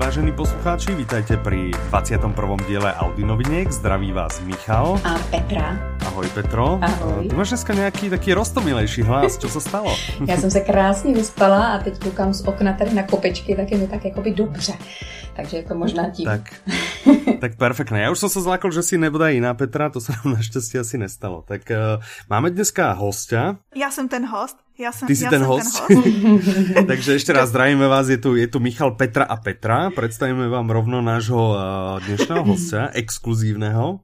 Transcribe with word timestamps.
vážení 0.00 0.32
poslucháči, 0.32 0.96
vítajte 0.96 1.36
pri 1.36 1.76
21. 1.92 2.32
diele 2.64 2.88
Audi 2.94 3.20
noviniek. 3.20 3.68
Zdraví 3.68 4.12
vás 4.16 4.40
Michal. 4.40 4.96
A 5.04 5.18
Petra. 5.28 5.76
Ahoj 6.06 6.28
Petro. 6.32 6.80
Ahoj. 6.82 7.28
Ty 7.28 7.36
máš 7.36 7.48
dneska 7.48 7.74
nějaký 7.74 8.10
taký 8.10 8.34
rostomilejší 8.34 9.02
hlas, 9.02 9.36
co 9.36 9.48
se 9.48 9.60
stalo? 9.60 9.96
Já 10.26 10.36
jsem 10.36 10.50
se 10.50 10.60
krásně 10.60 11.14
vyspala 11.14 11.72
a 11.72 11.78
teď 11.78 12.02
koukám 12.04 12.34
z 12.34 12.40
okna 12.48 12.72
tady 12.72 12.94
na 12.94 13.02
kopečky, 13.02 13.56
tak 13.56 13.70
je 13.70 13.78
mi 13.78 13.88
tak 13.88 14.04
jakoby 14.04 14.30
dobře. 14.30 14.72
Takže 15.36 15.56
je 15.56 15.62
to 15.62 15.74
možná 15.74 16.10
tím. 16.10 16.24
Tak, 16.24 16.54
tak 17.40 17.56
perfektné. 17.56 18.00
Já 18.00 18.10
už 18.10 18.18
jsem 18.18 18.28
se 18.28 18.40
zlákol, 18.40 18.72
že 18.72 18.82
si 18.82 18.98
nebude 18.98 19.32
jiná 19.32 19.54
Petra, 19.54 19.90
to 19.90 20.00
se 20.00 20.12
nám 20.12 20.34
naštěstí 20.34 20.78
asi 20.78 20.98
nestalo. 20.98 21.44
Tak 21.48 21.60
uh, 21.70 22.02
máme 22.30 22.50
dneska 22.50 22.92
hostia. 22.92 23.56
Já 23.76 23.90
jsem 23.90 24.08
ten 24.08 24.26
host. 24.26 24.56
Já 24.80 24.92
jsem, 24.92 25.08
Ty 25.08 25.16
jsi 25.16 25.24
já 25.24 25.30
ten 25.30 25.40
jsem 25.40 25.48
host? 25.48 25.86
Ten 25.86 25.96
host. 25.96 26.48
Takže 26.86 27.14
ešte 27.20 27.36
raz 27.36 27.52
zdravíme 27.52 27.84
vás, 27.84 28.08
je 28.08 28.16
tu, 28.16 28.32
je 28.32 28.48
tu 28.48 28.64
Michal 28.64 28.96
Petra 28.96 29.28
a 29.28 29.36
Petra. 29.36 29.92
Predstavíme 29.92 30.48
vám 30.48 30.72
rovno 30.72 31.04
nášho 31.04 31.52
uh, 31.52 32.00
dnešného 32.00 32.44
hostia, 32.48 32.88
exkluzívneho. 32.96 34.00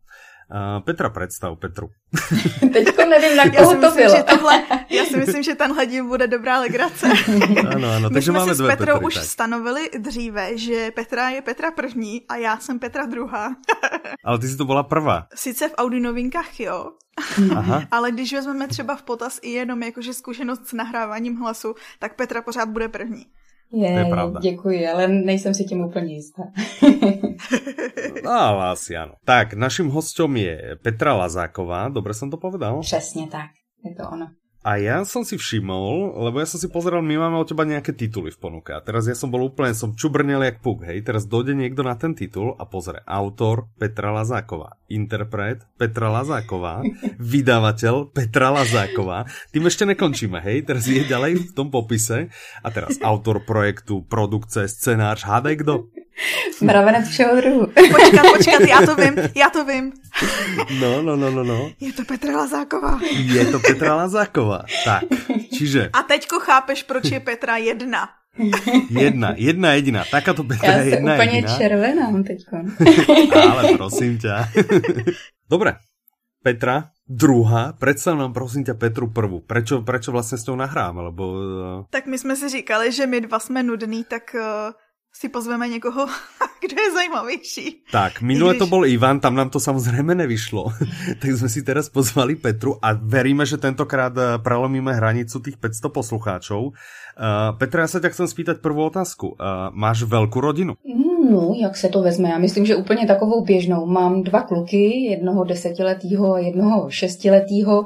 Uh, 0.50 0.84
Petra, 0.84 1.10
představ 1.10 1.58
Petru. 1.58 1.88
Teďko 2.72 3.04
nevím, 3.04 3.36
na 3.36 3.50
koho 3.50 3.70
si, 3.70 3.76
to 3.76 3.80
myslím, 3.80 4.04
bylo. 4.06 4.16
že 4.16 4.22
tohle, 4.22 4.64
já 4.90 5.04
si 5.04 5.16
myslím, 5.16 5.42
že 5.42 5.54
tenhle 5.54 5.86
díl 5.86 6.06
bude 6.06 6.26
dobrá 6.26 6.60
legrace. 6.60 7.06
Ano, 7.74 7.88
ano, 7.96 8.08
My 8.08 8.14
takže 8.14 8.30
jsme 8.30 8.38
máme 8.38 8.52
si 8.52 8.54
s 8.54 8.58
dvě 8.58 8.76
Petrou 8.76 8.92
Petry. 8.94 9.06
už 9.06 9.14
tak. 9.14 9.24
stanovili 9.24 9.90
dříve, 9.98 10.58
že 10.58 10.90
Petra 10.90 11.28
je 11.30 11.42
Petra 11.42 11.70
první 11.70 12.22
a 12.28 12.36
já 12.36 12.58
jsem 12.58 12.78
Petra 12.78 13.06
druhá. 13.06 13.56
Ale 14.24 14.38
ty 14.38 14.48
si 14.48 14.56
to 14.56 14.64
byla 14.64 14.82
prvá. 14.82 15.26
Sice 15.34 15.68
v 15.68 15.74
Audi 15.78 16.00
novinkách, 16.00 16.60
jo, 16.60 16.90
Aha. 17.56 17.82
ale 17.90 18.10
když 18.12 18.32
vezmeme 18.32 18.68
třeba 18.68 18.96
v 18.96 19.02
potaz 19.02 19.38
i 19.42 19.50
jenom 19.50 19.82
jakože 19.82 20.14
zkušenost 20.14 20.66
s 20.68 20.72
nahráváním 20.72 21.36
hlasu, 21.36 21.74
tak 21.98 22.16
Petra 22.16 22.42
pořád 22.42 22.68
bude 22.68 22.88
první. 22.88 23.26
Je, 23.72 23.92
To 23.92 23.98
je 23.98 24.04
pravda. 24.10 24.40
děkuji, 24.40 24.88
ale 24.88 25.08
nejsem 25.08 25.54
si 25.54 25.64
tím 25.64 25.80
úplně 25.80 26.14
jistá. 26.14 26.42
No, 28.24 28.30
ale 28.32 28.74
asi 28.74 28.96
áno. 28.98 29.14
Tak, 29.22 29.54
naším 29.54 29.86
hostom 29.94 30.34
je 30.36 30.74
Petra 30.82 31.14
Lazáková, 31.14 31.86
dobre 31.88 32.10
som 32.14 32.26
to 32.26 32.36
povedal? 32.42 32.80
Přesně 32.82 33.26
tak, 33.30 33.54
je 33.84 33.94
to 33.94 34.02
ono. 34.10 34.26
A 34.66 34.82
ja 34.82 35.06
som 35.06 35.22
si 35.22 35.38
všimol, 35.38 36.18
lebo 36.26 36.42
ja 36.42 36.46
som 36.50 36.58
si 36.58 36.66
pozeral, 36.66 36.98
my 36.98 37.14
máme 37.14 37.38
od 37.38 37.46
teba 37.46 37.62
nejaké 37.62 37.94
tituly 37.94 38.34
v 38.34 38.38
ponuke. 38.42 38.74
A 38.74 38.82
teraz 38.82 39.06
ja 39.06 39.14
som 39.14 39.30
bol 39.30 39.46
úplne, 39.46 39.70
som 39.78 39.94
čubrnel 39.94 40.42
jak 40.42 40.58
puk, 40.58 40.82
hej. 40.82 41.06
Teraz 41.06 41.30
dojde 41.30 41.54
niekto 41.54 41.86
na 41.86 41.94
ten 41.94 42.18
titul 42.18 42.58
a 42.58 42.66
pozrie. 42.66 42.98
Autor 43.06 43.70
Petra 43.78 44.10
Lazáková. 44.10 44.74
Interpret 44.90 45.62
Petra 45.78 46.10
Lazáková. 46.10 46.82
Vydavateľ 47.22 48.10
Petra 48.10 48.50
Lazáková. 48.50 49.30
Tým 49.54 49.70
ešte 49.70 49.86
nekončíme, 49.86 50.42
hej. 50.42 50.66
Teraz 50.66 50.90
je 50.90 50.98
ďalej 50.98 51.46
v 51.46 51.50
tom 51.54 51.70
popise. 51.70 52.34
A 52.66 52.68
teraz 52.74 52.98
autor 52.98 53.46
projektu, 53.46 54.02
produkce, 54.02 54.66
scenář, 54.66 55.22
hádej 55.30 55.62
kdo? 55.62 55.86
Mravenec 56.62 57.08
všeho 57.08 57.36
druhu. 57.36 57.66
Počkat, 57.66 58.26
počkat, 58.36 58.60
já 58.60 58.80
to 58.86 58.94
vím, 58.94 59.14
já 59.36 59.50
to 59.50 59.64
vím. 59.64 59.92
No, 60.80 61.02
no, 61.02 61.16
no, 61.16 61.28
no, 61.30 61.44
no. 61.44 61.70
Je 61.80 61.92
to 61.92 62.04
Petra 62.04 62.32
Lazáková. 62.36 63.00
Je 63.04 63.44
to 63.46 63.60
Petra 63.60 63.94
Lazáková. 63.94 64.64
Tak, 64.84 65.04
čiže 65.52 65.92
A 65.92 66.02
teďko 66.02 66.40
chápeš, 66.40 66.82
proč 66.82 67.10
je 67.12 67.20
Petra 67.20 67.56
jedna. 67.56 68.08
jedna, 68.90 69.32
jedna 69.36 69.72
jediná. 69.72 70.04
Takáto 70.10 70.44
Petra 70.44 70.72
Já 70.72 70.78
je 70.78 70.88
jedna 70.90 71.14
úplně 71.14 71.30
jediná. 71.30 71.56
červenám 71.58 72.24
teďko. 72.24 72.56
Ale 73.52 73.62
prosím 73.76 74.18
ťa. 74.18 74.48
Dobre, 75.50 75.76
Petra, 76.44 76.92
druhá, 77.08 77.72
predstav 77.72 78.14
nám 78.18 78.32
prosím 78.32 78.64
ťa 78.64 78.74
Petru 78.76 79.08
prvú. 79.10 79.40
Prečo, 79.40 79.82
prečo 79.82 80.12
vlastne 80.12 80.38
s 80.38 80.46
ňou 80.46 80.56
nahráme? 80.56 81.00
Lebo 81.10 81.22
uh, 81.32 81.42
Tak 81.90 82.06
my 82.06 82.18
jsme 82.18 82.36
si 82.36 82.48
říkali, 82.48 82.92
že 82.92 83.06
my 83.06 83.20
dva 83.20 83.38
jsme 83.38 83.62
nudný, 83.62 84.04
tak 84.04 84.36
uh, 84.36 84.72
si 85.16 85.28
pozveme 85.28 85.68
někoho, 85.68 86.06
kdo 86.60 86.82
je 86.82 86.92
zajímavější. 86.92 87.82
tak, 87.90 88.20
minule 88.20 88.52
když- 88.52 88.58
to 88.58 88.66
bol 88.66 88.86
Ivan, 88.86 89.20
tam 89.20 89.34
nám 89.34 89.48
to 89.50 89.56
samozrejme 89.56 90.12
nevyšlo. 90.12 90.68
tak 91.20 91.30
sme 91.32 91.48
si 91.48 91.64
teraz 91.64 91.88
pozvali 91.88 92.36
Petru 92.36 92.76
a 92.84 92.92
veríme, 92.92 93.48
že 93.48 93.56
tentokrát 93.56 94.12
eh, 94.12 94.36
prelomíme 94.36 94.92
hranicu 94.92 95.40
tých 95.40 95.56
500 95.56 95.88
poslucháčov. 95.88 96.76
Uh, 97.16 97.56
Petra, 97.56 97.88
ja 97.88 97.88
sa 97.88 97.96
ťa 97.96 98.12
chcem 98.12 98.28
spýtať 98.28 98.60
prvú 98.60 98.92
otázku. 98.92 99.40
Uh, 99.40 99.72
máš 99.72 100.04
veľkú 100.04 100.36
rodinu? 100.36 100.76
No, 101.30 101.54
jak 101.56 101.76
se 101.76 101.88
to 101.88 102.02
vezme? 102.02 102.28
Já 102.28 102.38
myslím, 102.38 102.66
že 102.66 102.76
úplně 102.76 103.06
takovou 103.06 103.44
běžnou. 103.44 103.86
Mám 103.86 104.22
dva 104.22 104.42
kluky, 104.42 105.10
jednoho 105.10 105.44
desetiletýho 105.44 106.34
a 106.34 106.38
jednoho 106.38 106.90
šestiletýho 106.90 107.84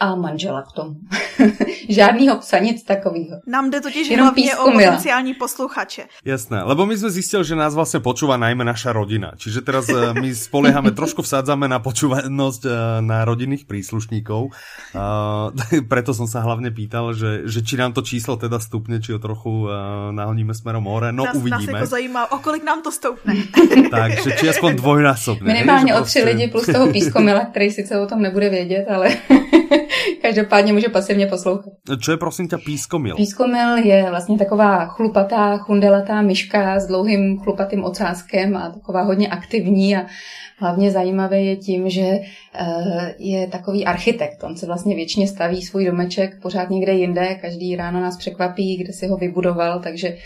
a 0.00 0.14
manžela 0.14 0.62
k 0.62 0.72
tomu. 0.72 0.94
Žádnýho 1.88 2.38
psa, 2.38 2.58
nic 2.58 2.84
takového. 2.84 3.40
Nám 3.46 3.70
jde 3.70 3.80
totiž 3.80 4.08
Jenom 4.08 4.26
hlavně 4.26 4.56
o 4.56 4.70
potenciální 4.70 5.34
posluchače. 5.34 6.04
Jasné, 6.24 6.62
lebo 6.62 6.86
my 6.86 6.94
sme 6.96 7.10
zistili, 7.10 7.44
že 7.44 7.58
nás 7.58 7.74
vlastne 7.74 7.98
počúva 7.98 8.38
najmä 8.38 8.62
naša 8.62 8.94
rodina. 8.94 9.34
Čiže 9.34 9.66
teraz 9.66 9.90
eh, 9.90 10.14
my 10.14 10.30
spoliehame, 10.30 10.94
trošku 10.94 11.22
vsádzame 11.26 11.66
na 11.66 11.82
počúvanosť 11.82 12.62
eh, 12.66 12.72
na 13.02 13.26
rodinných 13.26 13.66
príslušníkov. 13.66 14.54
Uh, 14.94 15.50
preto 15.92 16.14
som 16.14 16.30
sa 16.30 16.46
hlavne 16.46 16.70
pýtal, 16.70 17.10
že, 17.12 17.50
že 17.50 17.66
či 17.66 17.74
nám 17.74 17.90
to 17.90 18.06
číslo 18.06 18.38
teda 18.38 18.62
stupne, 18.68 19.00
či 19.00 19.16
ho 19.16 19.18
trochu 19.18 19.64
uh, 19.64 19.70
nahoníme 20.12 20.52
smerom 20.52 20.84
hore. 20.84 21.08
No 21.12 21.24
nás, 21.24 21.34
nás 21.34 21.40
uvidíme. 21.40 21.72
jako 21.72 21.86
zajímá, 21.86 22.32
o 22.32 22.38
kolik 22.38 22.64
nám 22.64 22.82
to 22.84 22.92
stoupne. 22.92 23.34
Takže 23.90 24.36
či 24.36 24.48
aspoň 24.48 24.76
dvojnásobne. 24.84 25.48
hej, 25.48 25.64
Minimálně 25.64 25.94
o 25.96 26.04
tři 26.04 26.20
proste- 26.20 26.30
lidi 26.30 26.52
plus 26.52 26.66
toho 26.66 26.86
pískomila, 26.92 27.40
který 27.48 27.70
sice 27.70 28.00
o 28.00 28.06
tom 28.06 28.20
nebude 28.22 28.48
vědět, 28.52 28.84
ale 28.92 29.08
každopádně 30.22 30.72
může 30.72 30.88
pasivně 30.88 31.26
poslouchat. 31.26 31.72
Čo 32.00 32.10
je 32.12 32.16
prosím 32.20 32.48
ťa 32.48 32.58
pískomil? 32.60 33.16
Pískomil 33.16 33.76
je 33.76 34.06
vlastně 34.10 34.38
taková 34.38 34.86
chlupatá, 34.86 35.56
chundelatá 35.58 36.22
myška 36.22 36.80
s 36.80 36.86
dlouhým 36.86 37.40
chlupatým 37.40 37.84
ocáskem 37.84 38.56
a 38.56 38.70
taková 38.70 39.02
hodně 39.02 39.28
aktivní 39.28 39.96
a 39.96 40.06
hlavně 40.58 40.90
zajímavé 40.90 41.40
je 41.42 41.56
tím, 41.56 41.90
že 41.90 42.02
eh, 42.02 42.20
je 43.18 43.46
takový 43.46 43.84
architekt. 43.84 44.44
On 44.44 44.56
se 44.56 44.66
vlastně 44.66 44.94
většině 44.94 45.28
staví 45.28 45.62
svůj 45.62 45.84
domeček 45.84 46.42
pořád 46.42 46.70
někde 46.70 46.92
jinde, 46.92 47.34
každý 47.34 47.76
ráno 47.76 48.00
nás 48.00 48.16
překvapí, 48.16 48.76
kde 48.76 48.92
si 48.92 49.06
ho 49.06 49.16
vybudoval, 49.16 49.80
takže 49.80 50.16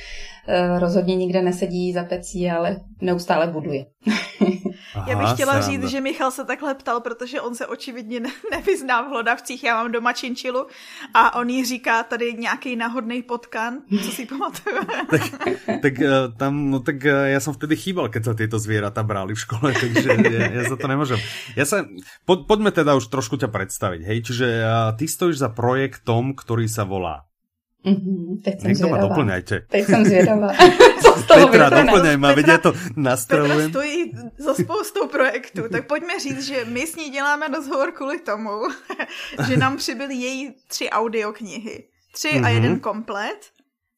eh, 0.49 0.79
rozhodně 0.79 1.17
nikde 1.17 1.43
nesedí 1.43 1.93
za 1.93 2.05
pecí, 2.05 2.51
ale 2.51 2.77
neustále 3.01 3.47
buduje. 3.47 3.85
Já 4.95 5.17
bych 5.17 5.27
Aha, 5.27 5.35
chtěla 5.35 5.53
sranda. 5.53 5.67
říct, 5.67 5.91
že 5.91 6.01
Michal 6.01 6.31
se 6.31 6.45
takhle 6.45 6.75
ptal, 6.75 7.01
protože 7.01 7.41
on 7.41 7.55
se 7.55 7.67
očividně 7.67 8.21
ne- 8.21 8.31
nevyzná 8.51 9.03
v 9.03 9.09
hlodavcích. 9.09 9.65
Já 9.65 9.83
mám 9.83 9.93
doma 9.93 10.13
činčilu 10.13 10.67
a 11.15 11.35
on 11.35 11.51
jí 11.51 11.65
říká 11.65 12.03
tady 12.03 12.33
nějaký 12.33 12.77
náhodný 12.77 13.23
potkan, 13.23 13.79
co 14.05 14.11
si 14.11 14.27
pamatuju. 14.27 14.77
tak, 15.11 15.23
tak 15.83 15.95
eh, 16.01 16.09
tam, 16.37 16.71
no 16.71 16.81
tak 16.81 17.05
eh, 17.05 17.33
ja 17.33 17.41
som 17.41 17.57
vtedy 17.57 17.77
chýbal, 17.77 18.09
keď 18.13 18.23
sa 18.23 18.35
tieto 18.37 18.61
zvieratá 18.61 19.03
brali 19.03 19.35
v 19.35 19.43
škole, 19.43 19.73
takže 19.83 20.09
ja, 20.13 20.45
ja 20.51 20.63
za 20.69 20.77
to 20.77 20.87
nemôžem. 20.87 21.19
Ja 21.57 21.65
sa, 21.65 21.89
po, 22.29 22.45
poďme 22.45 22.71
teda 22.71 22.95
už 22.95 23.09
trošku 23.09 23.41
ťa 23.41 23.49
predstaviť, 23.49 24.01
hej, 24.05 24.19
čiže 24.23 24.47
uh, 24.63 24.93
ty 24.95 25.09
stojíš 25.09 25.43
za 25.43 25.51
projektom, 25.51 26.37
ktorý 26.37 26.69
sa 26.69 26.85
volá. 26.85 27.32
Mhm, 27.83 28.39
teď 28.45 28.55
jsem 28.61 28.69
Niekto 28.71 28.89
ma 28.89 28.99
doplňajte. 28.99 29.55
Teď 29.67 29.85
jsem 29.87 30.05
zvědavá. 30.05 30.49
Co 31.03 31.11
z 31.19 31.25
toho 31.27 31.49
Petra, 31.49 31.71
doplňaj 31.71 32.17
ma, 32.17 32.31
veď 32.31 32.47
ja 32.47 32.59
to 32.63 32.71
Petra 32.73 32.95
nastrolujem. 32.97 33.71
stojí 33.71 33.99
za 34.39 34.55
spoustou 34.55 35.09
projektů, 35.11 35.67
tak 35.67 35.87
pojďme 35.91 36.15
říct, 36.19 36.47
že 36.47 36.65
my 36.65 36.87
s 36.87 36.97
ní 36.97 37.11
děláme 37.11 37.49
rozhovor 37.49 37.91
kvůli 37.93 38.23
tomu, 38.23 38.51
že 39.49 39.57
nám 39.57 39.77
přibyly 39.77 40.15
její 40.15 40.55
tři 40.69 40.91
audioknihy. 40.91 41.85
Tři 42.15 42.29
a 42.29 42.49
Mhm. 42.49 42.55
jeden 42.55 42.75
komplet, 42.81 43.51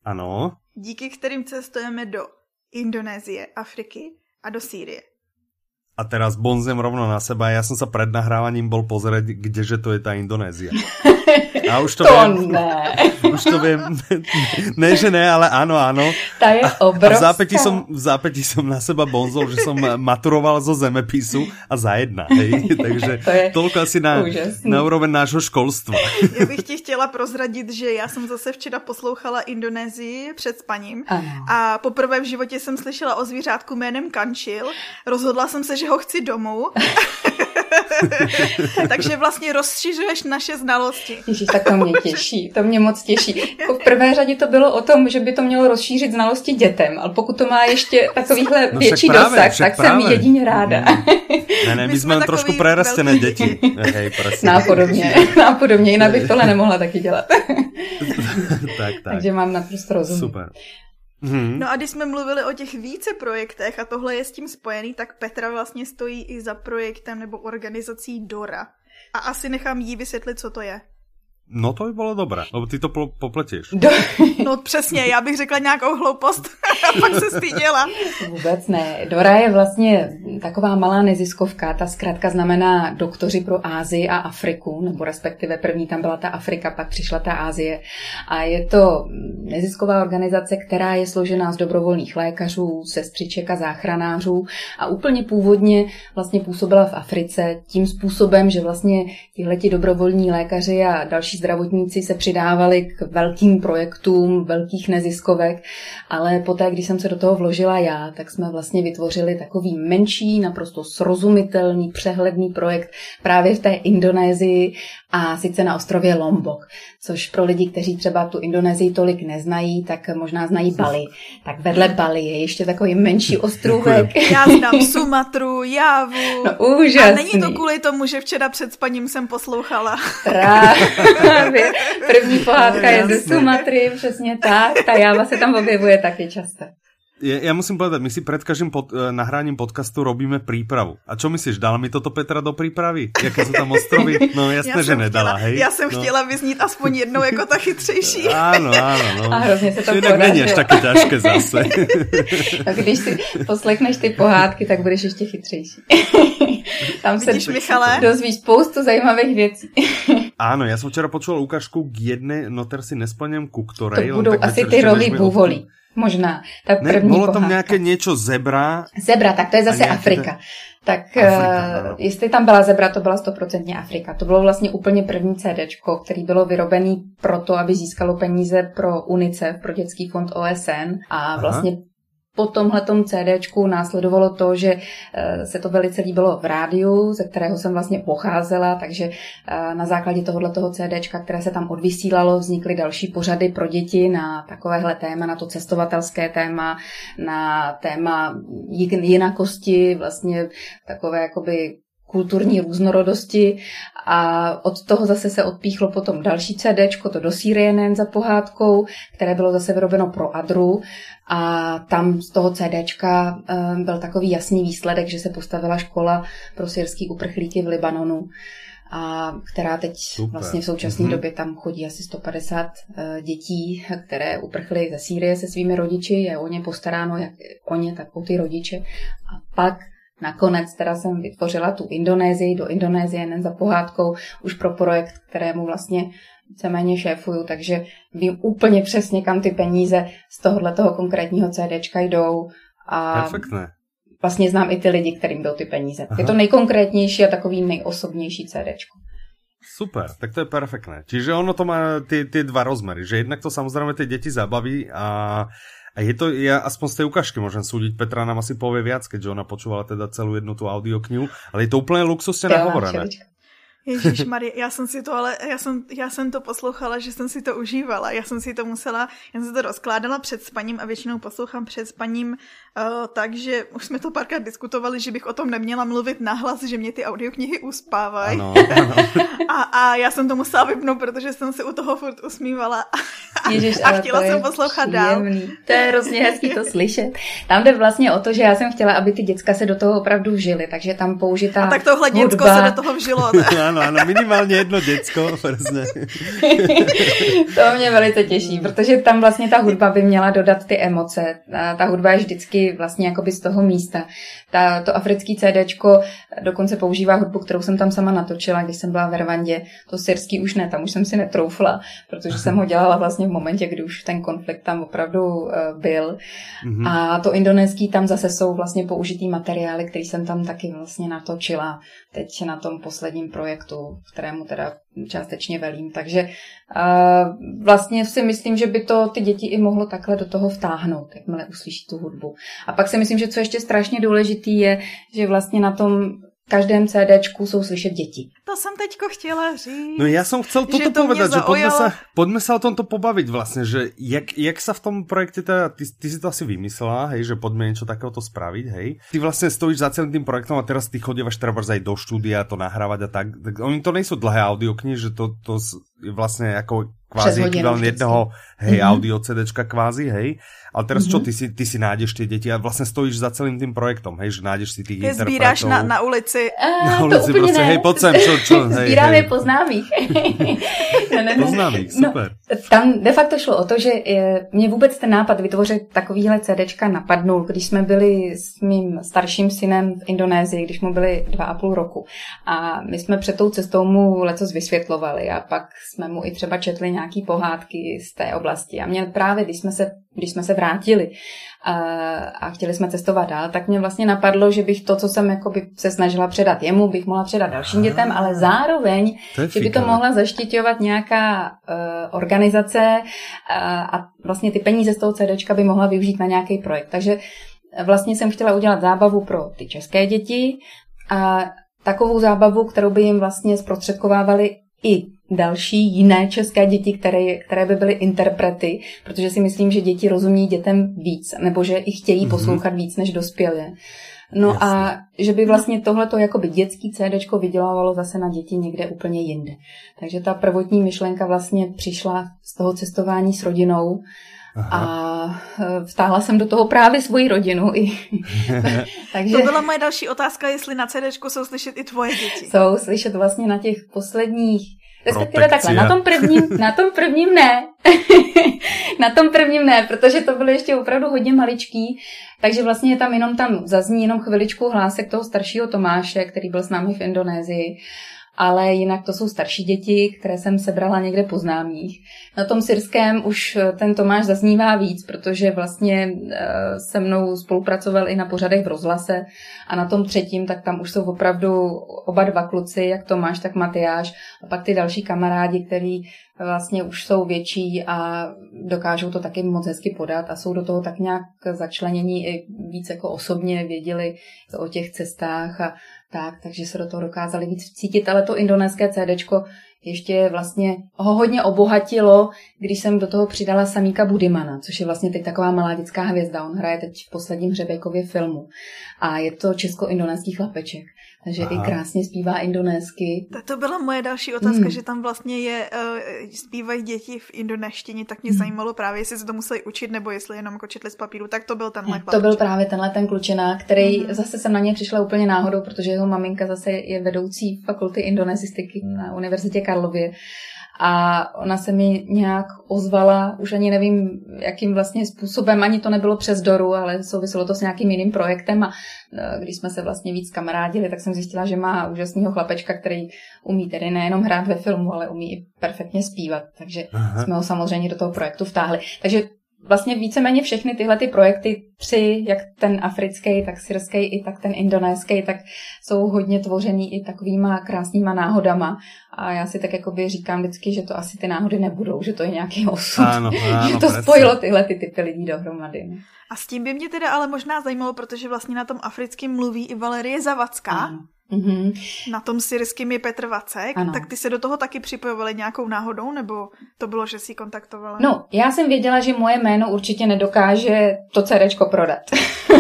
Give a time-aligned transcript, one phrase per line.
[0.05, 2.27] Ano, díky kterým cestujeme do
[2.73, 4.11] Indonésie, Afriky
[4.43, 5.03] a do Sýrie.
[5.97, 7.55] a teraz bonzem rovno na seba.
[7.55, 10.75] Ja som sa pred nahrávaním bol pozrieť, kdeže to je tá Indonézia.
[11.73, 12.53] A už to, To viem.
[12.53, 12.95] ne.
[13.35, 13.81] Už to viem.
[14.77, 16.03] ne, že ne, ale áno, áno.
[16.39, 17.21] Ta je A v obrovská.
[17.31, 21.95] zápäti som, v zápäti som na seba bonzol, že som maturoval zo zemepisu a za
[21.99, 22.69] jedna, hej.
[22.75, 24.67] Takže To je toľko asi na, úžasný.
[24.71, 25.95] na úroveň nášho školstva.
[26.41, 31.45] Já bych ti chtěla prozradit, že já jsem zase včera poslouchala Indonésii před spaním Ano.
[31.49, 34.67] a poprvé v životě jsem slyšela o zvířátku jménem Kančil.
[35.07, 36.67] Rozhodla jsem se, že ho chci domů.
[38.89, 41.19] Takže vlastně rozšiřuješ naše znalosti.
[41.45, 43.57] Ježíš, tak to mě těší, to mě moc těší.
[43.61, 46.99] Jako v prvé řadě to bylo o tom, že by to mělo rozšířit znalosti dětem,
[46.99, 50.11] ale pokud to má ještě takovýhle No větší právě, dosah, tak jsem právě.
[50.13, 50.81] jedině ráda.
[51.67, 53.61] Ne, ne, my, My jsme trošku prerastené velký- děti.
[53.95, 54.53] Hej, presne.
[54.53, 57.25] Nápodobně, nápodobně, jinak bych tohle nemohla taky dělat.
[58.79, 59.13] tak, tak.
[59.13, 60.19] Takže mám naprosto rozum.
[60.19, 60.51] Super.
[61.23, 61.59] Hmm.
[61.59, 64.95] No a když jsme mluvili o těch více projektech a tohle je s tím spojený,
[64.95, 68.67] tak Petra vlastně stojí i za projektem nebo organizací Dora.
[69.15, 70.81] A asi nechám jí vysvětlit, co to je.
[71.49, 72.89] No to by bylo dobré, lebo ty to
[73.19, 73.61] popletíš.
[73.73, 73.89] Do...
[74.45, 76.49] No přesně, já bych řekla nějakou hloupost
[76.89, 77.87] a pak se styděla.
[78.31, 79.07] Vůbec ne.
[79.11, 85.05] Dora je vlastně taková malá neziskovka, ta zkrátka znamená doktoři pro Ázii a Afriku, nebo
[85.05, 87.81] respektive první tam byla ta Afrika, pak přišla ta Ázie.
[88.29, 89.09] A je to
[89.43, 94.45] nezisková organizace, která je složená z dobrovolných lékařů, sestřiček a záchranářů
[94.79, 99.05] a úplně původně vlastně působila v Africe tím způsobem, že vlastně
[99.35, 105.63] tihleti dobrovolní lékaři a další další zdravotníci se přidávali k velkým projektům, velkých neziskovek,
[106.11, 110.41] ale poté, když jsem se do toho vložila já, tak jsme vlastně vytvořili takový menší,
[110.41, 112.91] naprosto srozumitelný, přehledný projekt
[113.23, 114.75] právě v té Indonésii
[115.15, 116.67] a sice na ostrově Lombok,
[117.01, 121.05] což pro lidi, kteří třeba tu Indonésii tolik neznají, tak možná znají Bali.
[121.45, 124.17] Tak vedle Bali je ještě takový menší ostrůvek.
[124.31, 126.45] Já znám Sumatru, Javu.
[126.45, 127.13] No úžasný.
[127.13, 129.97] A není to kvůli tomu, že včera před spaním jsem poslouchala.
[131.21, 131.73] Právě.
[132.07, 134.85] První pohádka je ze Sumatry, přesně tak.
[134.87, 136.65] Ta Java se tam objevuje taky často.
[137.25, 141.01] Ja, ja musím povedať, my si pred každým pod, uh, nahráním podcastu robíme prípravu.
[141.09, 143.17] A čo myslíš, dala mi toto Petra do prípravy?
[143.17, 144.21] Jaké sú tam ostrovy?
[144.37, 145.59] No jasné, že nedala, chtěla, hej?
[145.59, 146.01] Já jsem no.
[146.01, 148.29] chtěla vyznít aspoň jednou jako ta chytřejší.
[148.55, 149.09] Áno, áno.
[149.17, 149.33] No.
[149.33, 151.59] A hrozně se to Jinak není až také ťažké zase.
[152.69, 153.11] a když si
[153.47, 155.81] poslechneš ty pohádky, tak budeš ještě chytřejší.
[157.03, 158.01] Tam se Vidíš, Michale?
[158.01, 159.67] dozvíš spoustu zajímavých věcí.
[160.39, 164.11] Áno, ja som včera počul ukážku k jednej, no teraz si nesplním ku ktorej.
[164.11, 165.67] To budou asi ty rohy bůvolí.
[165.95, 166.43] Možná.
[166.67, 167.41] Ta ne, první bylo pohádka.
[167.41, 168.85] tam nějaké něco zebra.
[168.99, 170.33] Zebra, tak to je zase Afrika.
[170.33, 170.39] Te...
[170.85, 174.15] Tak Afrika, uh, jestli tam byla zebra, to byla stoprocentně Afrika.
[174.15, 179.57] To bylo vlastně úplně první CDčko, který bylo vyrobený proto, aby získalo peníze pro UNICEF,
[179.63, 181.94] pro dětský fond OSN a vlastně Aha
[182.37, 184.77] po tomhletom CDčku následovalo to, že
[185.15, 189.87] eh, se to velice líbilo v rádiu, ze kterého jsem vlastně pocházela, takže eh, na
[189.87, 195.27] základě tohoto CDčka, které se tam odvysílalo, vznikly další pořady pro děti na takovéhle téma,
[195.27, 196.77] na to cestovatelské téma,
[197.19, 198.41] na téma
[199.03, 200.49] jinakosti, vlastně
[200.87, 203.59] takové jakoby kulturní různorodosti
[204.07, 206.79] a od toho zase se odpíchlo potom další CD,
[207.13, 210.83] to do Sýrie nejen za pohádkou, které bylo zase vyrobeno pro Adru
[211.29, 213.43] a tam z toho CDčka
[213.75, 216.25] um, byl takový jasný výsledek, že se postavila škola
[216.57, 218.29] pro syrský uprchlíky v Libanonu
[218.91, 220.33] a která teď Super.
[220.33, 221.11] vlastně v současné mm-hmm.
[221.11, 226.15] době tam chodí asi 150 uh, eh, dětí, které uprchly ze Sýrie se svými rodiči,
[226.15, 227.33] je o ně postaráno, jak
[227.65, 228.77] o ně, tak o ty rodiče.
[228.77, 229.79] A pak
[230.23, 235.67] Nakonec teda jsem vytvořila tu Indonésii, do Indonésie jen za pohádkou, už pro projekt, kterému
[235.67, 236.05] vlastně
[236.49, 237.85] víceméně šéfuju, takže
[238.15, 242.49] vím úplně přesně, kam ty peníze z tohohle toho konkrétního CDčka jdou.
[242.89, 243.69] A Perfektné.
[244.23, 246.07] Vlastně znám i ty lidi, kterým jdou ty peníze.
[246.11, 246.21] Aha.
[246.21, 248.99] Je to nejkonkrétnější a takový nejosobnější CDčko.
[249.77, 251.03] Super, tak to je perfektné.
[251.07, 254.91] Čiže ono to má ty, ty dva rozmery, že jednak to samozřejmě ty děti zabaví
[254.91, 255.47] a
[255.95, 259.07] a je to, ja aspoň z tej ukážky môžem súdiť, Petra nám asi povie viac,
[259.07, 263.07] keďže ona počúvala teda celú jednu tú audioknihu, ale je to úplne luxusne nahovorené.
[263.87, 267.29] Ježíš Marie, já jsem si to ale, já jsem, já jsem to poslouchala, že jsem
[267.29, 268.11] si to užívala.
[268.11, 271.65] Já jsem si to musela, já jsem si to rozkládala před spaním a většinou poslouchám
[271.65, 272.37] před spaním,
[272.79, 276.79] uh, takže už jsme to párkrát diskutovali, že bych o tom neměla mluvit nahlas, že
[276.79, 278.41] mě ty audioknihy uspávají.
[278.41, 278.95] Ano, ano.
[279.49, 282.85] a, a já jsem to musela vypnout, protože jsem si u toho furt usmívala
[283.51, 285.41] Ježiš, a chtěla jsem poslouchat příjemný.
[285.41, 285.49] dál.
[285.65, 287.11] To je hrozně hezký to slyšet.
[287.49, 290.01] Tam jde vlastně o to, že já jsem chtěla, aby ty děcka se do toho
[290.01, 293.45] opravdu vžili, takže tam použitá A tak tohle děcko se do toho vžilo, ne?
[293.65, 295.37] Áno, áno, minimálně jedno děcko,
[297.55, 301.39] to mě velice těší, protože tam vlastně ta hudba by měla dodat ty emoce.
[301.53, 304.05] A ta hudba je vždycky vlastně jakoby z toho místa.
[304.55, 306.01] Ta, to africký CDčko
[306.43, 309.63] dokonce používá hudbu, kterou jsem tam sama natočila, když jsem byla v Rwandě.
[309.91, 311.81] To syrský už ne, tam už jsem si netroufla,
[312.11, 316.19] protože jsem ho dělala vlastně v momentě, kdy už ten konflikt tam opravdu uh, byl.
[316.67, 316.89] Mm-hmm.
[316.89, 321.81] A to indonéský tam zase jsou vlastně použitý materiály, který jsem tam taky vlastně natočila
[322.13, 324.73] teď na tom posledním projektu, kterému teda
[325.09, 325.91] částečně velím.
[325.91, 330.49] Takže uh, vlastně si myslím, že by to ty děti i mohlo takhle do toho
[330.49, 332.35] vtáhnout, jakmile uslyší tu hudbu.
[332.67, 334.01] A pak si myslím, že co ještě strašně
[334.45, 334.81] důležitý je,
[335.15, 336.13] že vlastně na tom
[336.49, 338.29] každém CDčku jsou slyšet děti.
[338.45, 339.99] To jsem teďko chtěla říct.
[339.99, 343.29] No já jsem chcel toto to povedať, že pojďme se, pojďme se o tomto pobavit
[343.29, 347.17] vlastně, že jak, jak sa v tom projekte, teda, ty, ty si to asi vymyslela,
[347.17, 349.01] hej, že pojďme něco takového spraviť, hej.
[349.11, 352.45] Ty vlastně stojíš za celým tým projektom a teraz ty chodívaš třeba aj do štúdia
[352.45, 353.27] to nahrávať a tak.
[353.45, 355.59] tak oni to nejsou dlhé audioknihy, že to, to
[356.05, 358.91] je vlastně jako kvázi ekvivalent jedného, hej, mm-hmm.
[358.91, 360.39] audio CDčka kvázi, hej.
[360.75, 361.23] Ale teraz mm-hmm.
[361.23, 364.19] čo, ty si, ty si nájdeš tie deti a vlastne stojíš za celým tým projektom,
[364.19, 366.51] hej, že nájdeš si tých Ty zbíráš na, na ulici.
[366.51, 367.69] A, na ulici to prostě, ne.
[367.71, 369.17] hej, poď sem, čo, čo, hej, Zbírám hej.
[369.17, 369.87] je po známých.
[371.15, 372.29] ne, ne, po známých, no, super.
[372.35, 376.41] No, tam de facto šlo o to, že je, mě vůbec ten nápad vytvořit takovýhle
[376.41, 381.45] CDčka napadnul, když jsme byli s mým starším synem v Indonésii, když mu byli dva
[381.45, 382.05] a půl roku.
[382.47, 386.59] A my jsme před tou cestou mu lecos vysvětlovali a pak jsme mu i třeba
[386.59, 388.81] četli nějaký pohádky z té oblasti.
[388.81, 391.11] A mě právě, když jsme se když jsme se vrátili
[391.65, 391.75] a,
[392.41, 395.67] a chtěli jsme cestovat dál, tak mě vlastně napadlo, že bych to, co jsem jakoby
[395.77, 399.19] se snažila předat jemu, bych mohla předat dalším dětem, ale zároveň,
[399.49, 401.77] že by to mohla zaštiťovat nějaká uh,
[402.11, 406.89] organizace uh, a vlastně ty peníze z toho CDčka by mohla využít na nějaký projekt.
[406.91, 407.19] Takže
[407.85, 410.59] vlastně jsem chtěla udělat zábavu pro ty české děti
[411.11, 411.45] a
[411.83, 417.77] takovou zábavu, kterou by jim vlastně zprostředkovávali i další jiné české děti, které, které by
[417.77, 422.31] byly interprety, protože si myslím, že děti rozumí dětem víc, nebo že i chtějí mm-hmm.
[422.31, 423.73] poslouchat víc než dospělé.
[424.33, 424.67] No Jasně.
[424.67, 429.53] a že by vlastně tohleto jakoby dětský CD vydělávalo zase na děti někde úplně jinde.
[430.01, 434.03] Takže ta prvotní myšlenka vlastně přišla z toho cestování s rodinou
[434.57, 434.71] Aha.
[434.73, 437.71] a e, vtáhla jsem do toho právě svoji rodinu.
[437.75, 437.93] I.
[439.13, 439.37] Takže...
[439.37, 442.51] To byla moje další otázka, jestli na CD jsou slyšet i tvoje děti.
[442.51, 447.67] Jsou slyšet vlastně na těch posledních Respektive takhle, na tom prvním, na tom prvním ne.
[448.99, 452.01] na tom prvním ne, protože to bylo ještě opravdu hodně maličký,
[452.41, 456.69] takže vlastně tam jenom tam zazní jenom chviličku hlásek toho staršího Tomáše, který byl s
[456.69, 457.77] námi v Indonésii
[458.37, 462.01] ale jinak to jsou starší děti, které jsem sebrala někde po známých.
[462.37, 468.09] Na tom syrském už eh, ten Tomáš zaznívá víc, protože vlastně eh, se mnou spolupracoval
[468.09, 469.25] i na pořadech v rozhlase
[469.69, 471.69] a na tom třetím, tak tam už jsou opravdu
[472.07, 474.13] oba dva kluci, jak Tomáš, tak Matyáš
[474.45, 476.03] a pak ty další kamarádi, který
[476.39, 478.29] vlastně už jsou větší a
[478.63, 481.23] dokážou to taky moc hezky podat a jsou do toho tak nějak
[481.53, 484.17] začlenění i víc jako osobně věděli
[484.59, 485.75] o těch cestách a
[486.13, 489.45] tak, takže se do toho dokázali víc cítit, ale to indonéské CDčko
[489.85, 495.11] ještě vlastně ho hodně obohatilo, když jsem do toho přidala Samíka Budimana, což je vlastně
[495.11, 496.45] teď taková malá dětská hvězda.
[496.45, 498.49] On hraje teď v posledním Hřebejkově filmu.
[499.01, 500.85] A je to česko-indonéský chlapeček
[501.25, 501.55] takže Aha.
[501.55, 503.27] i krásně zpívá indonésky.
[503.45, 504.71] To byla moje další otázka, hmm.
[504.71, 508.39] že tam vlastně je, uh, zpívají děti v indonéštině, tak mě hmm.
[508.39, 511.45] zajímalo právě, jestli se to museli učit, nebo jestli jenom jako četli z papíru, tak
[511.45, 514.15] to byl tenhle To byl právě tenhle ten klučina, který hmm.
[514.15, 518.83] zase jsem na něj přišla úplně náhodou, protože jeho maminka zase je vedoucí fakulty indonésistiky
[518.85, 520.13] na Univerzitě Karlově
[520.81, 526.17] a ona se mi nějak ozvala, už ani nevím, jakým vlastně způsobem, ani to nebylo
[526.17, 528.71] přes Doru, ale souviselo to s nějakým jiným projektem a
[529.13, 533.09] e, když jsme se vlastně víc kamarádili, tak jsem zjistila, že má úžasného chlapečka, který
[533.45, 537.25] umí tedy nejenom hrát ve filmu, ale umí i perfektně zpívat, takže Aha.
[537.25, 538.79] jsme ho samozřejmě do toho projektu vtáhli.
[539.03, 539.23] Takže
[539.69, 544.53] vlastně víceméně všechny tyhle ty projekty, tři, jak ten africký, tak syrský, i tak ten
[544.55, 545.37] indonéský, tak
[545.83, 548.79] jsou hodně tvořený i takovýma krásnýma náhodama.
[549.13, 552.23] A já si tak jakoby říkám vždycky, že to asi ty náhody nebudou, že to
[552.23, 553.03] je nějaký osud.
[553.03, 555.85] Ano, ano, že to spojilo tyhle ty typy lidí dohromady.
[555.85, 555.97] No.
[556.31, 559.67] A s tím by mě teda ale možná zajímalo, protože vlastně na tom africkým mluví
[559.67, 560.73] i Valerie Zavacká.
[560.73, 560.99] Ano.
[561.33, 561.73] Mm-hmm.
[562.11, 563.93] Na tom syrským je Petr Vacek, ano.
[563.93, 567.99] tak ty se do toho taky připojovali nějakou náhodou, nebo to bylo, že si kontaktovala?
[568.01, 572.01] No, já jsem věděla, že moje jméno určitě nedokáže to CDčko prodat.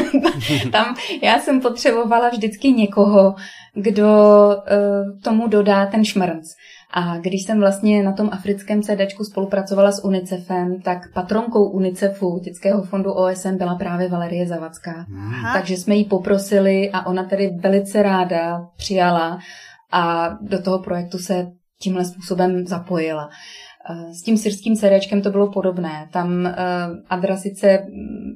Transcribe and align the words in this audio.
Tam 0.73 0.97
já 1.23 1.39
jsem 1.39 1.61
potřebovala 1.61 2.29
vždycky 2.29 2.73
někoho, 2.73 3.35
kdo 3.75 4.07
uh, 4.49 5.21
tomu 5.21 5.49
dodá 5.49 5.87
ten 5.87 6.05
šmrnc. 6.05 6.55
A 6.97 7.19
když 7.19 7.43
jsem 7.43 7.61
vlastně 7.61 8.03
na 8.03 8.13
tom 8.13 8.29
africkém 8.33 8.83
CDčku 8.83 9.25
spolupracovala 9.25 9.93
s 9.93 10.05
UNICEFem, 10.05 10.81
tak 10.81 11.13
patronkou 11.13 11.71
UNICEFu, 11.71 12.39
dětského 12.39 12.83
fondu 12.83 13.13
OSN, 13.13 13.57
byla 13.57 13.75
právě 13.75 14.09
Valerie 14.09 14.47
Zavacká. 14.47 15.07
Aha. 15.17 15.59
Takže 15.59 15.77
jsme 15.77 15.95
ji 15.95 16.05
poprosili 16.05 16.91
a 16.91 17.07
ona 17.07 17.25
tedy 17.25 17.51
velice 17.61 18.03
ráda 18.03 18.67
přijala 18.77 19.39
a 19.93 20.29
do 20.41 20.63
toho 20.63 20.79
projektu 20.79 21.19
se 21.19 21.47
tímhle 21.81 22.05
způsobem 22.05 22.67
zapojila. 22.67 23.29
S 24.13 24.23
tím 24.23 24.37
syrským 24.37 24.77
CDčkem 24.77 25.23
to 25.23 25.31
bylo 25.31 25.53
podobné. 25.53 26.09
Tam 26.13 26.45
uh, 26.45 26.53
Adra 27.09 27.37
sice 27.37 27.79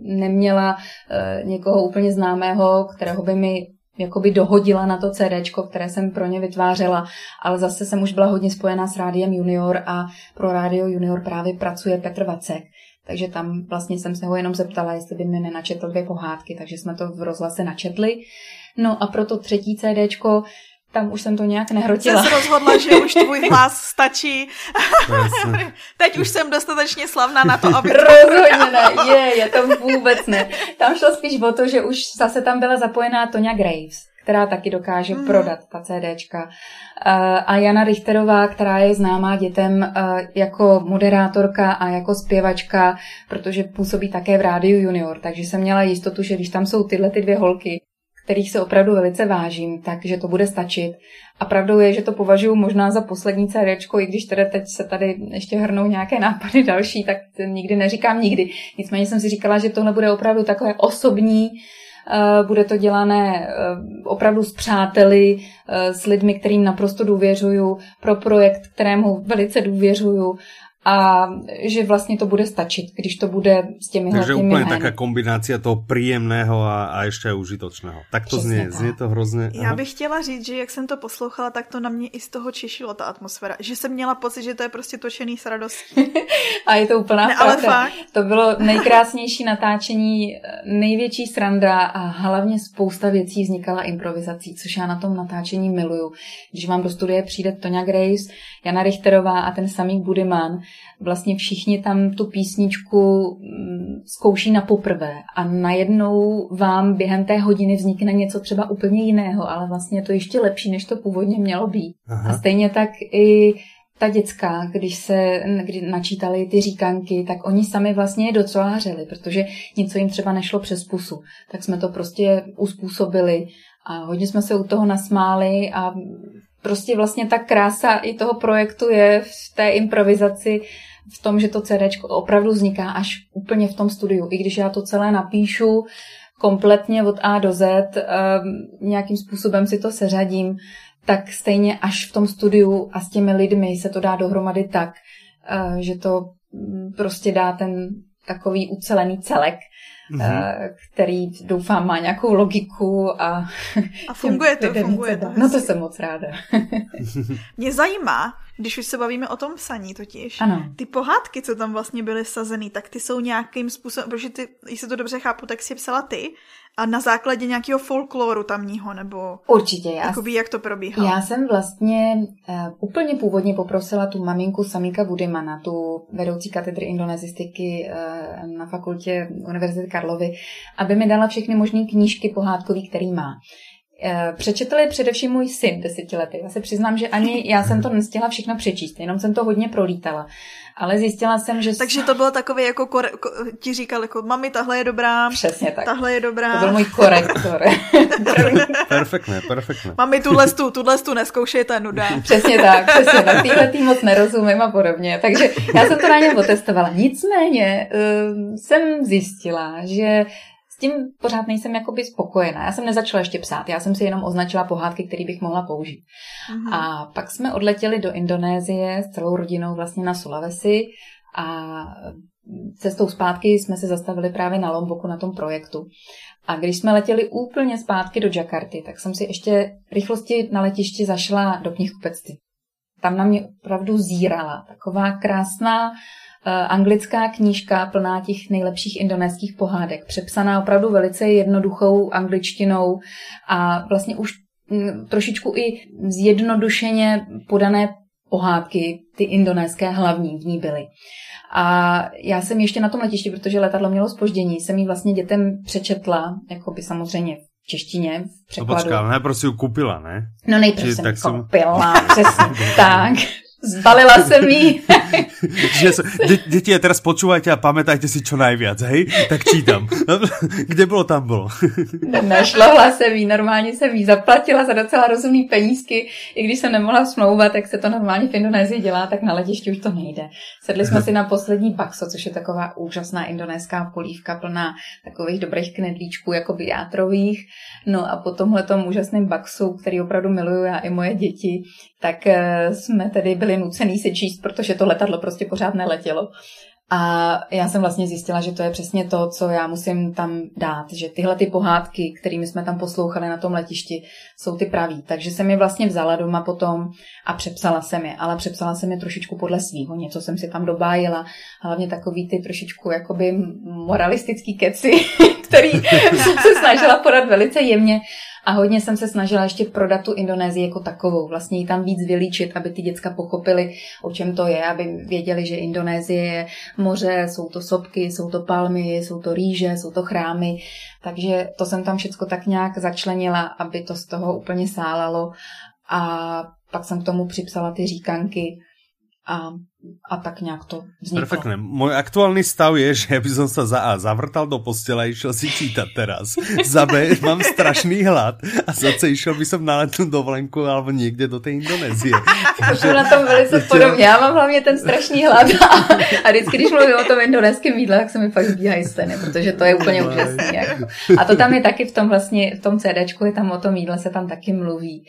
neměla 0.03 0.77
uh, 0.77 1.49
někoho 1.49 1.89
úplně 1.89 2.13
známého, 2.13 2.89
kterého 2.97 3.23
by 3.23 3.35
mi 3.35 3.67
jakoby 3.99 4.31
dohodila 4.31 4.87
na 4.87 4.97
to 4.97 5.11
CD, 5.11 5.51
které 5.69 5.89
jsem 5.89 6.11
pro 6.11 6.27
ně 6.27 6.41
vytvářela, 6.41 7.05
ale 7.43 7.59
zase 7.59 7.85
jsem 7.85 8.03
už 8.03 8.13
byla 8.13 8.27
hodně 8.27 8.51
spojená 8.51 8.87
s 8.87 8.97
Rádiem 8.97 9.33
Junior 9.33 9.83
a 9.87 10.07
pro 10.35 10.53
Rádio 10.53 10.87
Junior 10.87 11.21
právě 11.25 11.55
pracuje 11.55 11.99
Petr 11.99 12.25
Vacek. 12.25 12.65
Takže 13.07 13.29
tam 13.29 13.67
vlastně 13.69 13.99
jsem 13.99 14.17
se 14.17 14.27
ho 14.27 14.37
jenom 14.37 14.55
zeptala, 14.55 14.93
jestli 14.93 15.17
by 15.17 15.25
mi 15.25 15.41
nenačetl 15.41 15.89
dvě 15.89 16.05
pohádky, 16.05 16.55
takže 16.59 16.79
jsme 16.79 16.95
to 16.95 17.09
v 17.09 17.23
rozhlase 17.23 17.65
načetli. 17.65 18.17
No 18.77 19.03
a 19.03 19.07
pro 19.07 19.25
to 19.25 19.39
třetí 19.39 19.77
CDčko 19.77 20.43
tam 20.93 21.13
už 21.13 21.23
jsem 21.23 21.37
to 21.37 21.45
nějak 21.45 21.71
nehrotila. 21.71 22.23
Jsem 22.23 22.31
se 22.31 22.37
rozhodla, 22.37 22.77
že 22.79 22.97
už 22.97 23.15
tvůj 23.15 23.49
hlas 23.51 23.77
stačí. 23.77 24.49
Teď 25.97 26.19
už 26.19 26.29
jsem 26.29 26.51
dostatečně 26.51 27.09
slavná 27.09 27.45
na 27.45 27.57
to, 27.57 27.77
aby... 27.77 27.93
Rozhodně 27.93 28.71
ne, 28.73 29.13
je, 29.13 29.39
je 29.39 29.49
to 29.49 29.67
vůbec 29.67 30.27
ne. 30.27 30.49
Tam 30.79 30.97
šlo 30.97 31.15
spíš 31.15 31.43
o 31.43 31.53
to, 31.53 31.69
že 31.69 31.83
už 31.83 31.97
zase 32.19 32.43
tam 32.43 32.61
byla 32.61 32.77
zapojená 32.77 33.27
Tonya 33.27 33.55
Graves, 33.55 34.07
která 34.23 34.47
taky 34.47 34.71
dokáže 34.71 35.15
mm. 35.15 35.27
prodat 35.27 35.59
ta 35.73 35.83
CDčka. 35.83 36.49
A 37.47 37.57
Jana 37.57 37.85
Richterová, 37.85 38.49
která 38.49 38.79
je 38.79 38.95
známá 38.95 39.37
dětem 39.37 39.93
jako 40.35 40.81
moderátorka 40.85 41.73
a 41.73 41.89
jako 41.89 42.15
zpěvačka, 42.15 42.97
protože 43.29 43.65
působí 43.65 44.11
také 44.11 44.39
v 44.39 44.41
Rádiu 44.41 44.81
Junior, 44.81 45.21
takže 45.21 45.43
jsem 45.43 45.61
měla 45.61 45.83
jistotu, 45.83 46.23
že 46.23 46.35
když 46.35 46.49
tam 46.49 46.67
jsou 46.67 46.85
tyhle 46.85 47.11
ty 47.11 47.23
dvě 47.23 47.39
holky, 47.39 47.81
kterých 48.29 48.51
se 48.51 48.61
opravdu 48.61 48.93
velice 48.93 49.27
vážím, 49.27 49.83
takže 49.83 50.17
to 50.17 50.29
bude 50.29 50.47
stačit. 50.47 50.93
A 51.41 51.45
pravdou 51.45 51.79
je, 51.79 51.93
že 51.93 52.03
to 52.03 52.13
považuji 52.13 52.55
možná 52.55 52.91
za 52.91 53.01
poslední 53.01 53.49
CD, 53.49 53.57
i 54.01 54.07
když 54.07 54.25
teda 54.25 54.45
teď 54.45 54.63
se 54.67 54.85
tady 54.85 55.17
ještě 55.31 55.57
hrnou 55.57 55.87
nějaké 55.87 56.21
nápady 56.21 56.63
další, 56.63 57.05
tak 57.05 57.17
nikdy 57.47 57.77
neříkám 57.77 58.21
nikdy. 58.21 58.51
Nicméně 58.79 59.07
jsem 59.07 59.21
si 59.21 59.29
říkala, 59.29 59.59
že 59.59 59.69
tohle 59.69 59.93
bude 59.93 60.13
opravdu 60.13 60.43
takové 60.45 60.75
osobní, 60.75 61.51
eh, 61.51 62.43
bude 62.47 62.65
to 62.65 62.77
dělané 62.77 63.49
eh, 63.49 63.55
opravdu 64.05 64.43
s 64.43 64.53
přáteli, 64.53 65.39
eh, 65.69 65.95
s 65.95 66.07
lidmi, 66.07 66.35
kterým 66.35 66.65
naprosto 66.65 67.05
důvěřuju, 67.05 67.79
pro 68.01 68.17
projekt, 68.17 68.61
kterému 68.75 69.23
velice 69.27 69.61
důvěřuju 69.61 70.39
a 70.85 71.29
že 71.69 71.85
vlastně 71.85 72.19
to 72.19 72.27
bude 72.27 72.47
stačit, 72.47 72.87
když 72.97 73.17
to 73.17 73.29
bude 73.29 73.69
s 73.81 73.91
těmi 73.91 74.11
Takže 74.11 74.35
úplně 74.35 74.65
taká 74.65 74.91
kombinácia 74.91 75.59
toho 75.59 75.85
příjemného 75.93 76.63
a, 76.63 76.85
a 76.85 77.05
ještě 77.05 77.33
užitočného. 77.33 78.01
Tak 78.11 78.29
to 78.29 78.37
Přesně 78.37 78.63
tak. 78.63 78.73
zní 78.73 78.93
to 78.93 79.09
hrozně. 79.09 79.51
Já 79.55 79.75
bych 79.75 79.91
chtěla 79.91 80.23
říct, 80.23 80.47
že 80.47 80.57
jak 80.57 80.71
jsem 80.71 80.87
to 80.87 80.97
poslouchala, 80.97 81.51
tak 81.51 81.67
to 81.67 81.81
na 81.81 81.91
mě 81.91 82.09
i 82.09 82.21
z 82.21 82.29
toho 82.29 82.53
češilo 82.53 82.95
ta 82.95 83.05
atmosféra. 83.05 83.57
Že 83.61 83.77
jsem 83.77 83.93
měla 83.93 84.15
pocit, 84.15 84.43
že 84.43 84.55
to 84.55 84.63
je 84.63 84.69
prostě 84.69 84.99
točený 84.99 85.37
s 85.37 85.47
radostí. 85.47 86.13
a 86.67 86.75
je 86.75 86.87
to 86.87 86.99
úplná 86.99 87.27
ne, 87.27 87.35
ale 87.35 87.57
fakt. 87.57 87.93
To 88.13 88.23
bylo 88.23 88.57
nejkrásnější 88.59 89.45
natáčení, 89.45 90.35
největší 90.65 91.27
sranda 91.27 91.79
a 91.79 92.07
hlavně 92.07 92.59
spousta 92.59 93.11
věcí 93.11 93.43
vznikala 93.43 93.83
improvizací, 93.83 94.55
což 94.55 94.77
já 94.77 94.87
na 94.87 95.01
tom 95.01 95.17
natáčení 95.17 95.71
miluju. 95.71 96.13
Když 96.53 96.69
vám 96.69 96.83
do 96.83 96.91
studie 96.91 97.23
přijde 97.23 97.53
Tonya 97.53 97.85
Grace, 97.85 98.33
Jana 98.65 98.83
Richterová 98.83 99.41
a 99.41 99.51
ten 99.51 99.69
samý 99.69 100.01
Budyman, 100.03 100.61
vlastně 101.01 101.37
všichni 101.37 101.83
tam 101.83 102.11
tu 102.11 102.27
písničku 102.27 103.25
mm, 103.41 104.03
zkouší 104.07 104.51
na 104.51 104.61
poprvé 104.61 105.15
a 105.37 105.45
najednou 105.45 106.49
vám 106.57 106.95
během 106.95 107.25
té 107.25 107.39
hodiny 107.39 107.77
vznikne 107.77 108.13
něco 108.13 108.41
třeba 108.41 108.71
úplně 108.71 109.03
jiného, 109.03 109.51
ale 109.51 109.69
vlastně 109.69 109.99
je 109.99 110.03
to 110.03 110.13
ještě 110.13 110.41
lepší, 110.41 110.71
než 110.71 110.85
to 110.85 110.97
původně 110.97 111.39
mělo 111.39 111.67
být. 111.67 111.95
Aha. 112.09 112.31
A 112.31 112.39
stejně 112.39 112.71
tak 112.71 112.91
i 113.13 113.55
ta 113.99 114.09
děcka, 114.09 114.71
když 114.73 114.95
se 114.95 115.43
kdy 115.65 115.81
načítali 115.91 116.47
ty 116.47 116.61
říkanky, 116.61 117.25
tak 117.29 117.47
oni 117.47 117.65
sami 117.65 117.95
vlastně 117.95 118.27
je 118.27 118.33
docvářeli, 118.33 119.07
protože 119.07 119.45
něco 119.77 119.99
jim 119.99 120.09
třeba 120.09 120.33
nešlo 120.33 120.61
přes 120.61 120.85
pusu. 120.85 121.21
Tak 121.53 121.65
jsme 121.65 121.77
to 121.77 121.89
prostě 121.89 122.45
uspůsobili 122.57 123.47
a 123.87 124.05
hodně 124.05 124.27
jsme 124.27 124.43
se 124.43 124.55
u 124.55 124.65
toho 124.65 124.87
nasmáli 124.87 125.71
a 125.75 125.95
prostě 126.63 126.97
vlastně 126.97 127.27
ta 127.27 127.39
krása 127.39 127.97
i 127.97 128.15
toho 128.15 128.35
projektu 128.35 128.91
je 128.91 129.21
v 129.21 129.55
té 129.55 129.71
improvizaci, 129.71 130.61
v 131.19 131.23
tom, 131.23 131.41
že 131.41 131.49
to 131.49 131.61
CD 131.61 131.83
opravdu 132.03 132.51
vzniká 132.51 132.91
až 132.91 133.27
úplně 133.33 133.69
v 133.69 133.75
tom 133.75 133.91
studiu. 133.91 134.29
I 134.31 134.39
když 134.39 134.57
já 134.57 134.69
to 134.69 134.83
celé 134.83 135.13
napíšu 135.13 135.85
kompletně 136.41 137.03
od 137.03 137.17
A 137.23 137.39
do 137.39 137.53
Z, 137.53 137.67
um, 137.97 138.89
nějakým 138.89 139.17
způsobem 139.17 139.67
si 139.67 139.79
to 139.79 139.91
seřadím, 139.91 140.57
tak 141.05 141.33
stejně 141.33 141.79
až 141.79 142.07
v 142.07 142.13
tom 142.13 142.27
studiu 142.27 142.91
a 142.93 143.01
s 143.01 143.11
těmi 143.11 143.33
lidmi 143.33 143.77
se 143.77 143.89
to 143.89 144.01
dá 144.01 144.17
dohromady 144.17 144.65
tak, 144.65 144.91
uh, 145.53 145.79
že 145.79 145.99
to 145.99 146.21
mm, 146.53 146.93
prostě 146.97 147.33
dá 147.33 147.53
ten 147.53 147.89
takový 148.27 148.69
ucelený 148.69 149.19
celek, 149.19 149.55
mm-hmm. 150.11 150.75
který 150.93 151.31
doufám 151.45 151.87
má 151.87 151.99
nějakou 151.99 152.35
logiku 152.35 153.23
a... 153.23 153.49
A 154.09 154.15
funguje 154.15 154.57
to, 154.57 154.75
funguje 154.83 155.17
to. 155.17 155.33
No 155.37 155.51
to 155.51 155.61
jsem 155.61 155.79
moc 155.79 155.99
ráda. 155.99 156.29
Mě 157.57 157.73
zajímá, 157.73 158.35
když 158.57 158.79
už 158.79 158.87
se 158.87 158.99
bavíme 158.99 159.29
o 159.29 159.37
tom 159.37 159.55
psaní 159.55 159.95
totiž, 159.95 160.41
ano. 160.41 160.73
ty 160.77 160.87
pohádky, 160.87 161.43
co 161.43 161.57
tam 161.57 161.73
vlastně 161.73 162.03
byly 162.03 162.25
sazený, 162.25 162.71
tak 162.71 162.89
ty 162.89 163.01
jsou 163.01 163.21
nějakým 163.21 163.71
způsobem, 163.71 164.11
protože 164.11 164.31
ty, 164.31 164.49
jestli 164.69 164.89
to 164.89 164.97
dobře 164.97 165.21
chápu, 165.21 165.47
tak 165.47 165.63
si 165.63 165.75
psala 165.75 166.03
ty 166.03 166.35
a 166.77 166.87
na 166.87 167.01
základě 167.01 167.47
nějakého 167.47 167.79
folkloru 167.79 168.45
tamního, 168.45 168.95
nebo... 168.95 169.39
Určitě, 169.47 169.91
já... 169.91 170.07
Jakoby, 170.07 170.33
jak 170.33 170.49
to 170.49 170.59
probíhalo? 170.59 171.09
Já 171.09 171.21
jsem 171.21 171.47
vlastně 171.47 172.15
uh, 172.49 172.55
úplně 172.81 173.15
původně 173.15 173.55
poprosila 173.55 174.07
tu 174.07 174.25
maminku 174.25 174.65
Samika 174.65 175.05
Budimana, 175.05 175.61
tu 175.65 176.07
vedoucí 176.13 176.51
katedry 176.51 176.87
indonézistiky 176.87 177.91
uh, 177.93 178.57
na 178.59 178.67
fakultě 178.67 179.29
Univerzity 179.49 179.89
Karlovy, 179.89 180.33
aby 180.79 180.95
mi 180.97 181.07
dala 181.07 181.27
všechny 181.27 181.55
možné 181.55 181.85
knížky 181.85 182.33
pohádkový, 182.35 182.89
který 182.89 183.13
má. 183.13 183.35
Eh, 184.03 184.33
přečetl 184.37 184.77
je 184.77 184.87
především 184.87 185.33
můj 185.33 185.49
syn 185.49 185.81
desetiletý. 185.81 186.39
Já 186.43 186.49
se 186.49 186.61
přiznám, 186.61 186.99
že 186.99 187.09
ani 187.09 187.51
já 187.51 187.65
jsem 187.65 187.83
to 187.83 187.89
nestihla 187.89 188.29
všechno 188.29 188.57
přečíst, 188.57 189.01
jenom 189.01 189.19
jsem 189.19 189.35
to 189.35 189.45
hodně 189.45 189.69
prolítala. 189.69 190.27
Ale 190.77 190.99
zjistila 190.99 191.39
jsem, 191.39 191.63
že... 191.63 191.77
Takže 191.77 192.03
to 192.03 192.15
bylo 192.15 192.31
takové, 192.31 192.63
jako 192.63 192.87
kore, 192.87 193.11
ko, 193.11 193.31
ti 193.61 193.75
říkal, 193.75 194.03
jako 194.03 194.23
mami, 194.23 194.51
tahle 194.51 194.79
je 194.79 194.85
dobrá. 194.85 195.31
Přesně 195.31 195.71
tak. 195.71 195.85
Tahle 195.85 196.13
je 196.13 196.21
dobrá. 196.21 196.53
To 196.53 196.59
byl 196.59 196.73
můj 196.73 196.85
korektor. 196.85 197.63
perfektně, 198.89 199.41
perfektně. 199.49 199.93
Mami, 199.99 200.21
tuhle 200.21 200.51
tu, 200.51 200.71
tuhle 200.71 200.99
tu 200.99 201.15
neskoušejte, 201.15 201.81
nuda. 201.81 202.09
Přesně 202.23 202.59
tak, 202.59 202.87
přesně 202.91 203.23
tak. 203.23 203.43
Týhle 203.43 203.69
tý 203.69 203.83
moc 203.83 204.03
nerozumím 204.03 204.63
a 204.63 204.71
podobně. 204.71 205.19
Takže 205.23 205.51
já 205.75 205.87
jsem 205.87 205.99
to 205.99 206.09
na 206.09 206.19
něm 206.19 206.37
otestovala. 206.37 206.91
Nicméně 206.95 207.91
uh, 207.93 208.57
jsem 208.57 209.05
zjistila, 209.05 209.75
že 209.85 210.27
tím 210.81 210.93
pořád 211.21 211.47
nejsem 211.47 211.75
jakoby 211.75 212.05
spokojená. 212.05 212.65
Já 212.65 212.73
jsem 212.73 212.85
nezačala 212.85 213.19
ještě 213.19 213.39
psát, 213.39 213.69
já 213.69 213.81
jsem 213.81 213.95
si 213.95 214.05
jenom 214.05 214.25
označila 214.25 214.65
pohádky, 214.65 215.05
které 215.05 215.25
bych 215.25 215.41
mohla 215.41 215.63
použít. 215.63 216.01
Mm-hmm. 216.53 216.75
A 216.75 217.07
pak 217.15 217.31
jsme 217.31 217.55
odletěli 217.55 217.99
do 217.99 218.13
Indonésie 218.13 219.03
s 219.03 219.15
celou 219.15 219.37
rodinou 219.37 219.75
vlastně 219.75 220.05
na 220.05 220.15
Sulawesi 220.15 220.83
a 221.37 221.75
cestou 222.79 223.09
zpátky 223.09 223.49
jsme 223.49 223.77
se 223.77 223.87
zastavili 223.87 224.31
právě 224.31 224.59
na 224.59 224.71
Lomboku 224.73 225.07
na 225.07 225.17
tom 225.17 225.33
projektu. 225.33 225.87
A 226.47 226.57
když 226.57 226.79
jsme 226.79 226.93
letěli 226.93 227.29
úplně 227.29 227.79
zpátky 227.79 228.21
do 228.21 228.29
Jakarty, 228.35 228.83
tak 228.87 229.01
jsem 229.01 229.15
si 229.15 229.25
ještě 229.25 229.71
rychlosti 229.93 230.49
na 230.53 230.63
letišti 230.63 231.07
zašla 231.07 231.61
do 231.65 231.71
knihkupectví. 231.71 232.39
Tam 233.01 233.17
na 233.17 233.25
mě 233.25 233.49
opravdu 233.63 233.99
zírala 233.99 234.65
taková 234.69 235.13
krásná 235.13 235.91
anglická 236.45 237.29
knížka 237.29 237.87
plná 237.87 238.21
těch 238.21 238.37
nejlepších 238.51 239.01
indonéských 239.01 239.53
pohádek, 239.59 240.07
přepsaná 240.07 240.63
opravdu 240.63 240.91
velice 240.91 241.29
jednoduchou 241.29 242.11
angličtinou 242.11 242.99
a 243.49 243.87
vlastně 243.89 244.17
už 244.17 244.33
mm, 244.71 245.07
trošičku 245.07 245.55
i 245.57 245.81
zjednodušeně 246.09 247.27
podané 247.49 247.89
pohádky, 248.31 248.99
ty 249.17 249.25
indonéské 249.25 249.91
hlavní 249.91 250.39
v 250.39 250.47
ní 250.47 250.59
byly. 250.59 250.87
A 251.53 252.05
já 252.25 252.41
jsem 252.41 252.61
ještě 252.61 252.81
na 252.81 252.89
tom 252.89 253.01
letišti, 253.01 253.31
protože 253.31 253.61
letadlo 253.61 253.91
mělo 253.91 254.09
spoždění, 254.09 254.61
jsem 254.61 254.79
ji 254.79 254.87
vlastně 254.87 255.13
dětem 255.13 255.53
přečetla, 255.65 256.35
jako 256.51 256.73
by 256.73 256.83
samozřejmě 256.83 257.37
v 257.37 257.67
češtině, 257.67 258.25
v 258.25 258.47
překladu. 258.49 258.73
No 258.73 258.77
počká, 258.77 258.99
ale 258.99 259.11
nejprve 259.11 259.35
si 259.35 259.47
ji 259.47 259.53
kupila, 259.53 260.01
ne? 260.01 260.27
No 260.47 260.59
nejprve 260.59 260.95
jsem 260.95 261.07
ji 261.07 261.13
koupila, 261.23 261.95
přesně 262.09 262.67
tak. 262.77 263.15
Zbalila 263.63 264.15
jsem 264.15 264.49
jí. 264.49 264.81
Děti, 266.47 266.79
teraz 266.79 267.03
počúvajte 267.03 267.51
a 267.51 267.59
pamätajte 267.59 268.07
si 268.07 268.23
čo 268.23 268.39
najviac, 268.39 268.79
hej? 268.87 269.11
Tak 269.27 269.43
čítam. 269.43 269.91
Kde 270.71 270.87
bylo, 270.87 271.05
tam 271.05 271.27
bylo. 271.27 271.49
Nešlohla 272.23 272.93
jsem 272.93 273.13
jí, 273.17 273.27
normálně 273.27 273.73
jsem 273.73 273.97
jí 273.97 274.05
zaplatila 274.05 274.65
za 274.65 274.73
docela 274.73 275.07
rozumný 275.07 275.45
penízky. 275.45 276.09
I 276.35 276.43
když 276.43 276.59
jsem 276.59 276.73
nemohla 276.73 277.05
smlouvat, 277.05 277.55
jak 277.55 277.67
se 277.67 277.79
to 277.79 277.89
normálně 277.89 278.29
v 278.29 278.35
Indonésii 278.35 278.81
dělá, 278.81 279.07
tak 279.07 279.23
na 279.23 279.35
letišti 279.35 279.73
už 279.73 279.79
to 279.79 279.91
nejde. 279.91 280.23
Sedli 280.63 280.87
jsme 280.87 281.03
si 281.03 281.13
na 281.13 281.25
poslední 281.25 281.75
bakso, 281.75 282.07
což 282.07 282.27
je 282.27 282.33
taková 282.33 282.77
úžasná 282.77 283.25
indonéská 283.25 283.91
polívka 283.95 284.35
plná 284.35 284.75
takových 285.05 285.41
dobrých 285.41 285.75
knedlíčků, 285.75 286.33
jako 286.33 286.57
játrových. 286.59 287.47
No 287.87 288.13
a 288.13 288.17
po 288.17 288.31
tomhle 288.31 288.65
úžasném 288.87 289.27
baksu, 289.27 289.73
který 289.73 290.01
opravdu 290.01 290.29
miluju 290.29 290.65
já 290.65 290.79
i 290.79 290.91
moje 290.91 291.15
děti, 291.15 291.63
tak 292.01 292.27
eh, 292.27 292.75
jsme 292.75 293.11
tedy 293.11 293.35
byli 293.35 293.57
nucený 293.57 293.99
si 293.99 294.15
číst, 294.15 294.43
protože 294.43 294.75
to 294.75 294.87
letadlo 294.87 295.19
prostě 295.19 295.45
pořád 295.45 295.75
neletělo. 295.75 296.29
A 296.91 297.41
já 297.51 297.69
jsem 297.69 297.81
vlastně 297.81 298.07
zjistila, 298.07 298.41
že 298.41 298.53
to 298.53 298.63
je 298.63 298.71
přesně 298.71 299.05
to, 299.05 299.29
co 299.29 299.49
já 299.49 299.67
musím 299.67 300.15
tam 300.15 300.43
dát, 300.57 300.93
že 300.93 301.09
tyhle 301.09 301.37
ty 301.37 301.47
pohádky, 301.47 302.15
kterými 302.21 302.47
jsme 302.47 302.65
tam 302.65 302.79
poslouchali 302.79 303.29
na 303.29 303.37
tom 303.37 303.53
letišti, 303.53 304.03
jsou 304.39 304.57
ty 304.57 304.67
praví. 304.67 305.03
Takže 305.03 305.31
jsem 305.31 305.51
je 305.51 305.57
vlastně 305.57 305.87
vzala 305.87 306.17
doma 306.17 306.43
potom 306.43 306.89
a 307.27 307.33
přepsala 307.33 307.83
jsem 307.83 308.07
je, 308.07 308.17
ale 308.17 308.37
přepsala 308.37 308.75
jsem 308.75 308.93
je 308.93 308.99
trošičku 308.99 309.39
podle 309.39 309.61
svýho, 309.61 309.97
něco 309.97 310.21
jsem 310.21 310.39
si 310.39 310.49
tam 310.49 310.67
dobájila, 310.67 311.25
hlavně 311.63 311.89
takový 311.89 312.29
ty 312.29 312.39
trošičku 312.39 312.91
jakoby 312.91 313.33
moralistický 313.65 314.57
keci, 314.57 314.91
který 315.49 315.71
jsem 315.71 316.39
se 316.43 316.55
snažila 316.59 316.99
podat 316.99 317.29
velice 317.29 317.61
jemně, 317.61 318.01
a 318.49 318.53
hodně 318.53 318.81
jsem 318.81 318.97
se 318.97 319.09
snažila 319.09 319.43
ještě 319.43 319.65
prodat 319.65 320.05
tu 320.05 320.15
Indonésii 320.15 320.67
jako 320.67 320.81
takovou, 320.81 321.29
vlastně 321.29 321.59
ji 321.59 321.67
tam 321.67 321.85
víc 321.85 322.07
vylíčit, 322.07 322.57
aby 322.57 322.71
ty 322.71 322.83
děcka 322.83 323.11
pochopili, 323.11 323.75
o 324.03 324.11
čem 324.11 324.37
to 324.37 324.47
je, 324.47 324.65
aby 324.65 324.85
věděli, 324.85 325.47
že 325.47 325.57
Indonésie 325.57 326.25
je 326.25 326.47
moře, 326.77 327.27
jsou 327.29 327.49
to 327.49 327.61
sopky, 327.61 328.01
jsou 328.01 328.31
to 328.31 328.43
palmy, 328.43 328.97
jsou 328.97 329.21
to 329.21 329.35
rýže, 329.35 329.73
jsou 329.73 329.91
to 329.91 330.03
chrámy. 330.03 330.57
Takže 331.03 331.49
to 331.59 331.67
jsem 331.67 331.85
tam 331.85 331.97
všechno 331.97 332.27
tak 332.27 332.47
nějak 332.47 332.79
začlenila, 332.79 333.43
aby 333.43 333.83
to 333.83 333.95
z 333.95 334.07
toho 334.07 334.39
úplně 334.39 334.69
sálalo. 334.69 335.31
A 335.91 336.43
pak 336.71 336.85
jsem 336.85 337.03
k 337.03 337.07
tomu 337.07 337.27
připsala 337.27 337.73
ty 337.73 337.87
říkanky. 337.87 338.59
A 339.27 339.51
a 340.11 340.17
tak 340.17 340.41
nějak 340.41 340.65
to 340.65 340.85
vzniklo. 341.03 341.21
Perfektné. 341.21 341.57
Můj 341.57 341.97
aktuální 341.97 342.45
stav 342.45 342.77
je, 342.77 342.95
že 342.95 343.21
by 343.21 343.31
som 343.31 343.49
sa 343.49 343.63
za 343.67 343.79
A 343.81 343.99
zavrtal 343.99 344.51
do 344.51 344.59
postele 344.59 345.05
a 345.05 345.07
išel 345.07 345.31
si 345.31 345.47
čítať 345.47 345.89
teraz. 345.95 346.35
Za 346.67 346.83
B 346.83 347.15
mám 347.23 347.39
strašný 347.39 348.03
hlad 348.03 348.43
a 348.67 348.71
za 348.75 348.91
C 348.99 349.15
išel 349.15 349.39
by 349.39 349.45
som 349.47 349.63
na 349.63 349.87
letnou 349.87 350.11
dovolenku 350.11 350.67
alebo 350.67 350.91
někde 350.91 351.29
do 351.29 351.39
té 351.41 351.51
Indonésie. 351.51 352.11
Takže... 352.59 352.95
na 352.95 353.05
tom 353.11 353.25
velice 353.25 353.61
podobně. 353.69 354.05
Já 354.05 354.21
mám 354.21 354.33
hlavně 354.33 354.61
ten 354.61 354.79
strašný 354.79 355.25
hlad 355.25 355.47
a, 355.47 355.67
a 356.25 356.31
vždycky, 356.31 356.57
když 356.57 356.71
mluvím 356.71 356.97
o 357.01 357.05
tom 357.05 357.21
indonéském 357.21 357.79
jídle, 357.79 357.99
tak 357.99 358.11
se 358.11 358.19
mi 358.19 358.31
fakt 358.31 358.45
zbíhají 358.45 358.85
steny, 358.85 359.15
protože 359.21 359.53
to 359.53 359.65
je 359.65 359.75
úplně 359.75 360.03
úžasný. 360.03 360.55
Jako. 360.55 360.87
A 361.19 361.25
to 361.25 361.37
tam 361.37 361.55
je 361.55 361.61
taky 361.63 361.85
v 361.85 361.93
tom 361.93 362.09
vlastně, 362.09 362.57
v 362.57 362.61
tom 362.61 362.79
CDčku 362.79 363.25
je 363.25 363.33
tam 363.33 363.51
o 363.51 363.59
tom 363.59 363.77
jídle 363.77 363.99
se 363.99 364.11
tam 364.11 364.29
taky 364.29 364.53
mluví, 364.53 365.05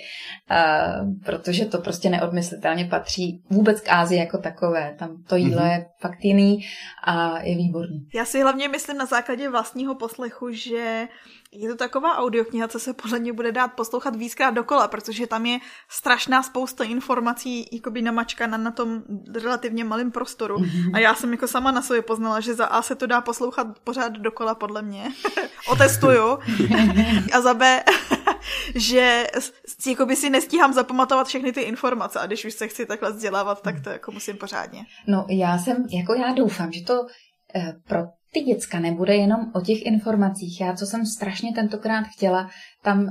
uh, 0.52 1.10
protože 1.26 1.66
to 1.66 1.78
prostě 1.78 2.10
neodmyslitelně 2.10 2.86
patří 2.86 3.42
vůbec 3.50 3.82
k 3.82 3.90
Ázii 3.90 4.20
jako 4.20 4.38
takové. 4.60 4.96
Tam 5.00 5.24
to 5.24 5.36
jídlo 5.36 5.60
mm-hmm. 5.60 5.72
je 5.72 5.86
fakt 6.00 6.24
jiný 6.26 6.66
a 7.04 7.42
je 7.42 7.56
výborný. 7.58 8.08
Já 8.14 8.26
si 8.26 8.42
hlavně 8.42 8.68
myslím 8.68 8.98
na 8.98 9.06
základě 9.06 9.50
vlastního 9.50 9.96
poslechu, 9.96 10.52
že 10.52 11.08
je 11.52 11.70
to 11.70 11.76
taková 11.76 12.18
audiokniha, 12.18 12.68
co 12.68 12.80
se 12.80 12.94
podle 12.94 13.20
mě 13.20 13.34
bude 13.34 13.52
dát 13.52 13.68
poslouchat 13.68 14.16
víckrát 14.16 14.54
dokola, 14.54 14.88
protože 14.88 15.28
tam 15.28 15.46
je 15.46 15.60
strašná 15.90 16.44
spousta 16.44 16.84
informací 16.84 17.70
jakoby 17.72 18.02
namačkaná 18.02 18.58
na 18.58 18.72
tom 18.72 19.04
relativně 19.44 19.84
malém 19.84 20.12
prostoru. 20.12 20.58
Mm-hmm. 20.58 20.92
A 20.94 21.00
já 21.00 21.16
jsem 21.16 21.32
jako 21.32 21.48
sama 21.48 21.72
na 21.72 21.82
sobě 21.82 22.02
poznala, 22.02 22.40
že 22.40 22.54
za 22.54 22.66
A 22.66 22.82
se 22.82 22.96
to 22.96 23.08
dá 23.08 23.22
poslouchat 23.22 23.68
pořád 23.84 24.14
dokola 24.14 24.56
podle 24.56 24.82
mě. 24.82 25.12
Otestuju. 25.72 26.40
a 27.34 27.42
za 27.42 27.54
B, 27.54 27.84
že 28.76 29.28
jakoby 29.88 30.16
si 30.16 30.30
nestíhám 30.30 30.74
zapamatovat 30.74 31.28
všechny 31.28 31.52
ty 31.52 31.62
informace 31.62 32.20
a 32.20 32.26
když 32.26 32.46
už 32.46 32.54
se 32.54 32.68
chci 32.68 32.86
takhle 32.86 33.12
vzdělávat, 33.12 33.62
tak 33.62 33.84
to 33.84 33.90
jako 33.90 34.12
musím 34.12 34.38
pořádně. 34.38 34.86
No 35.08 35.26
já 35.30 35.58
jsem, 35.58 35.86
jako 35.90 36.14
já 36.14 36.34
doufám, 36.34 36.72
že 36.72 36.82
to 36.82 37.06
eh, 37.56 37.74
pro 37.88 38.19
ty 38.34 38.42
děcka 38.42 38.80
nebude 38.80 39.16
jenom 39.16 39.52
o 39.54 39.62
těch 39.62 39.86
informacích. 39.86 40.62
Já, 40.62 40.74
co 40.74 40.86
jsem 40.86 41.06
strašně 41.06 41.54
tentokrát 41.54 42.04
chtěla 42.04 42.50
tam 42.84 43.00
uh, 43.00 43.10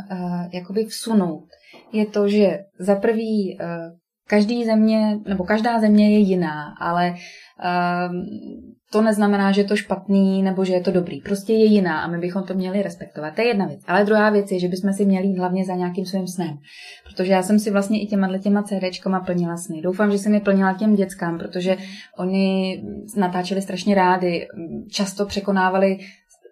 jakoby 0.52 0.84
vsunout, 0.84 1.48
je 1.92 2.06
to, 2.06 2.28
že 2.28 2.58
za 2.78 2.96
prvý 2.96 3.58
uh, 3.60 3.66
každý 4.26 4.64
země, 4.64 5.18
nebo 5.28 5.44
každá 5.44 5.80
země 5.80 6.10
je 6.12 6.18
jiná, 6.18 6.74
ale 6.80 7.10
uh, 7.10 8.14
to 8.90 9.02
neznamená, 9.02 9.52
že 9.52 9.60
je 9.60 9.64
to 9.64 9.76
špatný 9.76 10.42
nebo 10.42 10.64
že 10.64 10.72
je 10.72 10.80
to 10.80 10.90
dobrý. 10.90 11.20
Prostě 11.20 11.52
je 11.52 11.64
jiná 11.64 12.00
a 12.00 12.08
my 12.08 12.18
bychom 12.18 12.42
to 12.42 12.54
měli 12.54 12.82
respektovat. 12.82 13.34
To 13.34 13.40
je 13.40 13.48
jedna 13.48 13.66
věc. 13.66 13.80
Ale 13.86 14.04
druhá 14.04 14.30
věc 14.30 14.52
je, 14.52 14.60
že 14.60 14.68
bychom 14.68 14.92
si 14.92 15.04
měli 15.04 15.26
jít 15.26 15.38
hlavně 15.38 15.64
za 15.64 15.74
nějakým 15.74 16.06
svým 16.06 16.26
snem. 16.26 16.58
Protože 17.08 17.32
já 17.32 17.42
jsem 17.42 17.58
si 17.58 17.70
vlastně 17.70 18.02
i 18.02 18.06
těma 18.06 18.38
těma 18.38 18.62
CDčkama 18.62 19.20
plnila 19.20 19.56
sny. 19.56 19.80
Doufám, 19.82 20.10
že 20.12 20.18
jsem 20.18 20.34
je 20.34 20.40
plnila 20.40 20.72
těm 20.72 20.94
dětskám, 20.94 21.38
protože 21.38 21.76
oni 22.18 22.82
natáčeli 23.16 23.62
strašně 23.62 23.94
rádi, 23.94 24.46
často 24.90 25.26
překonávali 25.26 25.98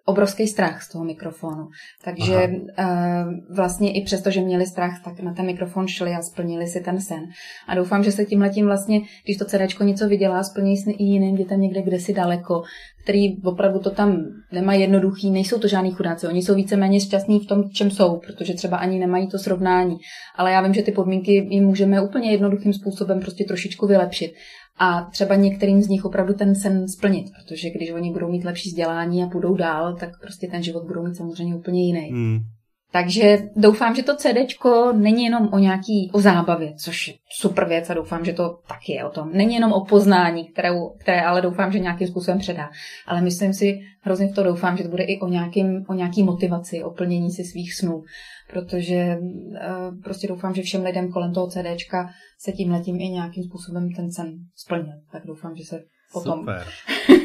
obrovský 0.07 0.47
strach 0.47 0.83
z 0.83 0.89
toho 0.89 1.03
mikrofonu. 1.03 1.67
Takže 2.03 2.47
uh, 2.47 3.55
vlastně 3.55 3.93
i 3.93 4.01
přesto, 4.01 4.31
že 4.31 4.41
měli 4.41 4.65
strach, 4.65 5.03
tak 5.03 5.19
na 5.19 5.33
ten 5.33 5.45
mikrofon 5.45 5.87
šli 5.87 6.11
a 6.11 6.21
splnili 6.21 6.67
si 6.67 6.81
ten 6.81 7.01
sen. 7.01 7.23
A 7.67 7.75
doufám, 7.75 8.03
že 8.03 8.11
se 8.11 8.25
tímhletím 8.25 8.65
vlastně, 8.65 9.01
když 9.23 9.37
to 9.37 9.45
CDčko 9.45 9.83
něco 9.83 10.07
vydělá, 10.07 10.43
splní 10.43 10.77
sny 10.77 10.93
i 10.93 11.03
jiným 11.03 11.35
dětem 11.35 11.61
někde, 11.61 11.81
kde 11.81 11.99
si 11.99 12.13
daleko, 12.13 12.63
který 13.07 13.41
opravdu 13.43 13.79
to 13.79 13.89
tam 13.89 14.23
nemají 14.51 14.81
jednoduchý, 14.81 15.31
nejsou 15.31 15.59
to 15.59 15.67
žádný 15.67 15.91
chudáci, 15.91 16.27
oni 16.27 16.41
jsou 16.41 16.55
víceméně 16.55 16.99
šťastní 16.99 17.39
v 17.39 17.45
tom, 17.45 17.69
čem 17.69 17.91
jsou, 17.91 18.19
protože 18.25 18.53
třeba 18.53 18.77
ani 18.77 18.99
nemají 18.99 19.27
to 19.27 19.37
srovnání. 19.37 19.97
Ale 20.35 20.51
já 20.51 20.61
vím, 20.61 20.73
že 20.73 20.81
ty 20.81 20.91
podmínky 20.91 21.47
jim 21.49 21.65
můžeme 21.65 22.01
úplně 22.01 22.31
jednoduchým 22.31 22.73
způsobem 22.73 23.19
prostě 23.19 23.43
trošičku 23.43 23.87
vylepšit 23.87 24.33
a 24.79 25.01
třeba 25.11 25.35
některým 25.35 25.81
z 25.81 25.87
nich 25.87 26.05
opravdu 26.05 26.33
ten 26.33 26.55
sen 26.55 26.87
splnit, 26.87 27.25
protože 27.35 27.69
když 27.69 27.91
oni 27.91 28.11
budou 28.11 28.31
mít 28.31 28.45
lepší 28.45 28.69
vzdělání 28.69 29.23
a 29.23 29.27
půjdou 29.27 29.55
dál, 29.55 29.95
tak 29.95 30.09
prostě 30.21 30.47
ten 30.47 30.63
život 30.63 30.83
budou 30.87 31.03
mít 31.03 31.15
samozřejmě 31.15 31.55
úplně 31.55 31.85
jiný. 31.85 32.09
Hmm. 32.11 32.39
Takže 32.91 33.37
doufám, 33.55 33.95
že 33.95 34.03
to 34.03 34.15
CDčko 34.15 34.93
není 34.93 35.23
jenom 35.23 35.49
o 35.51 35.59
nějaký 35.59 36.11
o 36.13 36.21
zábavě, 36.21 36.73
což 36.73 37.07
je 37.07 37.13
super 37.39 37.67
věc 37.67 37.89
a 37.89 37.93
doufám, 37.93 38.25
že 38.25 38.33
to 38.33 38.59
taky 38.67 38.93
je 38.93 39.05
o 39.05 39.09
tom. 39.09 39.29
Není 39.33 39.55
jenom 39.55 39.73
o 39.73 39.85
poznání, 39.85 40.47
které, 40.47 40.69
které 40.99 41.21
ale 41.21 41.41
doufám, 41.41 41.71
že 41.71 41.79
nějakým 41.79 42.07
způsobem 42.07 42.39
předá. 42.39 42.69
Ale 43.07 43.21
myslím 43.21 43.53
si, 43.53 43.79
hrozně 44.01 44.27
v 44.27 44.35
to 44.35 44.43
doufám, 44.43 44.77
že 44.77 44.83
to 44.83 44.89
bude 44.89 45.03
i 45.03 45.19
o, 45.19 45.27
nějakým, 45.27 45.85
o 45.87 45.93
nějaký 45.93 46.23
motivaci, 46.23 46.83
o 46.83 46.89
plnění 46.91 47.31
si 47.31 47.43
svých 47.43 47.73
snů. 47.73 48.03
Protože 48.49 49.17
uh, 49.17 50.01
prostě 50.03 50.27
doufám, 50.27 50.53
že 50.53 50.61
všem 50.61 50.83
lidem 50.83 51.11
kolem 51.11 51.33
toho 51.33 51.47
CDčka 51.47 52.09
se 52.39 52.51
tím 52.51 52.71
letím 52.71 52.95
i 52.95 53.09
nějakým 53.09 53.43
způsobem 53.43 53.89
ten 53.95 54.11
sen 54.11 54.33
splnil. 54.55 54.93
Tak 55.11 55.25
doufám, 55.25 55.55
že 55.55 55.63
se 55.63 55.83
potom 56.13 56.39
Super. 56.39 56.67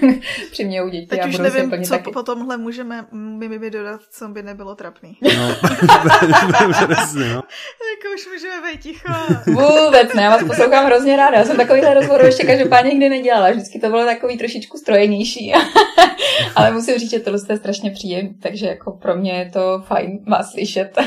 přimějou 0.50 0.88
děti 0.88 1.06
Teď 1.06 1.20
a 1.20 1.26
už 1.26 1.38
nevím, 1.38 1.84
co 1.84 1.90
taky. 1.90 2.10
po 2.10 2.22
tomhle 2.22 2.56
můžeme 2.56 3.06
my, 3.12 3.48
my, 3.48 3.58
my 3.58 3.70
dodat, 3.70 4.00
co 4.10 4.28
by 4.28 4.42
nebylo 4.42 4.74
trapný. 4.74 5.18
No, 5.22 5.54
přesně, 6.94 7.28
no. 7.28 7.34
jako 7.34 8.14
už 8.14 8.28
můžeme 8.32 8.72
být 8.72 8.80
ticho. 8.80 9.12
Vůbec 9.46 10.14
ne, 10.14 10.22
já 10.22 10.30
vás 10.30 10.44
poslouchám 10.44 10.86
hrozně 10.86 11.16
ráda. 11.16 11.38
Já 11.38 11.44
jsem 11.44 11.56
takovýhle 11.56 11.94
rozhovor 11.94 12.24
ještě 12.24 12.44
každopádně 12.46 12.90
nikdy 12.90 13.08
nedělala. 13.08 13.50
Vždycky 13.50 13.80
to 13.80 13.88
bylo 13.88 14.04
takový 14.04 14.38
trošičku 14.38 14.78
strojenější. 14.78 15.52
Ale 16.56 16.72
musím 16.72 16.98
říct, 16.98 17.10
že 17.10 17.20
tohle 17.20 17.40
je 17.48 17.56
strašně 17.56 17.90
příjemné, 17.90 18.34
takže 18.42 18.66
jako 18.66 18.90
pro 18.92 19.16
mě 19.16 19.32
je 19.32 19.50
to 19.50 19.82
fajn 19.86 20.18
vás 20.28 20.50
slyšet 20.50 20.98